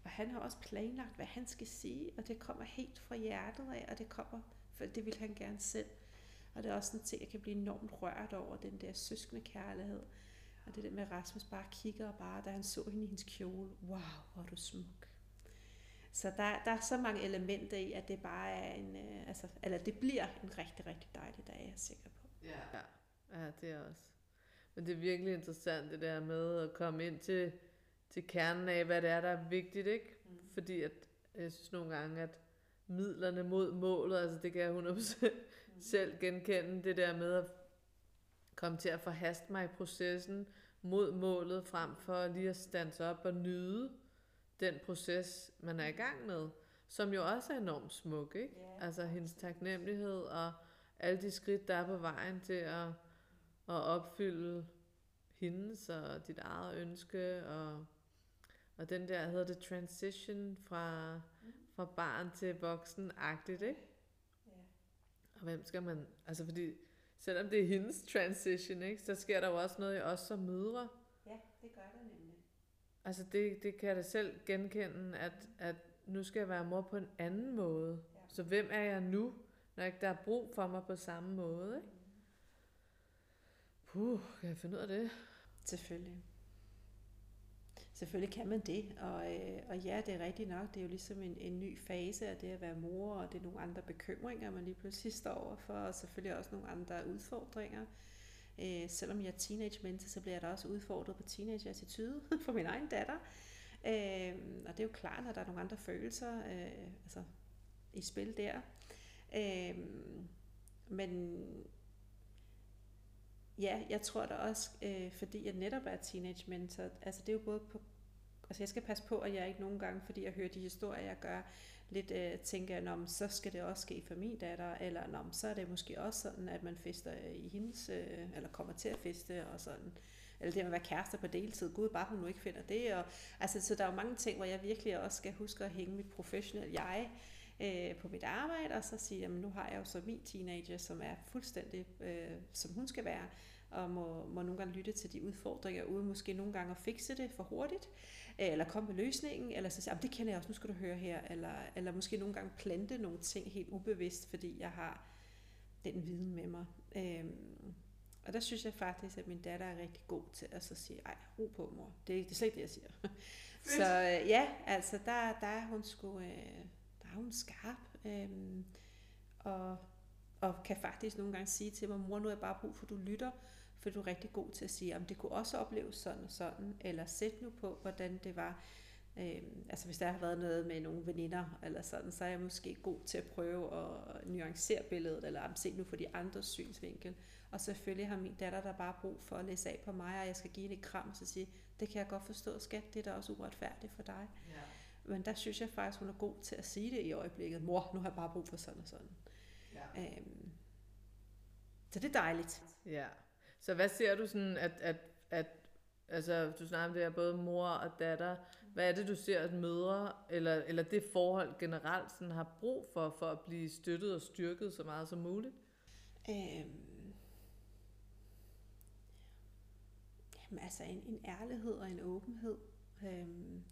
og 0.03 0.09
han 0.09 0.29
har 0.29 0.39
også 0.39 0.57
planlagt, 0.57 1.15
hvad 1.15 1.25
han 1.25 1.47
skal 1.47 1.67
sige, 1.67 2.11
og 2.17 2.27
det 2.27 2.39
kommer 2.39 2.63
helt 2.63 2.99
fra 2.99 3.15
hjertet 3.15 3.73
af, 3.73 3.85
og 3.91 3.97
det 3.97 4.09
kommer, 4.09 4.41
for 4.73 4.85
det 4.85 5.05
vil 5.05 5.15
han 5.19 5.33
gerne 5.33 5.59
selv. 5.59 5.89
Og 6.53 6.63
det 6.63 6.71
er 6.71 6.75
også 6.75 6.97
en 6.97 7.03
ting, 7.03 7.21
jeg 7.21 7.29
kan 7.29 7.41
blive 7.41 7.55
enormt 7.55 8.01
rørt 8.01 8.33
over, 8.33 8.57
den 8.57 8.77
der 8.77 8.93
søskende 8.93 9.41
kærlighed. 9.41 10.01
Og 10.65 10.75
det 10.75 10.83
der 10.83 10.91
med, 10.91 11.03
at 11.03 11.11
Rasmus 11.11 11.43
bare 11.43 11.65
kigger 11.71 12.07
og 12.07 12.15
bare, 12.19 12.41
da 12.45 12.51
han 12.51 12.63
så 12.63 12.83
hende 12.83 13.03
i 13.03 13.05
hendes 13.05 13.23
kjole, 13.23 13.69
wow, 13.87 13.99
hvor 14.33 14.43
er 14.43 14.45
du 14.45 14.55
smuk. 14.55 15.07
Så 16.11 16.27
der, 16.37 16.63
der 16.65 16.71
er 16.71 16.79
så 16.79 16.97
mange 16.97 17.21
elementer 17.21 17.77
i, 17.77 17.91
at 17.91 18.07
det 18.07 18.21
bare 18.21 18.51
er 18.51 18.73
en, 18.73 18.95
øh, 18.95 19.27
altså, 19.27 19.47
eller 19.63 19.77
det 19.77 19.97
bliver 19.99 20.27
en 20.43 20.57
rigtig, 20.57 20.85
rigtig 20.85 21.09
dejlig 21.15 21.47
dag, 21.47 21.61
jeg 21.65 21.73
er 21.73 21.77
sikker 21.77 22.09
på. 22.21 22.27
Ja, 22.43 22.79
ja, 23.39 23.51
det 23.61 23.71
er 23.71 23.79
også. 23.79 24.01
Men 24.75 24.85
det 24.85 24.91
er 24.91 24.99
virkelig 24.99 25.33
interessant 25.33 25.91
det 25.91 26.01
der 26.01 26.19
med 26.19 26.59
at 26.59 26.73
komme 26.73 27.07
ind 27.07 27.19
til, 27.19 27.51
til 28.09 28.27
kernen 28.27 28.69
af, 28.69 28.85
hvad 28.85 29.01
det 29.01 29.09
er, 29.09 29.21
der 29.21 29.29
er 29.29 29.49
vigtigt, 29.49 29.87
ikke? 29.87 30.15
Mm. 30.25 30.37
Fordi 30.53 30.81
at, 30.81 30.91
jeg 31.35 31.51
synes 31.51 31.71
nogle 31.71 31.95
gange, 31.95 32.21
at 32.21 32.37
midlerne 32.87 33.43
mod 33.43 33.71
målet, 33.71 34.17
altså 34.17 34.39
det 34.41 34.53
kan 34.53 34.61
jeg 34.61 34.71
100% 34.71 34.75
mm. 35.21 35.27
Selv 35.79 36.19
genkende, 36.19 36.83
det 36.83 36.97
der 36.97 37.17
med 37.17 37.33
at 37.33 37.45
komme 38.55 38.77
til 38.77 38.89
at 38.89 38.99
forhaste 38.99 39.51
mig 39.51 39.65
i 39.65 39.67
processen 39.67 40.47
mod 40.81 41.11
målet, 41.11 41.65
frem 41.65 41.95
for 41.95 42.27
lige 42.27 42.49
at 42.49 42.55
stanse 42.55 43.05
op 43.05 43.21
og 43.25 43.33
nyde 43.33 43.91
den 44.59 44.73
proces, 44.85 45.51
man 45.59 45.79
er 45.79 45.87
i 45.87 45.91
gang 45.91 46.25
med, 46.25 46.49
som 46.87 47.13
jo 47.13 47.27
også 47.35 47.53
er 47.53 47.57
enormt 47.57 47.93
smuk, 47.93 48.35
ikke? 48.35 48.55
Yeah. 48.55 48.85
Altså 48.85 49.05
hendes 49.05 49.33
taknemmelighed 49.33 50.21
og 50.21 50.53
alle 50.99 51.21
de 51.21 51.31
skridt, 51.31 51.67
der 51.67 51.75
er 51.75 51.85
på 51.85 51.97
vejen 51.97 52.41
til 52.41 52.53
at, 52.53 52.87
at 53.67 53.83
opfylde 53.83 54.65
hendes 55.39 55.89
og 55.89 56.27
dit 56.27 56.37
eget 56.37 56.77
ønske, 56.77 57.45
og, 57.47 57.85
og 58.77 58.89
den 58.89 59.07
der, 59.07 59.25
hedder 59.25 59.45
det 59.45 59.57
transition 59.57 60.57
fra, 60.67 61.15
mm. 61.43 61.53
fra 61.75 61.85
barn 61.85 62.31
til 62.35 62.55
voksen-agtigt, 62.61 63.61
ikke? 63.61 63.92
Og 65.43 65.49
hvem 65.49 65.65
skal 65.65 65.83
man, 65.83 66.07
altså 66.27 66.45
fordi, 66.45 66.73
selvom 67.17 67.49
det 67.49 67.59
er 67.59 67.67
hendes 67.67 68.03
transition, 68.03 68.81
ikke, 68.81 69.01
så 69.01 69.15
sker 69.15 69.39
der 69.39 69.47
jo 69.47 69.61
også 69.61 69.75
noget 69.79 69.97
i 69.97 70.01
os 70.01 70.19
som 70.19 70.39
mødre. 70.39 70.89
Ja, 71.25 71.37
det 71.61 71.75
gør 71.75 71.81
der 71.81 72.03
nemlig. 72.03 72.35
Altså 73.05 73.23
det, 73.23 73.63
det 73.63 73.77
kan 73.77 73.89
jeg 73.89 73.95
da 73.95 74.01
selv 74.01 74.39
genkende, 74.45 75.17
at, 75.17 75.49
at 75.57 75.75
nu 76.05 76.23
skal 76.23 76.39
jeg 76.39 76.49
være 76.49 76.65
mor 76.65 76.81
på 76.81 76.97
en 76.97 77.07
anden 77.17 77.55
måde. 77.55 78.03
Ja. 78.15 78.19
Så 78.27 78.43
hvem 78.43 78.67
er 78.71 78.81
jeg 78.81 79.01
nu, 79.01 79.33
når 79.75 79.83
ikke 79.83 79.97
der 80.01 80.09
er 80.09 80.17
brug 80.25 80.51
for 80.55 80.67
mig 80.67 80.83
på 80.87 80.95
samme 80.95 81.35
måde? 81.35 81.75
Ikke? 81.75 81.87
Puh, 83.85 84.19
kan 84.39 84.49
jeg 84.49 84.57
finde 84.57 84.77
ud 84.77 84.81
af 84.81 84.87
det? 84.87 85.09
Selvfølgelig. 85.63 86.23
Selvfølgelig 88.03 88.33
kan 88.33 88.47
man 88.47 88.59
det, 88.59 88.95
og, 89.01 89.33
øh, 89.33 89.61
og 89.69 89.77
ja, 89.77 90.01
det 90.05 90.13
er 90.13 90.25
rigtigt 90.25 90.49
nok, 90.49 90.73
det 90.73 90.77
er 90.79 90.83
jo 90.83 90.89
ligesom 90.89 91.21
en, 91.21 91.37
en 91.37 91.59
ny 91.59 91.79
fase 91.79 92.27
af 92.27 92.37
det 92.37 92.47
at 92.47 92.61
være 92.61 92.75
mor, 92.75 93.15
og 93.15 93.31
det 93.31 93.39
er 93.39 93.43
nogle 93.43 93.59
andre 93.59 93.81
bekymringer, 93.81 94.51
man 94.51 94.63
lige 94.63 94.75
pludselig 94.75 95.13
står 95.13 95.33
overfor, 95.33 95.73
og 95.73 95.95
selvfølgelig 95.95 96.37
også 96.37 96.49
nogle 96.51 96.67
andre 96.67 97.07
udfordringer. 97.07 97.85
Øh, 98.59 98.89
selvom 98.89 99.19
jeg 99.19 99.27
er 99.27 99.37
teenage 99.37 99.79
menneske, 99.83 100.09
så 100.09 100.21
bliver 100.21 100.35
jeg 100.35 100.41
da 100.41 100.47
også 100.47 100.67
udfordret 100.67 101.15
på 101.15 101.23
teenage-attitude 101.23 102.21
for 102.45 102.51
min 102.51 102.65
egen 102.65 102.87
datter. 102.87 103.17
Øh, 103.87 104.33
og 104.65 104.71
det 104.71 104.79
er 104.79 104.83
jo 104.83 104.93
klart, 104.93 105.27
at 105.29 105.35
der 105.35 105.41
er 105.41 105.45
nogle 105.45 105.61
andre 105.61 105.77
følelser 105.77 106.37
øh, 106.37 106.87
altså, 107.03 107.23
i 107.93 108.01
spil 108.01 108.37
der. 108.37 108.61
Øh, 109.35 109.77
men 110.87 111.39
ja, 113.59 113.83
jeg 113.89 114.01
tror 114.01 114.25
da 114.25 114.33
også, 114.33 114.69
øh, 114.81 115.11
fordi 115.11 115.45
jeg 115.45 115.53
netop 115.53 115.83
er 115.85 115.97
teenage 115.97 116.43
mentor, 116.47 116.89
altså 117.01 117.21
det 117.21 117.29
er 117.29 117.33
jo 117.33 117.43
både 117.45 117.59
på, 117.59 117.81
altså 118.53 118.63
jeg 118.63 118.69
skal 118.69 118.81
passe 118.81 119.03
på, 119.03 119.17
at 119.17 119.33
jeg 119.33 119.47
ikke 119.47 119.61
nogen 119.61 119.79
gange, 119.79 120.01
fordi 120.05 120.23
jeg 120.23 120.31
hører 120.31 120.47
de 120.47 120.59
historier, 120.59 121.01
jeg 121.01 121.19
gør, 121.21 121.41
lidt 121.89 122.11
øh, 122.11 122.39
tænker, 122.39 122.77
at 122.77 123.09
så 123.09 123.27
skal 123.27 123.53
det 123.53 123.61
også 123.61 123.81
ske 123.81 124.03
for 124.07 124.15
min 124.15 124.37
datter, 124.37 124.75
eller 124.75 125.07
når 125.07 125.27
så 125.31 125.47
er 125.47 125.53
det 125.53 125.69
måske 125.69 126.01
også 126.01 126.21
sådan, 126.21 126.49
at 126.49 126.63
man 126.63 126.77
fester 126.77 127.11
i 127.35 127.49
hendes, 127.49 127.89
øh, 127.89 128.35
eller 128.35 128.49
kommer 128.49 128.73
til 128.73 128.89
at 128.89 128.97
feste, 128.97 129.47
og 129.47 129.59
sådan. 129.59 129.91
Eller 130.39 130.51
det 130.51 130.55
med 130.55 130.65
at 130.65 130.71
være 130.71 130.79
kærester 130.79 131.17
på 131.17 131.27
deltid. 131.27 131.73
Gud, 131.73 131.89
bare 131.89 132.05
hun 132.09 132.19
nu 132.19 132.25
ikke 132.25 132.39
finder 132.39 132.61
det. 132.61 132.93
Og, 132.93 133.05
altså, 133.39 133.61
så 133.61 133.75
der 133.75 133.83
er 133.83 133.89
jo 133.89 133.95
mange 133.95 134.15
ting, 134.15 134.37
hvor 134.37 134.45
jeg 134.45 134.63
virkelig 134.63 134.99
også 134.99 135.17
skal 135.17 135.33
huske 135.33 135.65
at 135.65 135.71
hænge 135.71 135.95
mit 135.95 136.09
professionelle 136.09 136.81
jeg 136.81 137.09
øh, 137.61 137.95
på 137.95 138.07
mit 138.07 138.23
arbejde, 138.23 138.75
og 138.75 138.83
så 138.83 138.97
sige, 138.97 139.25
at 139.25 139.31
nu 139.31 139.49
har 139.49 139.69
jeg 139.69 139.79
jo 139.79 139.85
så 139.85 140.01
min 140.05 140.21
teenager, 140.25 140.77
som 140.77 141.01
er 141.01 141.15
fuldstændig, 141.27 141.85
øh, 142.01 142.31
som 142.53 142.73
hun 142.73 142.87
skal 142.87 143.05
være, 143.05 143.25
og 143.73 143.89
må, 143.89 144.25
må 144.27 144.41
nogle 144.41 144.57
gange 144.57 144.73
lytte 144.73 144.91
til 144.91 145.13
de 145.13 145.23
udfordringer, 145.23 145.83
uden 145.83 146.07
måske 146.07 146.33
nogle 146.33 146.53
gange 146.53 146.71
at 146.71 146.77
fikse 146.77 147.17
det 147.17 147.31
for 147.31 147.43
hurtigt, 147.43 147.89
øh, 148.39 148.47
eller 148.47 148.65
komme 148.65 148.87
med 148.87 148.95
løsningen, 148.95 149.51
eller 149.51 149.69
så 149.69 149.81
sige, 149.81 149.97
det 150.01 150.11
kender 150.11 150.31
jeg 150.31 150.37
også, 150.37 150.49
nu 150.49 150.55
skal 150.55 150.69
du 150.69 150.73
høre 150.73 150.95
her, 150.95 151.21
eller, 151.29 151.53
eller 151.75 151.91
måske 151.91 152.17
nogle 152.17 152.33
gange 152.33 152.51
plante 152.57 152.97
nogle 152.97 153.17
ting 153.17 153.51
helt 153.51 153.69
ubevidst, 153.69 154.29
fordi 154.29 154.59
jeg 154.59 154.71
har 154.71 155.09
den 155.83 156.05
viden 156.05 156.35
med 156.35 156.47
mig. 156.47 156.65
Øhm, 156.95 157.73
og 158.25 158.33
der 158.33 158.39
synes 158.39 158.65
jeg 158.65 158.73
faktisk, 158.73 159.17
at 159.17 159.27
min 159.27 159.41
datter 159.41 159.65
er 159.65 159.81
rigtig 159.81 160.01
god 160.07 160.23
til 160.33 160.47
at 160.51 160.63
så 160.63 160.75
sige, 160.75 161.01
ej, 161.05 161.15
ro 161.39 161.51
på 161.55 161.73
mor, 161.75 161.93
det, 162.07 162.25
det 162.25 162.31
er 162.31 162.35
slet 162.35 162.45
ikke 162.45 162.55
det, 162.55 162.61
jeg 162.61 162.69
siger. 162.69 162.87
så 163.77 163.83
øh, 163.83 164.29
ja, 164.29 164.47
altså 164.65 164.99
der, 165.05 165.33
der 165.39 165.47
er 165.47 165.65
hun 165.65 165.83
sgu, 165.83 166.19
øh, 166.19 166.25
der 167.01 167.07
er 167.11 167.15
hun 167.15 167.31
skarp, 167.33 168.05
øh, 168.05 168.29
og, 169.39 169.77
og 170.41 170.63
kan 170.65 170.77
faktisk 170.77 171.17
nogle 171.17 171.33
gange 171.33 171.47
sige 171.47 171.71
til 171.71 171.89
mig, 171.89 171.99
mor, 171.99 172.19
nu 172.19 172.25
er 172.25 172.31
jeg 172.31 172.39
bare 172.39 172.57
brug 172.61 172.75
for, 172.75 172.85
at 172.85 172.89
du 172.89 172.95
lytter, 172.95 173.31
for 173.83 173.89
du 173.89 173.99
er 173.99 174.07
rigtig 174.07 174.33
god 174.33 174.49
til 174.51 174.65
at 174.65 174.71
sige, 174.71 174.95
om 174.95 175.05
det 175.05 175.17
kunne 175.17 175.31
også 175.31 175.57
opleves 175.57 175.95
sådan 175.95 176.23
og 176.23 176.31
sådan, 176.31 176.75
eller 176.81 177.05
sæt 177.05 177.41
nu 177.41 177.49
på, 177.49 177.77
hvordan 177.81 178.19
det 178.23 178.35
var. 178.35 178.63
Øhm, 179.17 179.65
altså 179.69 179.85
hvis 179.85 179.97
der 179.97 180.11
har 180.11 180.19
været 180.19 180.39
noget 180.39 180.65
med 180.65 180.81
nogle 180.81 181.05
veninder 181.05 181.59
eller 181.63 181.81
sådan, 181.81 182.11
så 182.11 182.25
er 182.25 182.29
jeg 182.29 182.39
måske 182.39 182.75
god 182.75 182.99
til 183.05 183.17
at 183.17 183.23
prøve 183.23 183.77
at 183.77 184.27
nuancere 184.27 184.83
billedet, 184.83 185.25
eller 185.25 185.53
se 185.55 185.73
nu 185.73 185.83
for 185.83 185.95
de 185.95 186.15
andres 186.15 186.45
synsvinkel. 186.45 187.15
Og 187.51 187.61
selvfølgelig 187.61 188.07
har 188.07 188.17
min 188.17 188.35
datter 188.35 188.61
der 188.61 188.73
bare 188.73 188.93
brug 189.01 189.23
for 189.23 189.35
at 189.35 189.45
læse 189.45 189.69
af 189.69 189.81
på 189.85 189.91
mig, 189.91 190.21
og 190.21 190.27
jeg 190.27 190.35
skal 190.35 190.51
give 190.51 190.61
hende 190.61 190.75
et 190.75 190.81
kram 190.81 191.09
og 191.09 191.15
så 191.15 191.25
sige, 191.25 191.49
det 191.79 191.89
kan 191.89 191.99
jeg 191.99 192.07
godt 192.07 192.25
forstå, 192.25 192.59
skat, 192.59 192.93
det 192.93 192.99
er 192.99 193.11
da 193.11 193.17
også 193.17 193.33
uretfærdigt 193.33 193.93
for 193.93 194.03
dig. 194.03 194.27
Ja. 194.49 194.61
Men 195.05 195.21
der 195.21 195.33
synes 195.33 195.61
jeg 195.61 195.69
faktisk, 195.69 195.99
hun 195.99 196.09
er 196.09 196.13
god 196.13 196.35
til 196.41 196.55
at 196.55 196.65
sige 196.65 196.91
det 196.91 197.01
i 197.01 197.11
øjeblikket. 197.11 197.61
Mor, 197.61 197.91
nu 197.93 197.99
har 197.99 198.09
jeg 198.09 198.15
bare 198.15 198.29
brug 198.33 198.47
for 198.47 198.57
sådan 198.57 198.81
og 198.81 198.87
sådan. 198.87 199.09
Ja. 199.73 200.01
Øhm, 200.01 200.51
så 201.91 201.99
det 201.99 202.07
er 202.15 202.21
dejligt. 202.21 202.63
Ja. 202.85 203.07
Så 203.63 203.73
hvad 203.73 203.89
ser 203.89 204.15
du 204.15 204.27
sådan, 204.27 204.57
at, 204.57 204.71
at, 204.81 204.95
at 205.29 205.45
altså 206.07 206.51
du 206.59 206.67
snakker 206.67 206.87
om 206.87 206.93
det 206.93 207.03
her 207.03 207.09
både 207.09 207.37
mor 207.37 207.67
og 207.67 207.99
datter, 207.99 208.35
hvad 208.73 208.89
er 208.89 208.95
det 208.95 209.07
du 209.07 209.15
ser, 209.15 209.39
at 209.39 209.53
mødre, 209.53 210.11
eller, 210.29 210.53
eller 210.53 210.83
det 210.83 211.03
forhold 211.13 211.59
generelt 211.59 212.11
sådan, 212.11 212.31
har 212.31 212.57
brug 212.59 212.89
for, 212.93 213.15
for 213.19 213.25
at 213.25 213.39
blive 213.39 213.69
støttet 213.69 214.15
og 214.15 214.21
styrket 214.21 214.73
så 214.73 214.83
meget 214.83 215.09
som 215.09 215.19
muligt? 215.19 215.53
Øhm, 216.29 217.13
jamen 220.43 220.63
altså 220.63 220.83
en, 220.83 221.03
en 221.05 221.19
ærlighed 221.25 221.73
og 221.73 221.91
en 221.91 221.99
åbenhed. 221.99 222.57
Øhm, 223.03 223.63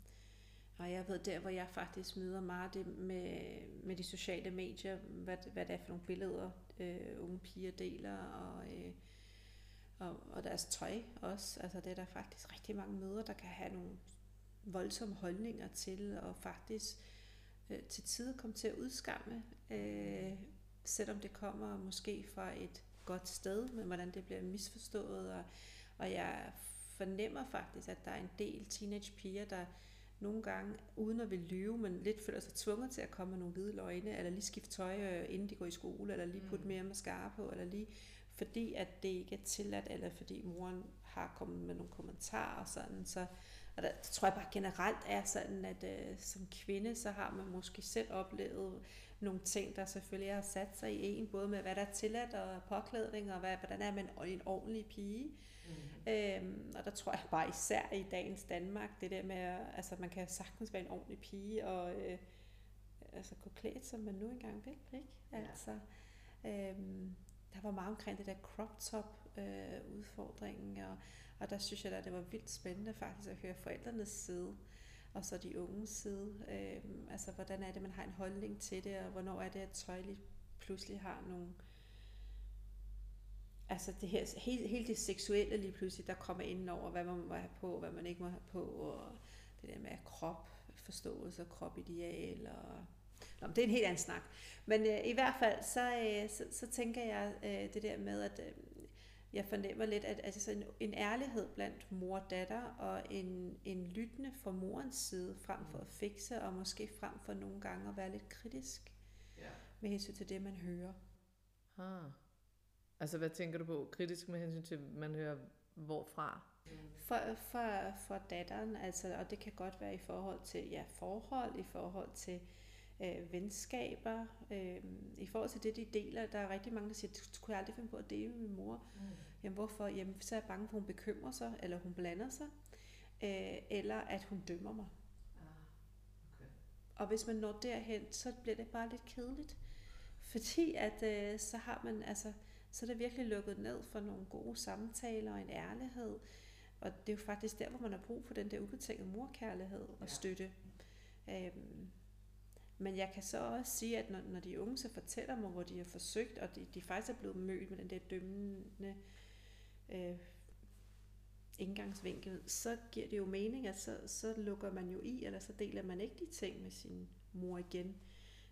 og 0.77 0.91
jeg 0.91 1.07
ved 1.07 1.19
der, 1.19 1.39
hvor 1.39 1.49
jeg 1.49 1.67
faktisk 1.69 2.17
møder 2.17 2.41
meget 2.41 2.73
det 2.73 2.87
med, 2.87 3.39
med 3.83 3.95
de 3.95 4.03
sociale 4.03 4.51
medier, 4.51 4.97
hvad, 4.97 5.37
hvad 5.53 5.65
det 5.65 5.73
er 5.73 5.77
for 5.77 5.87
nogle 5.87 6.05
billeder, 6.05 6.51
øh, 6.79 7.23
unge 7.23 7.39
piger 7.39 7.71
deler, 7.71 8.17
og 8.17 8.73
øh, 8.73 8.93
og, 10.01 10.19
og 10.31 10.43
deres 10.43 10.65
tøj 10.65 11.01
også. 11.21 11.59
Altså 11.59 11.79
det 11.79 11.91
er 11.91 11.95
der 11.95 12.05
faktisk 12.05 12.53
rigtig 12.53 12.75
mange 12.75 12.93
møder, 12.93 13.23
der 13.23 13.33
kan 13.33 13.49
have 13.49 13.73
nogle 13.73 13.89
voldsomme 14.63 15.15
holdninger 15.15 15.67
til, 15.67 16.19
og 16.21 16.35
faktisk 16.35 16.97
øh, 17.69 17.79
til 17.83 18.03
tider 18.03 18.37
komme 18.37 18.53
til 18.53 18.67
at 18.67 18.75
udskamme, 18.75 19.43
øh, 19.69 20.33
selvom 20.85 21.19
det 21.19 21.33
kommer 21.33 21.77
måske 21.77 22.25
fra 22.35 22.61
et 22.61 22.83
godt 23.05 23.29
sted, 23.29 23.69
men 23.69 23.85
hvordan 23.85 24.11
det 24.11 24.25
bliver 24.25 24.41
misforstået, 24.41 25.33
og, 25.33 25.43
og 25.97 26.11
jeg 26.11 26.51
fornemmer 26.97 27.45
faktisk, 27.51 27.89
at 27.89 28.05
der 28.05 28.11
er 28.11 28.21
en 28.21 28.29
del 28.39 28.65
teenage 28.69 29.11
piger, 29.17 29.45
der 29.45 29.65
nogle 30.19 30.43
gange, 30.43 30.73
uden 30.95 31.21
at 31.21 31.31
vil 31.31 31.39
lyve, 31.39 31.77
men 31.77 32.03
lidt 32.03 32.25
føler 32.25 32.39
sig 32.39 32.53
tvunget 32.53 32.91
til 32.91 33.01
at 33.01 33.11
komme 33.11 33.31
med 33.31 33.39
nogle 33.39 33.53
hvide 33.53 33.75
løgne, 33.75 34.17
eller 34.17 34.31
lige 34.31 34.41
skifte 34.41 34.69
tøj, 34.69 34.99
øh, 34.99 35.25
inden 35.29 35.49
de 35.49 35.55
går 35.55 35.65
i 35.65 35.71
skole, 35.71 36.13
eller 36.13 36.25
lige 36.25 36.47
putte 36.49 36.63
mm. 36.63 36.67
mere 36.67 36.83
mascara 36.83 37.31
på, 37.35 37.51
eller 37.51 37.65
lige 37.65 37.87
fordi 38.31 38.73
at 38.73 39.03
det 39.03 39.09
ikke 39.09 39.35
er 39.35 39.43
tilladt, 39.45 39.87
eller 39.89 40.09
fordi 40.09 40.41
moren 40.45 40.83
har 41.03 41.33
kommet 41.37 41.59
med 41.59 41.75
nogle 41.75 41.91
kommentarer 41.91 42.61
og 42.61 42.67
sådan, 42.67 43.05
så 43.05 43.25
og 43.77 43.83
der, 43.83 43.91
tror 44.03 44.27
jeg 44.27 44.35
bare 44.35 44.47
generelt 44.51 44.97
er 45.07 45.23
sådan, 45.23 45.65
at 45.65 45.83
øh, 45.83 46.19
som 46.19 46.47
kvinde, 46.51 46.95
så 46.95 47.11
har 47.11 47.31
man 47.31 47.47
måske 47.47 47.81
selv 47.81 48.13
oplevet 48.13 48.81
nogle 49.19 49.39
ting, 49.39 49.75
der 49.75 49.85
selvfølgelig 49.85 50.33
har 50.33 50.41
sat 50.41 50.77
sig 50.77 50.93
i 50.93 51.05
en, 51.05 51.27
både 51.27 51.47
med 51.47 51.61
hvad 51.61 51.75
der 51.75 51.81
er 51.81 51.93
tilladt 51.93 52.33
og 52.33 52.63
påklædning, 52.63 53.33
og 53.33 53.39
hvad, 53.39 53.57
hvordan 53.57 53.81
er 53.81 53.91
man 53.91 54.09
en 54.27 54.41
ordentlig 54.45 54.85
pige. 54.85 55.31
Mm. 55.67 56.11
Øhm, 56.11 56.73
og 56.77 56.85
der 56.85 56.91
tror 56.91 57.11
jeg 57.11 57.21
bare 57.31 57.49
især 57.49 57.93
i 57.93 58.05
dagens 58.11 58.43
Danmark, 58.43 58.89
det 59.01 59.11
der 59.11 59.23
med, 59.23 59.35
at 59.35 59.59
altså, 59.75 59.95
man 59.99 60.09
kan 60.09 60.27
sagtens 60.27 60.73
være 60.73 60.81
en 60.83 60.89
ordentlig 60.89 61.19
pige, 61.19 61.67
og 61.67 61.95
øh, 61.95 62.17
altså, 63.13 63.35
gå 63.41 63.49
klædt, 63.55 63.85
som 63.85 63.99
man 63.99 64.13
nu 64.13 64.29
engang 64.29 64.65
vil, 64.65 64.77
ikke? 64.93 65.07
Altså, 65.31 65.79
øhm, 66.45 67.15
der 67.53 67.61
var 67.61 67.71
meget 67.71 67.89
omkring 67.89 68.17
det 68.17 68.25
der 68.25 68.35
crop 68.41 68.79
top 68.79 69.29
øh, 69.37 69.97
udfordringen, 69.97 70.77
og, 70.77 70.97
og 71.39 71.49
der 71.49 71.57
synes 71.57 71.83
jeg 71.83 71.91
da, 71.91 72.01
det 72.01 72.13
var 72.13 72.21
vildt 72.21 72.49
spændende 72.49 72.93
faktisk 72.93 73.29
at 73.29 73.35
høre 73.35 73.55
forældrenes 73.55 74.09
side, 74.09 74.57
og 75.13 75.25
så 75.25 75.37
de 75.37 75.59
unges 75.59 75.89
side. 75.89 76.45
Øh, 76.49 77.11
altså, 77.11 77.31
hvordan 77.31 77.63
er 77.63 77.71
det, 77.71 77.81
man 77.81 77.91
har 77.91 78.03
en 78.03 78.11
holdning 78.11 78.61
til 78.61 78.83
det, 78.83 78.99
og 78.99 79.11
hvornår 79.11 79.41
er 79.41 79.49
det, 79.49 79.59
at 79.59 79.71
tøj 79.71 80.01
lige 80.01 80.19
pludselig 80.59 81.01
har 81.01 81.23
nogle... 81.29 81.53
Altså 83.69 83.93
det 84.01 84.09
her, 84.09 84.25
hele, 84.39 84.67
hele 84.67 84.87
det 84.87 84.97
seksuelle 84.97 85.57
lige 85.57 85.71
pludselig, 85.71 86.07
der 86.07 86.13
kommer 86.13 86.43
ind 86.43 86.69
over, 86.69 86.89
hvad 86.89 87.03
man 87.03 87.17
må 87.27 87.33
have 87.33 87.51
på, 87.59 87.79
hvad 87.79 87.91
man 87.91 88.05
ikke 88.05 88.23
må 88.23 88.29
have 88.29 88.43
på, 88.51 88.63
og 88.63 89.11
det 89.61 89.69
der 89.69 89.79
med 89.79 89.91
krop, 90.05 90.51
forståelse 90.75 91.41
og 91.41 91.49
kropideal, 91.49 92.47
og 92.47 92.85
Nå, 93.41 93.47
det 93.47 93.57
er 93.57 93.63
en 93.63 93.69
helt 93.69 93.85
anden 93.85 93.97
snak. 93.97 94.21
Men 94.65 94.81
øh, 94.81 95.05
i 95.05 95.13
hvert 95.13 95.33
fald, 95.39 95.63
så, 95.63 95.97
øh, 95.97 96.29
så, 96.29 96.45
så 96.51 96.67
tænker 96.67 97.03
jeg 97.03 97.33
øh, 97.43 97.73
det 97.73 97.83
der 97.83 97.97
med, 97.97 98.21
at 98.21 98.39
øh, 98.39 98.53
jeg 99.33 99.45
fornemmer 99.45 99.85
lidt, 99.85 100.05
at 100.05 100.19
altså 100.23 100.51
en, 100.51 100.63
en 100.79 100.93
ærlighed 100.93 101.47
blandt 101.55 101.91
mor 101.91 102.19
og 102.19 102.29
datter, 102.29 102.61
og 102.61 103.03
en, 103.09 103.59
en 103.65 103.83
lyttende 103.85 104.31
fra 104.43 104.51
morens 104.51 104.95
side, 104.95 105.35
frem 105.35 105.65
for 105.65 105.77
at 105.77 105.87
fikse, 105.87 106.41
og 106.41 106.53
måske 106.53 106.89
frem 106.99 107.19
for 107.19 107.33
nogle 107.33 107.61
gange 107.61 107.89
at 107.89 107.97
være 107.97 108.11
lidt 108.11 108.29
kritisk 108.29 108.93
ja. 109.37 109.49
med 109.81 109.89
hensyn 109.89 110.13
til 110.13 110.29
det, 110.29 110.41
man 110.41 110.55
hører. 110.55 110.93
Ah. 111.77 112.11
Altså, 112.99 113.17
hvad 113.17 113.29
tænker 113.29 113.59
du 113.59 113.65
på 113.65 113.89
kritisk 113.91 114.29
med 114.29 114.39
hensyn 114.39 114.63
til, 114.63 114.79
man 114.79 115.15
hører 115.15 115.37
hvorfra? 115.75 116.41
For, 116.97 117.19
for, 117.51 117.93
for 118.07 118.17
datteren, 118.29 118.75
altså, 118.75 119.15
og 119.19 119.29
det 119.29 119.39
kan 119.39 119.53
godt 119.55 119.81
være 119.81 119.93
i 119.93 119.97
forhold 119.97 120.39
til 120.43 120.69
ja, 120.69 120.83
forhold, 120.87 121.59
i 121.59 121.63
forhold 121.63 122.09
til 122.13 122.35
øh, 122.35 122.41
venskaber, 123.31 124.25
øh, 124.51 124.83
i 125.17 125.25
forhold 125.25 125.49
til 125.49 125.63
det, 125.63 125.75
de 125.75 125.85
deler. 125.85 126.25
Der 126.25 126.39
er 126.39 126.49
rigtig 126.49 126.73
mange, 126.73 126.89
der 126.89 126.95
siger, 126.95 127.11
du 127.11 127.41
kunne 127.41 127.51
jeg 127.51 127.59
aldrig 127.59 127.75
finde 127.75 127.89
på 127.89 127.97
at 127.97 128.09
dele 128.09 128.29
med 128.29 128.39
min 128.39 128.55
mor. 128.55 128.83
Mm. 128.95 129.01
Jamen 129.43 129.55
hvorfor? 129.55 129.87
Jamen 129.87 130.21
så 130.21 130.35
er 130.35 130.39
jeg 130.39 130.47
bange 130.47 130.67
for, 130.67 130.77
at 130.77 130.81
hun 130.81 130.87
bekymrer 130.87 131.31
sig, 131.31 131.53
eller 131.59 131.79
hun 131.79 131.93
blander 131.93 132.29
sig, 132.29 132.47
øh, 133.23 133.57
eller 133.69 133.95
at 133.95 134.23
hun 134.23 134.39
dømmer 134.47 134.73
mig. 134.73 134.85
Ah, 135.39 135.47
okay. 136.35 136.51
Og 136.95 137.07
hvis 137.07 137.27
man 137.27 137.35
når 137.35 137.59
derhen, 137.59 138.01
så 138.11 138.33
bliver 138.43 138.55
det 138.55 138.67
bare 138.67 138.89
lidt 138.89 139.05
kedeligt. 139.05 139.57
Fordi 140.21 140.73
at 140.73 141.03
øh, 141.03 141.39
så 141.39 141.57
har 141.57 141.81
man, 141.83 142.03
altså, 142.03 142.33
så 142.71 142.85
er 142.85 142.87
det 142.87 142.99
virkelig 142.99 143.25
lukket 143.25 143.57
ned 143.57 143.83
for 143.83 143.99
nogle 143.99 144.25
gode 144.25 144.55
samtaler 144.57 145.33
og 145.33 145.41
en 145.41 145.49
ærlighed. 145.49 146.19
Og 146.81 146.91
det 147.07 147.13
er 147.13 147.17
jo 147.17 147.23
faktisk 147.23 147.59
der, 147.59 147.69
hvor 147.69 147.79
man 147.79 147.91
har 147.91 147.99
brug 147.99 148.25
for 148.25 148.33
den 148.33 148.51
der 148.51 148.59
ubetingede 148.59 149.09
morkærlighed 149.09 149.87
og 149.99 150.09
støtte. 150.09 150.51
Øhm, 151.29 151.91
men 152.81 152.97
jeg 152.97 153.11
kan 153.13 153.23
så 153.23 153.39
også 153.39 153.71
sige, 153.71 153.97
at 153.97 154.09
når, 154.09 154.21
når 154.21 154.39
de 154.39 154.61
unge 154.61 154.77
så 154.77 154.89
fortæller 154.89 155.35
mig, 155.35 155.49
hvor 155.49 155.63
de 155.63 155.77
har 155.77 155.85
forsøgt, 155.85 156.37
og 156.37 156.55
de, 156.55 156.67
de 156.73 156.81
faktisk 156.81 157.09
er 157.09 157.19
blevet 157.19 157.35
mødt 157.35 157.69
med 157.69 157.77
den 157.77 157.89
der 157.89 157.99
dømmende 158.09 158.95
øh, 159.89 160.17
indgangsvinkel, 161.59 162.41
så 162.47 162.77
giver 162.91 163.07
det 163.07 163.17
jo 163.17 163.25
mening, 163.25 163.67
at 163.67 163.79
så, 163.79 163.97
så 164.05 164.33
lukker 164.37 164.71
man 164.71 164.89
jo 164.89 164.99
i, 165.03 165.25
eller 165.25 165.39
så 165.39 165.53
deler 165.53 165.83
man 165.83 166.01
ikke 166.01 166.15
de 166.15 166.31
ting 166.31 166.61
med 166.61 166.71
sin 166.71 167.09
mor 167.33 167.57
igen, 167.57 167.95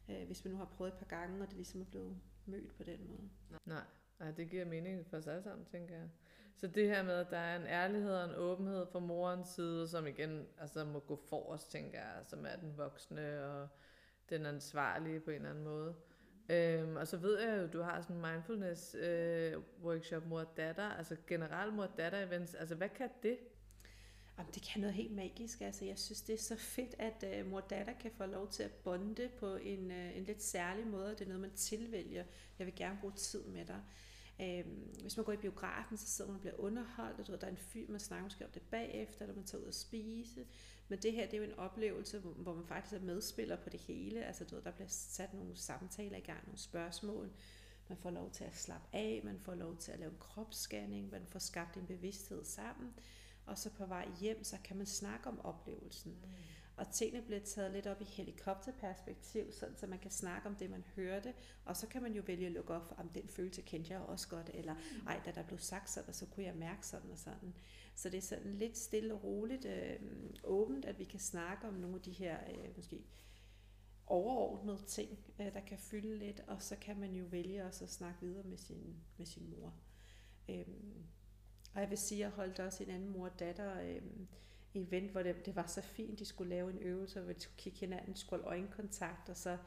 øh, 0.09 0.25
hvis 0.25 0.45
man 0.45 0.51
nu 0.51 0.57
har 0.57 0.65
prøvet 0.65 0.93
et 0.93 0.97
par 0.97 1.05
gange, 1.05 1.43
og 1.43 1.47
det 1.47 1.55
ligesom 1.55 1.81
er 1.81 1.85
blevet 1.85 2.17
mødt 2.45 2.75
på 2.75 2.83
den 2.83 3.07
måde. 3.07 3.29
Nej, 3.65 3.83
nej 4.19 4.31
det 4.31 4.49
giver 4.49 4.65
mening 4.65 5.05
for 5.05 5.17
os 5.17 5.27
alle 5.27 5.43
sammen, 5.43 5.65
tænker 5.65 5.95
jeg. 5.95 6.09
Så 6.55 6.67
det 6.67 6.87
her 6.87 7.03
med, 7.03 7.13
at 7.13 7.27
der 7.29 7.37
er 7.37 7.55
en 7.55 7.67
ærlighed 7.67 8.15
og 8.15 8.25
en 8.25 8.35
åbenhed 8.35 8.85
fra 8.91 8.99
morens 8.99 9.47
side, 9.47 9.87
som 9.87 10.07
igen 10.07 10.47
altså, 10.57 10.85
må 10.85 10.99
gå 10.99 11.15
forrest, 11.15 11.71
tænker 11.71 11.99
jeg, 11.99 12.25
som 12.25 12.45
er 12.45 12.55
den 12.55 12.77
voksne 12.77 13.45
og 13.45 13.67
den 14.29 14.45
ansvarlige 14.45 15.19
på 15.19 15.29
en 15.29 15.35
eller 15.35 15.49
anden 15.49 15.63
måde. 15.63 15.95
Øhm, 16.49 16.95
og 16.95 17.07
så 17.07 17.17
ved 17.17 17.39
jeg 17.39 17.61
jo, 17.61 17.67
du 17.67 17.81
har 17.81 18.01
sådan 18.01 18.15
en 18.15 18.21
mindfulness 18.21 18.95
øh, 18.95 19.53
workshop 19.83 20.25
mor-datter, 20.25 20.89
altså 20.89 21.15
generelt 21.27 21.73
mor-datter 21.73 22.27
events. 22.27 22.55
Altså 22.55 22.75
hvad 22.75 22.89
kan 22.89 23.09
det? 23.23 23.37
Jamen, 24.37 24.53
det 24.53 24.63
kan 24.71 24.81
noget 24.81 24.95
helt 24.95 25.11
magisk. 25.11 25.61
Altså, 25.61 25.85
jeg 25.85 25.99
synes, 25.99 26.21
det 26.21 26.33
er 26.33 26.37
så 26.37 26.55
fedt, 26.55 26.95
at 26.99 27.23
øh, 27.33 27.49
mor 27.49 27.59
datter 27.59 27.93
kan 27.93 28.11
få 28.11 28.25
lov 28.25 28.49
til 28.49 28.63
at 28.63 28.71
bonde 28.71 29.29
på 29.39 29.55
en, 29.55 29.91
øh, 29.91 30.17
en 30.17 30.23
lidt 30.23 30.43
særlig 30.43 30.87
måde. 30.87 31.09
Det 31.09 31.21
er 31.21 31.25
noget, 31.25 31.41
man 31.41 31.53
tilvælger. 31.55 32.23
Jeg 32.59 32.65
vil 32.65 32.75
gerne 32.75 32.97
bruge 33.01 33.13
tid 33.15 33.43
med 33.43 33.65
dig. 33.65 33.81
Øhm, 34.41 34.95
hvis 35.01 35.17
man 35.17 35.25
går 35.25 35.33
i 35.33 35.37
biografen, 35.37 35.97
så 35.97 36.07
sidder 36.07 36.31
man 36.31 36.35
og 36.35 36.41
bliver 36.41 36.59
underholdt, 36.59 37.19
og 37.19 37.27
du 37.27 37.31
ved, 37.31 37.39
der 37.39 37.47
er 37.47 37.51
en 37.51 37.57
film, 37.57 37.91
man 37.91 37.99
snakker 37.99 38.23
måske 38.23 38.45
om 38.45 38.51
det 38.51 38.61
bagefter, 38.61 39.21
eller 39.21 39.35
man 39.35 39.43
tager 39.43 39.61
ud 39.61 39.67
og 39.67 39.73
spise. 39.73 40.45
Men 40.87 40.99
det 40.99 41.13
her, 41.13 41.25
det 41.25 41.33
er 41.33 41.37
jo 41.37 41.43
en 41.43 41.59
oplevelse, 41.59 42.19
hvor, 42.19 42.31
hvor 42.31 42.53
man 42.53 42.65
faktisk 42.65 42.95
er 42.95 43.05
medspiller 43.05 43.55
på 43.55 43.69
det 43.69 43.79
hele. 43.79 44.25
Altså, 44.25 44.45
du 44.45 44.55
ved, 44.55 44.63
der 44.63 44.71
bliver 44.71 44.87
sat 44.89 45.33
nogle 45.33 45.55
samtaler 45.55 46.17
i 46.17 46.21
gang, 46.21 46.39
nogle 46.45 46.59
spørgsmål. 46.59 47.29
Man 47.87 47.97
får 47.97 48.09
lov 48.09 48.31
til 48.31 48.43
at 48.43 48.57
slappe 48.57 48.87
af, 48.93 49.21
man 49.23 49.39
får 49.39 49.55
lov 49.55 49.77
til 49.77 49.91
at 49.91 49.99
lave 49.99 50.11
en 50.11 50.17
kropsscanning, 50.19 51.11
man 51.11 51.25
får 51.27 51.39
skabt 51.39 51.77
en 51.77 51.85
bevidsthed 51.85 52.45
sammen. 52.45 52.93
Og 53.45 53.57
så 53.57 53.69
på 53.69 53.85
vej 53.85 54.07
hjem, 54.19 54.43
så 54.43 54.57
kan 54.63 54.77
man 54.77 54.85
snakke 54.85 55.29
om 55.29 55.39
oplevelsen. 55.39 56.11
Mm 56.11 56.58
og 56.79 56.91
tingene 56.91 57.25
bliver 57.25 57.39
taget 57.39 57.71
lidt 57.71 57.87
op 57.87 58.01
i 58.01 58.03
helikopterperspektiv, 58.03 59.51
sådan, 59.51 59.77
så 59.77 59.87
man 59.87 59.99
kan 59.99 60.11
snakke 60.11 60.49
om 60.49 60.55
det, 60.55 60.69
man 60.69 60.83
hørte, 60.95 61.33
og 61.65 61.77
så 61.77 61.87
kan 61.87 62.01
man 62.01 62.13
jo 62.13 62.23
vælge 62.27 62.45
at 62.45 62.51
lukke 62.51 62.73
op 62.73 62.95
om 62.97 63.09
den 63.09 63.27
følelse 63.29 63.61
kendte 63.61 63.93
jeg 63.93 64.01
også 64.01 64.27
godt, 64.27 64.51
eller 64.53 64.75
ej, 65.07 65.21
da 65.25 65.31
der 65.31 65.43
blev 65.43 65.59
sagt 65.59 65.89
sådan, 65.89 66.13
så 66.13 66.25
kunne 66.25 66.45
jeg 66.45 66.55
mærke 66.55 66.87
sådan 66.87 67.11
og 67.11 67.17
sådan. 67.17 67.53
Så 67.95 68.09
det 68.09 68.17
er 68.17 68.21
sådan 68.21 68.53
lidt 68.53 68.77
stille 68.77 69.13
og 69.13 69.23
roligt 69.23 69.65
øh, 69.65 69.99
åbent, 70.43 70.85
at 70.85 70.99
vi 70.99 71.03
kan 71.03 71.19
snakke 71.19 71.67
om 71.67 71.73
nogle 71.73 71.95
af 71.95 72.01
de 72.01 72.11
her 72.11 72.37
øh, 72.49 72.75
måske 72.75 73.05
overordnede 74.05 74.85
ting, 74.87 75.19
øh, 75.39 75.53
der 75.53 75.61
kan 75.61 75.77
fylde 75.77 76.17
lidt, 76.17 76.39
og 76.47 76.61
så 76.61 76.75
kan 76.75 76.99
man 76.99 77.15
jo 77.15 77.25
vælge 77.25 77.65
også 77.65 77.83
at 77.83 77.89
snakke 77.89 78.21
videre 78.21 78.43
med 78.43 78.57
sin, 78.57 78.95
med 79.17 79.25
sin 79.25 79.49
mor. 79.49 79.73
Øh, 80.49 80.65
og 81.73 81.81
jeg 81.81 81.89
vil 81.89 81.97
sige, 81.97 82.17
at 82.17 82.29
jeg 82.29 82.35
holdt 82.35 82.59
også 82.59 82.83
en 82.83 82.89
anden 82.89 83.09
mor-datter 83.09 83.81
øh, 83.81 84.01
event, 84.73 85.11
hvor 85.11 85.23
det, 85.23 85.45
det 85.45 85.55
var 85.55 85.67
så 85.67 85.81
fint, 85.81 86.19
de 86.19 86.25
skulle 86.25 86.49
lave 86.49 86.71
en 86.71 86.79
øvelse, 86.79 87.21
hvor 87.21 87.33
de 87.33 87.39
skulle 87.39 87.57
kigge 87.57 87.79
hinanden, 87.79 88.15
skulle 88.15 88.45
øjenkontakt, 88.45 89.29
og 89.29 89.37
så 89.37 89.57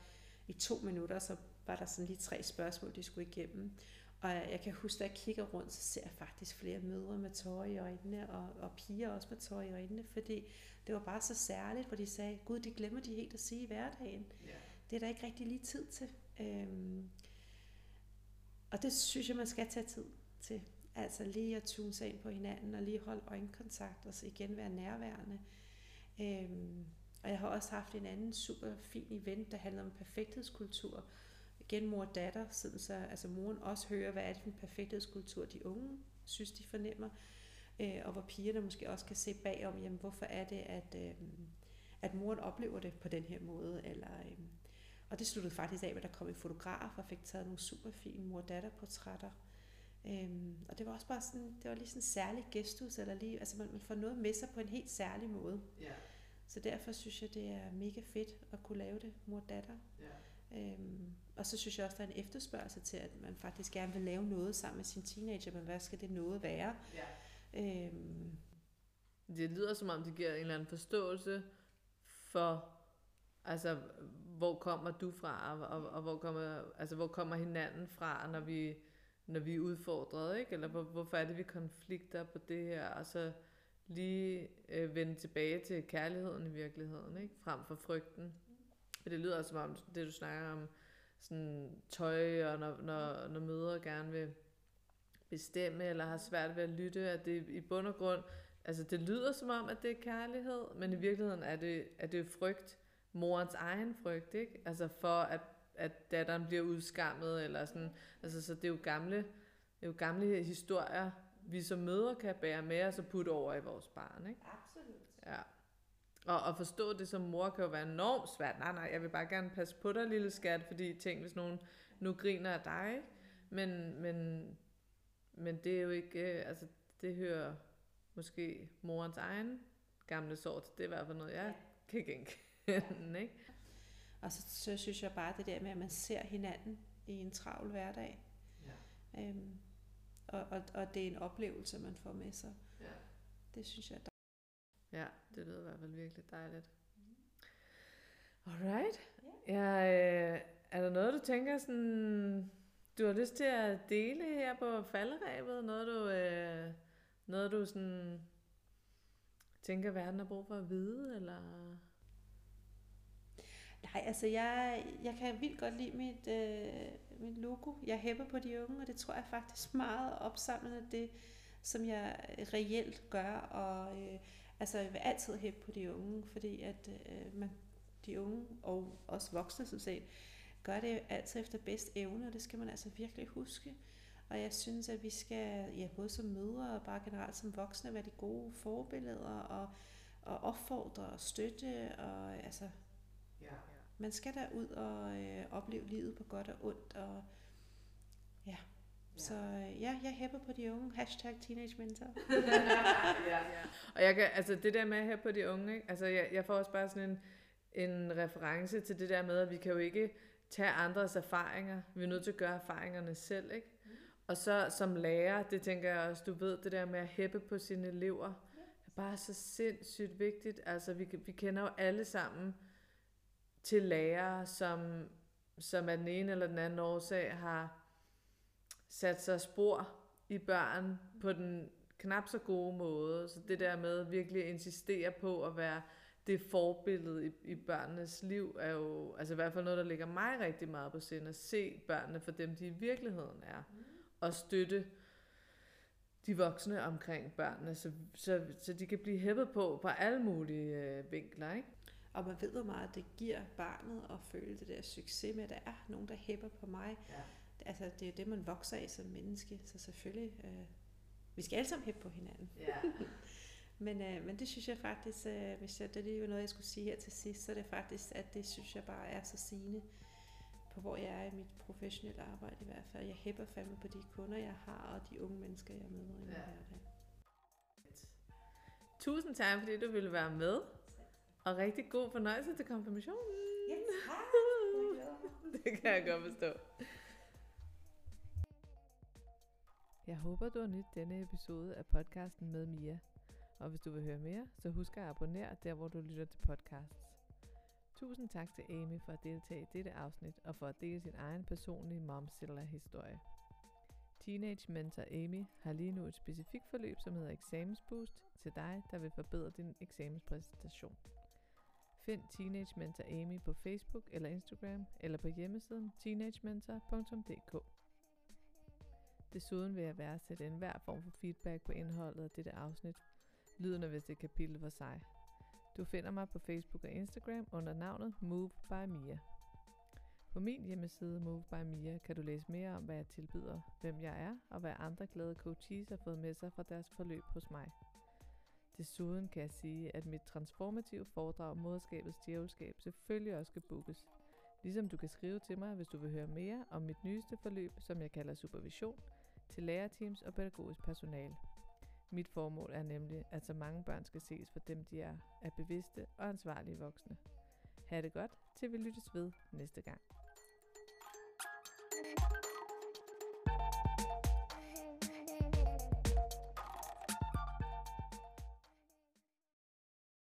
i 0.48 0.52
to 0.52 0.78
minutter, 0.82 1.18
så 1.18 1.36
var 1.66 1.76
der 1.76 1.84
sådan 1.84 2.06
lige 2.06 2.18
tre 2.18 2.42
spørgsmål, 2.42 2.94
de 2.94 3.02
skulle 3.02 3.28
igennem. 3.28 3.72
Og 4.20 4.30
jeg 4.30 4.60
kan 4.64 4.72
huske, 4.72 5.04
at 5.04 5.10
jeg 5.10 5.16
kigger 5.16 5.44
rundt, 5.44 5.72
så 5.72 5.82
ser 5.82 6.00
jeg 6.02 6.10
faktisk 6.10 6.56
flere 6.56 6.78
mødre 6.78 7.18
med 7.18 7.30
tårer 7.30 7.64
i 7.64 7.78
øjnene, 7.78 8.30
og, 8.30 8.48
og 8.60 8.72
piger 8.76 9.10
også 9.10 9.28
med 9.30 9.38
tårer 9.38 9.62
i 9.62 9.72
øjnene, 9.72 10.04
fordi 10.04 10.52
det 10.86 10.94
var 10.94 11.00
bare 11.00 11.20
så 11.20 11.34
særligt, 11.34 11.88
hvor 11.88 11.96
de 11.96 12.06
sagde, 12.06 12.38
gud, 12.44 12.60
det 12.60 12.76
glemmer 12.76 13.00
de 13.00 13.14
helt 13.14 13.34
at 13.34 13.40
sige 13.40 13.62
i 13.62 13.66
hverdagen. 13.66 14.26
Yeah. 14.46 14.60
Det 14.90 14.96
er 14.96 15.00
der 15.00 15.08
ikke 15.08 15.26
rigtig 15.26 15.46
lige 15.46 15.62
tid 15.64 15.86
til. 15.86 16.08
Øhm, 16.40 17.10
og 18.70 18.82
det 18.82 18.92
synes 18.92 19.28
jeg, 19.28 19.36
man 19.36 19.46
skal 19.46 19.68
tage 19.70 19.86
tid 19.86 20.04
til. 20.40 20.62
Altså 20.94 21.24
lige 21.24 21.56
at 21.56 21.62
tune 21.62 21.92
sig 21.92 22.08
ind 22.08 22.18
på 22.18 22.28
hinanden, 22.28 22.74
og 22.74 22.82
lige 22.82 23.00
holde 23.00 23.22
øjenkontakt, 23.26 24.06
og 24.06 24.14
så 24.14 24.26
igen 24.26 24.56
være 24.56 24.68
nærværende. 24.68 25.38
Øhm, 26.20 26.86
og 27.22 27.30
jeg 27.30 27.38
har 27.38 27.48
også 27.48 27.70
haft 27.70 27.94
en 27.94 28.06
anden 28.06 28.32
super 28.32 28.74
fin 28.82 29.06
event, 29.10 29.52
der 29.52 29.58
handler 29.58 29.82
om 29.82 29.90
perfekthedskultur. 29.90 31.04
Igen 31.60 31.86
mor 31.86 32.04
og 32.04 32.14
datter, 32.14 32.46
sådan 32.50 32.78
så 32.78 32.94
altså 32.94 33.28
moren 33.28 33.58
også 33.58 33.88
hører, 33.88 34.12
hvad 34.12 34.22
er 34.22 34.32
det 34.32 34.42
for 34.42 34.50
en 34.50 34.56
perfekthedskultur, 34.60 35.44
de 35.44 35.66
unge 35.66 35.98
synes, 36.24 36.52
de 36.52 36.64
fornemmer. 36.64 37.08
Øh, 37.80 38.00
og 38.04 38.12
hvor 38.12 38.24
pigerne 38.28 38.60
måske 38.60 38.90
også 38.90 39.06
kan 39.06 39.16
se 39.16 39.34
bagom, 39.34 39.82
jamen 39.82 39.98
hvorfor 39.98 40.26
er 40.26 40.44
det, 40.44 40.58
at, 40.58 40.96
øh, 40.96 41.14
at 42.02 42.14
moren 42.14 42.38
oplever 42.38 42.80
det 42.80 42.92
på 42.92 43.08
den 43.08 43.22
her 43.22 43.40
måde. 43.40 43.84
Eller, 43.84 44.20
øh, 44.20 44.38
og 45.10 45.18
det 45.18 45.26
sluttede 45.26 45.54
faktisk 45.54 45.82
af, 45.84 45.92
at 45.96 46.02
der 46.02 46.08
kom 46.08 46.28
en 46.28 46.34
fotograf 46.34 46.98
og 46.98 47.04
fik 47.08 47.24
taget 47.24 47.46
nogle 47.46 47.58
super 47.58 47.90
fine 47.90 48.24
mor-datter-portrætter 48.24 49.30
Øhm, 50.06 50.56
og 50.68 50.78
det 50.78 50.86
var 50.86 50.92
også 50.92 51.06
bare 51.06 51.20
sådan, 51.20 51.56
det 51.62 51.68
var 51.70 51.74
lige 51.74 51.88
sådan 51.88 51.98
en 51.98 52.02
særlig 52.02 52.46
gestus, 52.50 52.98
eller 52.98 53.14
lige, 53.14 53.38
altså 53.40 53.56
man, 53.56 53.68
man 53.72 53.80
får 53.80 53.94
noget 53.94 54.18
med 54.18 54.34
sig 54.34 54.48
på 54.54 54.60
en 54.60 54.68
helt 54.68 54.90
særlig 54.90 55.30
måde. 55.30 55.60
Ja. 55.80 55.92
Så 56.46 56.60
derfor 56.60 56.92
synes 56.92 57.22
jeg, 57.22 57.34
det 57.34 57.50
er 57.50 57.70
mega 57.72 58.00
fedt 58.00 58.28
at 58.52 58.62
kunne 58.62 58.78
lave 58.78 58.98
det, 58.98 59.12
mor-datter. 59.26 59.74
Ja. 60.00 60.62
Øhm, 60.72 61.14
og 61.36 61.46
så 61.46 61.56
synes 61.56 61.78
jeg 61.78 61.84
også, 61.86 61.96
der 61.98 62.04
er 62.04 62.08
en 62.08 62.24
efterspørgsel 62.24 62.82
til, 62.82 62.96
at 62.96 63.20
man 63.20 63.36
faktisk 63.36 63.72
gerne 63.72 63.92
vil 63.92 64.02
lave 64.02 64.26
noget 64.26 64.56
sammen 64.56 64.76
med 64.76 64.84
sin 64.84 65.02
teenager, 65.02 65.52
men 65.52 65.64
hvad 65.64 65.80
skal 65.80 66.00
det 66.00 66.10
noget 66.10 66.42
være? 66.42 66.76
Ja. 66.94 67.06
Øhm, 67.86 68.32
Det 69.28 69.50
lyder 69.50 69.74
som 69.74 69.88
om, 69.88 70.02
det 70.02 70.14
giver 70.14 70.34
en 70.34 70.40
eller 70.40 70.54
anden 70.54 70.66
forståelse 70.68 71.42
for, 72.04 72.68
altså, 73.44 73.78
hvor 74.26 74.58
kommer 74.58 74.90
du 74.90 75.10
fra, 75.10 75.54
og, 75.54 75.66
og, 75.82 75.90
og 75.90 76.02
hvor, 76.02 76.18
kommer, 76.18 76.62
altså, 76.78 76.96
hvor 76.96 77.06
kommer 77.06 77.36
hinanden 77.36 77.88
fra, 77.88 78.30
når 78.30 78.40
vi, 78.40 78.74
når 79.26 79.40
vi 79.40 79.54
er 79.54 79.60
udfordret, 79.60 80.38
ikke? 80.38 80.52
Eller 80.52 80.68
hvor, 80.68 80.82
hvorfor 80.82 81.16
er 81.16 81.24
det, 81.24 81.36
vi 81.36 81.42
konflikter 81.42 82.24
på 82.24 82.38
det 82.48 82.64
her, 82.64 82.88
og 82.88 83.06
så 83.06 83.32
lige 83.86 84.48
øh, 84.68 84.94
vende 84.94 85.14
tilbage 85.14 85.58
til 85.58 85.86
kærligheden 85.86 86.46
i 86.46 86.50
virkeligheden, 86.50 87.22
ikke? 87.22 87.34
Frem 87.44 87.60
for 87.64 87.74
frygten. 87.74 88.32
For 89.02 89.08
det 89.08 89.20
lyder 89.20 89.42
som 89.42 89.56
om, 89.56 89.76
det 89.94 90.06
du 90.06 90.12
snakker 90.12 90.48
om, 90.48 90.68
sådan 91.20 91.70
tøj, 91.90 92.44
og 92.44 92.58
når, 92.58 92.82
når, 92.82 93.28
når 93.28 93.40
mødre 93.40 93.80
gerne 93.80 94.12
vil 94.12 94.34
bestemme, 95.30 95.84
eller 95.84 96.04
har 96.04 96.16
svært 96.16 96.56
ved 96.56 96.62
at 96.62 96.68
lytte, 96.68 97.10
at 97.10 97.24
det 97.24 97.48
i 97.48 97.60
bund 97.60 97.86
og 97.86 97.96
grund, 97.96 98.22
altså 98.64 98.82
det 98.82 99.00
lyder 99.00 99.32
som 99.32 99.50
om, 99.50 99.68
at 99.68 99.76
det 99.82 99.90
er 99.90 100.00
kærlighed, 100.02 100.64
men 100.74 100.92
i 100.92 100.96
virkeligheden 100.96 101.42
er 101.42 101.56
det, 101.56 101.88
er 101.98 102.06
det 102.06 102.26
frygt, 102.26 102.78
morens 103.12 103.54
egen 103.54 103.94
frygt, 104.02 104.34
ikke? 104.34 104.62
Altså 104.64 104.88
for, 104.88 105.20
at, 105.20 105.40
at 105.74 106.10
datteren 106.10 106.46
bliver 106.46 106.62
udskammet, 106.62 107.44
eller 107.44 107.64
sådan, 107.64 107.90
altså 108.22 108.42
så 108.42 108.54
det 108.54 108.64
er 108.64 108.68
jo 108.68 108.78
gamle, 108.82 109.16
det 109.16 109.82
er 109.82 109.86
jo 109.86 109.94
gamle 109.98 110.42
historier, 110.42 111.10
vi 111.46 111.62
som 111.62 111.78
mødre 111.78 112.14
kan 112.14 112.34
bære 112.34 112.62
med 112.62 112.84
os 112.84 112.98
og 112.98 113.06
putte 113.06 113.30
over 113.30 113.54
i 113.54 113.60
vores 113.60 113.88
barn, 113.88 114.26
ikke? 114.28 114.40
Absolut. 114.44 115.02
Ja. 115.26 115.38
Og 116.26 116.48
at 116.48 116.56
forstå 116.56 116.92
det 116.92 117.08
som 117.08 117.20
mor 117.20 117.50
kan 117.50 117.64
jo 117.64 117.70
være 117.70 117.92
enormt 117.92 118.28
svært. 118.28 118.58
Nej, 118.58 118.72
nej, 118.72 118.88
jeg 118.92 119.02
vil 119.02 119.08
bare 119.08 119.26
gerne 119.26 119.50
passe 119.50 119.76
på 119.76 119.92
dig, 119.92 120.06
lille 120.06 120.30
skat, 120.30 120.64
fordi 120.66 120.94
tænk, 120.94 121.20
hvis 121.20 121.36
nogen 121.36 121.60
nu 122.00 122.12
griner 122.12 122.50
af 122.50 122.60
dig? 122.60 123.00
Men, 123.50 124.00
men, 124.02 124.46
men 125.32 125.56
det 125.56 125.78
er 125.78 125.82
jo 125.82 125.90
ikke, 125.90 126.38
øh, 126.38 126.48
altså 126.48 126.66
det 127.00 127.14
hører 127.16 127.54
måske 128.14 128.70
morens 128.82 129.16
egen 129.16 129.60
gamle 130.06 130.36
sort. 130.36 130.78
Det 130.78 130.84
er 130.84 130.88
i 130.88 130.88
hvert 130.88 131.06
fald 131.06 131.18
noget, 131.18 131.34
jeg 131.34 131.54
kan 131.88 132.04
genkende, 132.04 133.20
ikke? 133.20 133.34
Og 134.22 134.32
så, 134.32 134.42
så 134.48 134.76
synes 134.76 135.02
jeg 135.02 135.12
bare 135.12 135.34
det 135.36 135.46
der 135.46 135.60
med, 135.60 135.70
at 135.70 135.76
man 135.76 135.90
ser 135.90 136.22
hinanden 136.22 136.78
i 137.06 137.12
en 137.12 137.30
travl 137.30 137.70
hverdag. 137.70 138.24
Ja. 138.66 139.22
Øhm, 139.22 139.58
og, 140.26 140.40
og, 140.40 140.62
og 140.74 140.94
det 140.94 141.02
er 141.02 141.06
en 141.06 141.18
oplevelse, 141.18 141.78
man 141.78 141.94
får 141.94 142.12
med 142.12 142.32
sig. 142.32 142.54
Ja. 142.80 142.92
Det 143.54 143.66
synes 143.66 143.90
jeg, 143.90 144.00
der 144.04 144.12
Ja, 144.92 145.06
det 145.34 145.46
lyder 145.46 145.58
i 145.58 145.62
hvert 145.62 145.80
fald 145.80 145.90
virkelig 145.90 146.30
dejligt. 146.30 146.66
Alright. 148.46 149.00
Ja, 149.48 150.34
øh, 150.34 150.40
er 150.70 150.82
der 150.82 150.90
noget, 150.90 151.14
du 151.14 151.20
tænker 151.24 151.58
sådan, 151.58 152.50
du 152.98 153.06
har 153.06 153.12
lyst 153.12 153.34
til 153.34 153.44
at 153.44 153.78
dele 153.88 154.24
her 154.24 154.56
på 154.58 154.82
falderæbet? 154.82 155.64
Noget, 155.64 155.86
du, 155.86 156.08
øh, 156.08 156.74
noget, 157.26 157.52
du 157.52 157.66
sådan 157.66 158.20
tænker, 159.62 159.90
verden 159.90 160.18
har 160.18 160.26
brug 160.26 160.46
for 160.46 160.56
at 160.56 160.70
vide? 160.70 161.16
Eller? 161.16 161.38
Nej, 163.82 164.02
altså 164.06 164.26
jeg, 164.26 164.84
jeg 165.04 165.14
kan 165.18 165.40
vildt 165.40 165.60
godt 165.60 165.76
lide 165.76 165.96
mit, 165.96 166.28
øh, 166.28 166.92
mit 167.20 167.38
logo. 167.38 167.72
Jeg 167.86 167.98
hæpper 167.98 168.24
på 168.24 168.38
de 168.38 168.64
unge, 168.64 168.80
og 168.80 168.86
det 168.86 168.96
tror 168.96 169.14
jeg 169.14 169.24
faktisk 169.30 169.74
meget 169.74 170.18
opsamlende 170.18 170.86
det, 170.92 171.10
som 171.62 171.88
jeg 171.88 172.36
reelt 172.52 173.10
gør. 173.10 173.34
Og 173.36 174.02
øh, 174.02 174.18
altså 174.60 174.78
jeg 174.78 174.92
vil 174.92 174.98
altid 174.98 175.36
hæppe 175.36 175.60
på 175.64 175.70
de 175.70 175.94
unge, 175.94 176.22
fordi 176.32 176.62
at 176.62 176.88
øh, 176.88 177.38
man, 177.38 177.50
de 178.06 178.20
unge 178.20 178.46
og 178.62 178.98
også 179.06 179.32
voksne 179.32 179.66
som 179.66 179.78
set, 179.78 180.02
gør 180.62 180.80
det 180.80 181.00
altid 181.08 181.40
efter 181.40 181.58
bedst 181.58 181.92
evne, 181.94 182.26
og 182.26 182.32
det 182.32 182.42
skal 182.42 182.58
man 182.58 182.68
altså 182.68 182.88
virkelig 182.96 183.26
huske. 183.26 183.74
Og 184.28 184.40
jeg 184.40 184.52
synes, 184.52 184.88
at 184.88 185.02
vi 185.02 185.10
skal, 185.10 185.74
ja, 185.76 185.88
både 185.96 186.08
som 186.08 186.24
mødre 186.24 186.74
og 186.74 186.82
bare 186.82 187.00
generelt 187.04 187.36
som 187.36 187.56
voksne, 187.56 187.94
være 187.94 188.02
de 188.02 188.10
gode 188.10 188.52
forbilleder 188.52 189.40
og, 189.40 189.68
og 190.22 190.38
opfordre 190.38 191.02
og 191.02 191.20
støtte. 191.20 191.94
Og, 191.98 192.34
altså, 192.34 192.68
man 194.02 194.12
skal 194.12 194.34
da 194.34 194.46
ud 194.52 194.66
og 194.66 195.20
øh, 195.22 195.44
opleve 195.50 195.88
livet 195.88 196.14
på 196.14 196.24
godt 196.24 196.48
og 196.48 196.56
ondt. 196.60 196.96
Og, 196.96 197.24
ja. 198.46 198.56
Så 199.16 199.34
øh, 199.34 199.82
ja, 199.82 199.98
jeg 200.02 200.12
hæpper 200.12 200.38
på 200.38 200.52
de 200.52 200.72
unge. 200.72 200.92
Hashtag 200.94 201.36
teenage 201.42 201.74
mentor. 201.78 202.06
ja, 203.26 203.38
ja. 203.38 203.62
Og 203.94 204.02
jeg 204.02 204.14
kan, 204.14 204.28
altså 204.34 204.54
det 204.54 204.74
der 204.74 204.84
med 204.84 205.04
her 205.04 205.16
på 205.16 205.32
de 205.32 205.50
unge, 205.50 205.74
ikke? 205.74 205.90
altså 205.90 206.06
jeg, 206.06 206.28
jeg 206.32 206.44
får 206.44 206.54
også 206.54 206.72
bare 206.72 206.88
sådan 206.88 207.10
en, 207.10 207.18
en 207.90 208.16
reference 208.16 208.80
til 208.80 208.98
det 208.98 209.08
der 209.08 209.22
med, 209.22 209.38
at 209.38 209.50
vi 209.50 209.56
kan 209.56 209.72
jo 209.72 209.78
ikke 209.78 210.10
tage 210.50 210.70
andres 210.70 211.16
erfaringer. 211.16 211.82
Vi 211.94 212.02
er 212.02 212.08
nødt 212.08 212.24
til 212.24 212.30
at 212.30 212.36
gøre 212.36 212.54
erfaringerne 212.54 213.14
selv, 213.14 213.52
ikke? 213.52 213.66
Og 214.26 214.36
så 214.36 214.74
som 214.78 214.96
lærer, 214.96 215.42
det 215.42 215.62
tænker 215.62 215.90
jeg 215.90 216.10
også, 216.10 216.22
du 216.26 216.32
ved, 216.32 216.58
det 216.58 216.72
der 216.72 216.84
med 216.84 216.98
at 217.00 217.06
hæppe 217.06 217.40
på 217.40 217.58
sine 217.58 217.88
elever, 217.88 218.28
er 218.86 218.90
bare 218.96 219.16
så 219.16 219.34
sindssygt 219.34 220.18
vigtigt. 220.18 220.60
Altså 220.66 220.94
vi, 220.94 221.08
vi 221.26 221.32
kender 221.32 221.62
jo 221.62 221.68
alle 221.78 222.04
sammen 222.04 222.54
til 223.62 223.82
lærere, 223.82 224.46
som, 224.46 225.08
som 225.58 225.88
af 225.88 225.98
den 225.98 226.08
ene 226.08 226.32
eller 226.32 226.46
den 226.46 226.58
anden 226.58 226.78
årsag 226.78 227.32
har 227.32 227.82
sat 228.88 229.22
sig 229.22 229.40
spor 229.40 229.88
i 230.28 230.38
børn 230.38 230.98
på 231.20 231.32
den 231.32 231.70
knap 231.98 232.28
så 232.28 232.38
gode 232.38 232.76
måde. 232.76 233.28
Så 233.28 233.40
det 233.48 233.60
der 233.60 233.76
med 233.76 234.04
virkelig 234.04 234.44
at 234.44 234.50
insistere 234.50 235.10
på 235.10 235.46
at 235.46 235.56
være 235.56 235.82
det 236.26 236.40
forbillede 236.40 237.26
i, 237.26 237.30
i 237.44 237.54
børnenes 237.54 238.22
liv, 238.22 238.56
er 238.60 238.70
jo 238.70 239.14
altså 239.18 239.34
i 239.34 239.36
hvert 239.36 239.52
fald 239.52 239.64
noget, 239.64 239.78
der 239.78 239.84
ligger 239.84 240.06
mig 240.06 240.40
rigtig 240.40 240.68
meget 240.68 240.92
på 240.92 241.00
sind, 241.00 241.28
at 241.28 241.34
se 241.34 241.80
børnene 241.86 242.20
for 242.20 242.30
dem, 242.30 242.56
de 242.56 242.66
i 242.66 242.70
virkeligheden 242.70 243.42
er, 243.42 243.62
og 244.20 244.34
støtte 244.34 244.86
de 246.26 246.36
voksne 246.36 246.82
omkring 246.82 247.32
børnene, 247.32 247.74
så, 247.74 247.92
så, 248.14 248.46
så 248.60 248.72
de 248.72 248.86
kan 248.86 248.98
blive 248.98 249.18
hæppet 249.18 249.50
på 249.50 249.78
på 249.82 249.88
alle 249.88 250.20
mulige 250.20 250.82
øh, 250.82 251.12
vinkler, 251.12 251.52
ikke? 251.52 251.68
Og 252.14 252.24
man 252.26 252.36
ved, 252.40 252.50
hvor 252.50 252.62
meget 252.62 252.94
det 252.94 253.04
giver 253.16 253.40
barnet 253.56 254.02
at 254.10 254.20
føle 254.20 254.58
det 254.58 254.68
der 254.68 254.82
succes 254.82 255.36
med, 255.36 255.44
at 255.44 255.50
der 255.50 255.58
er 255.66 255.84
nogen, 255.88 256.08
der 256.08 256.14
hæpper 256.14 256.48
på 256.48 256.66
mig. 256.66 256.96
Ja. 257.08 257.22
Altså, 257.66 257.90
det 258.00 258.08
er 258.08 258.12
det, 258.12 258.26
man 258.26 258.46
vokser 258.46 258.76
af 258.76 258.90
som 258.90 259.06
menneske. 259.06 259.60
Så 259.64 259.78
selvfølgelig, 259.78 260.32
øh, 260.44 260.66
vi 261.36 261.42
skal 261.42 261.56
alle 261.56 261.68
sammen 261.68 261.84
hæppe 261.84 262.00
på 262.00 262.08
hinanden. 262.08 262.50
Ja. 262.58 262.76
Men, 263.78 264.00
øh, 264.02 264.24
men 264.24 264.38
det 264.38 264.48
synes 264.48 264.68
jeg 264.68 264.78
faktisk, 264.78 265.26
øh, 265.26 265.58
hvis 265.58 265.80
jeg, 265.80 265.94
det 265.94 266.08
er 266.16 266.20
jo 266.20 266.26
noget, 266.26 266.40
jeg 266.40 266.48
skulle 266.48 266.66
sige 266.66 266.84
her 266.84 266.96
til 266.96 267.12
sidst, 267.12 267.44
så 267.44 267.52
er 267.52 267.56
det 267.56 267.66
faktisk, 267.66 268.12
at 268.14 268.34
det 268.34 268.46
synes 268.46 268.76
jeg 268.76 268.84
bare 268.84 269.06
er 269.06 269.22
så 269.22 269.36
sigende 269.36 269.82
på, 270.74 270.80
hvor 270.80 270.96
jeg 270.96 271.08
er 271.10 271.24
i 271.24 271.30
mit 271.34 271.46
professionelle 271.58 272.22
arbejde 272.22 272.56
i 272.60 272.64
hvert 272.64 272.84
fald. 272.92 273.06
Jeg 273.06 273.14
hæpper 273.16 273.44
fandme 273.44 273.76
på 273.80 273.88
de 273.88 274.02
kunder, 274.12 274.38
jeg 274.38 274.54
har, 274.64 274.76
og 274.94 275.10
de 275.10 275.22
unge 275.24 275.38
mennesker, 275.38 275.74
jeg 275.74 275.86
møder 275.90 276.04
i 276.14 276.18
min 276.18 276.28
Ja. 276.28 276.34
hverdag. 276.34 276.80
Tusind 279.00 279.34
tak, 279.34 279.58
fordi 279.60 279.78
du 279.78 279.90
ville 279.92 280.12
være 280.12 280.30
med. 280.30 280.60
Og 281.44 281.56
rigtig 281.56 281.88
god 281.90 282.10
fornøjelse 282.10 282.54
til 282.56 282.64
konfirmationen. 282.64 283.34
Ja, 283.68 283.74
tak. 283.74 284.24
Det 285.64 285.80
kan 285.80 285.92
jeg 285.94 286.04
godt 286.06 286.22
forstå. 286.22 286.52
Jeg 290.06 290.16
håber, 290.16 290.48
du 290.48 290.60
har 290.60 290.66
nydt 290.66 290.94
denne 290.94 291.22
episode 291.22 291.74
af 291.74 291.86
podcasten 291.86 292.52
med 292.52 292.66
Mia. 292.66 292.98
Og 293.58 293.70
hvis 293.70 293.80
du 293.80 293.90
vil 293.90 294.02
høre 294.02 294.18
mere, 294.18 294.46
så 294.58 294.70
husk 294.70 294.96
at 294.96 295.02
abonnere 295.02 295.56
der, 295.62 295.74
hvor 295.74 295.88
du 295.88 296.00
lytter 296.00 296.24
til 296.24 296.40
podcasts. 296.46 297.06
Tusind 297.96 298.28
tak 298.28 298.54
til 298.54 298.64
Amy 298.68 299.00
for 299.06 299.12
at 299.12 299.22
deltage 299.24 299.62
i 299.62 299.66
dette 299.72 299.92
afsnit 299.92 300.40
og 300.44 300.56
for 300.56 300.66
at 300.66 300.80
dele 300.80 301.00
sin 301.00 301.14
egen 301.18 301.44
personlige 301.44 302.00
momzilla-historie. 302.00 303.18
Teenage 304.20 304.72
Mentor 304.72 305.02
Amy 305.10 305.44
har 305.60 305.72
lige 305.72 305.92
nu 305.92 306.04
et 306.06 306.14
specifikt 306.14 306.70
forløb, 306.70 307.00
som 307.00 307.14
hedder 307.14 307.30
Eksamensboost 307.30 308.14
til 308.42 308.52
dig, 308.54 308.82
der 308.90 308.98
vil 308.98 309.10
forbedre 309.10 309.50
din 309.50 309.74
eksamenspræsentation. 309.80 310.96
Find 312.04 312.22
Teenage 312.30 312.74
Mentor 312.76 313.04
Amy 313.04 313.40
på 313.40 313.52
Facebook 313.52 314.04
eller 314.12 314.28
Instagram 314.28 314.86
eller 315.00 315.18
på 315.18 315.28
hjemmesiden 315.28 315.92
teenagementor.dk. 315.98 317.64
Desuden 319.32 319.76
vil 319.76 319.84
jeg 319.84 319.98
værdsætte 319.98 320.46
enhver 320.46 320.78
form 320.78 321.02
for 321.02 321.10
feedback 321.10 321.62
på 321.62 321.72
indholdet 321.72 322.24
af 322.24 322.30
dette 322.30 322.52
afsnit, 322.54 322.96
lyden 323.58 323.82
af 323.82 323.88
hvis 323.88 324.04
det 324.04 324.18
kapitel 324.18 324.58
for 324.58 324.68
sig. 324.68 325.00
Du 325.76 325.84
finder 325.84 326.10
mig 326.10 326.28
på 326.28 326.38
Facebook 326.38 326.84
og 326.84 326.90
Instagram 326.90 327.46
under 327.52 327.74
navnet 327.74 328.14
Move 328.20 328.50
by 328.68 328.84
Mia. 328.86 329.18
På 330.32 330.40
min 330.40 330.64
hjemmeside 330.64 331.20
Move 331.20 331.44
by 331.50 331.62
Mia 331.64 331.98
kan 331.98 332.16
du 332.16 332.22
læse 332.22 332.52
mere 332.52 332.76
om, 332.76 332.84
hvad 332.84 332.96
jeg 332.96 333.06
tilbyder, 333.06 333.60
hvem 333.80 334.02
jeg 334.02 334.22
er 334.22 334.36
og 334.50 334.60
hvad 334.60 334.74
andre 334.78 335.06
glade 335.06 335.34
coaches 335.34 335.88
har 335.88 335.96
fået 335.96 336.18
med 336.18 336.34
sig 336.34 336.52
fra 336.52 336.62
deres 336.62 336.92
forløb 336.96 337.24
hos 337.24 337.50
mig. 337.50 337.70
Desuden 338.78 339.28
kan 339.28 339.42
jeg 339.42 339.50
sige, 339.50 339.96
at 339.96 340.06
mit 340.06 340.22
transformative 340.22 341.04
foredrag 341.04 341.56
Moderskabets 341.56 342.18
Djævelskab 342.26 342.74
selvfølgelig 342.78 343.36
også 343.36 343.50
skal 343.50 343.62
bookes. 343.68 344.06
Ligesom 344.62 344.88
du 344.88 344.96
kan 344.96 345.08
skrive 345.08 345.38
til 345.38 345.58
mig, 345.58 345.74
hvis 345.74 345.88
du 345.88 345.98
vil 345.98 346.10
høre 346.10 346.26
mere 346.26 346.64
om 346.70 346.82
mit 346.82 347.04
nyeste 347.04 347.36
forløb, 347.36 347.72
som 347.78 348.02
jeg 348.02 348.12
kalder 348.12 348.34
Supervision, 348.34 349.00
til 349.50 349.62
lærerteams 349.62 350.22
og 350.22 350.34
pædagogisk 350.34 350.84
personale. 350.84 351.36
Mit 352.10 352.28
formål 352.28 352.70
er 352.72 352.82
nemlig, 352.82 353.24
at 353.30 353.46
så 353.46 353.54
mange 353.54 353.84
børn 353.84 354.04
skal 354.04 354.20
ses 354.20 354.50
for 354.50 354.60
dem, 354.60 354.84
de 354.84 355.02
er, 355.02 355.16
er 355.42 355.50
bevidste 355.56 356.06
og 356.18 356.28
ansvarlige 356.28 356.78
voksne. 356.78 357.16
Ha' 357.88 358.00
det 358.00 358.12
godt, 358.12 358.38
til 358.56 358.72
vi 358.72 358.76
lyttes 358.76 359.14
ved 359.14 359.32
næste 359.52 359.82
gang. 359.82 360.00
thank 361.92 362.46
you 362.46 362.51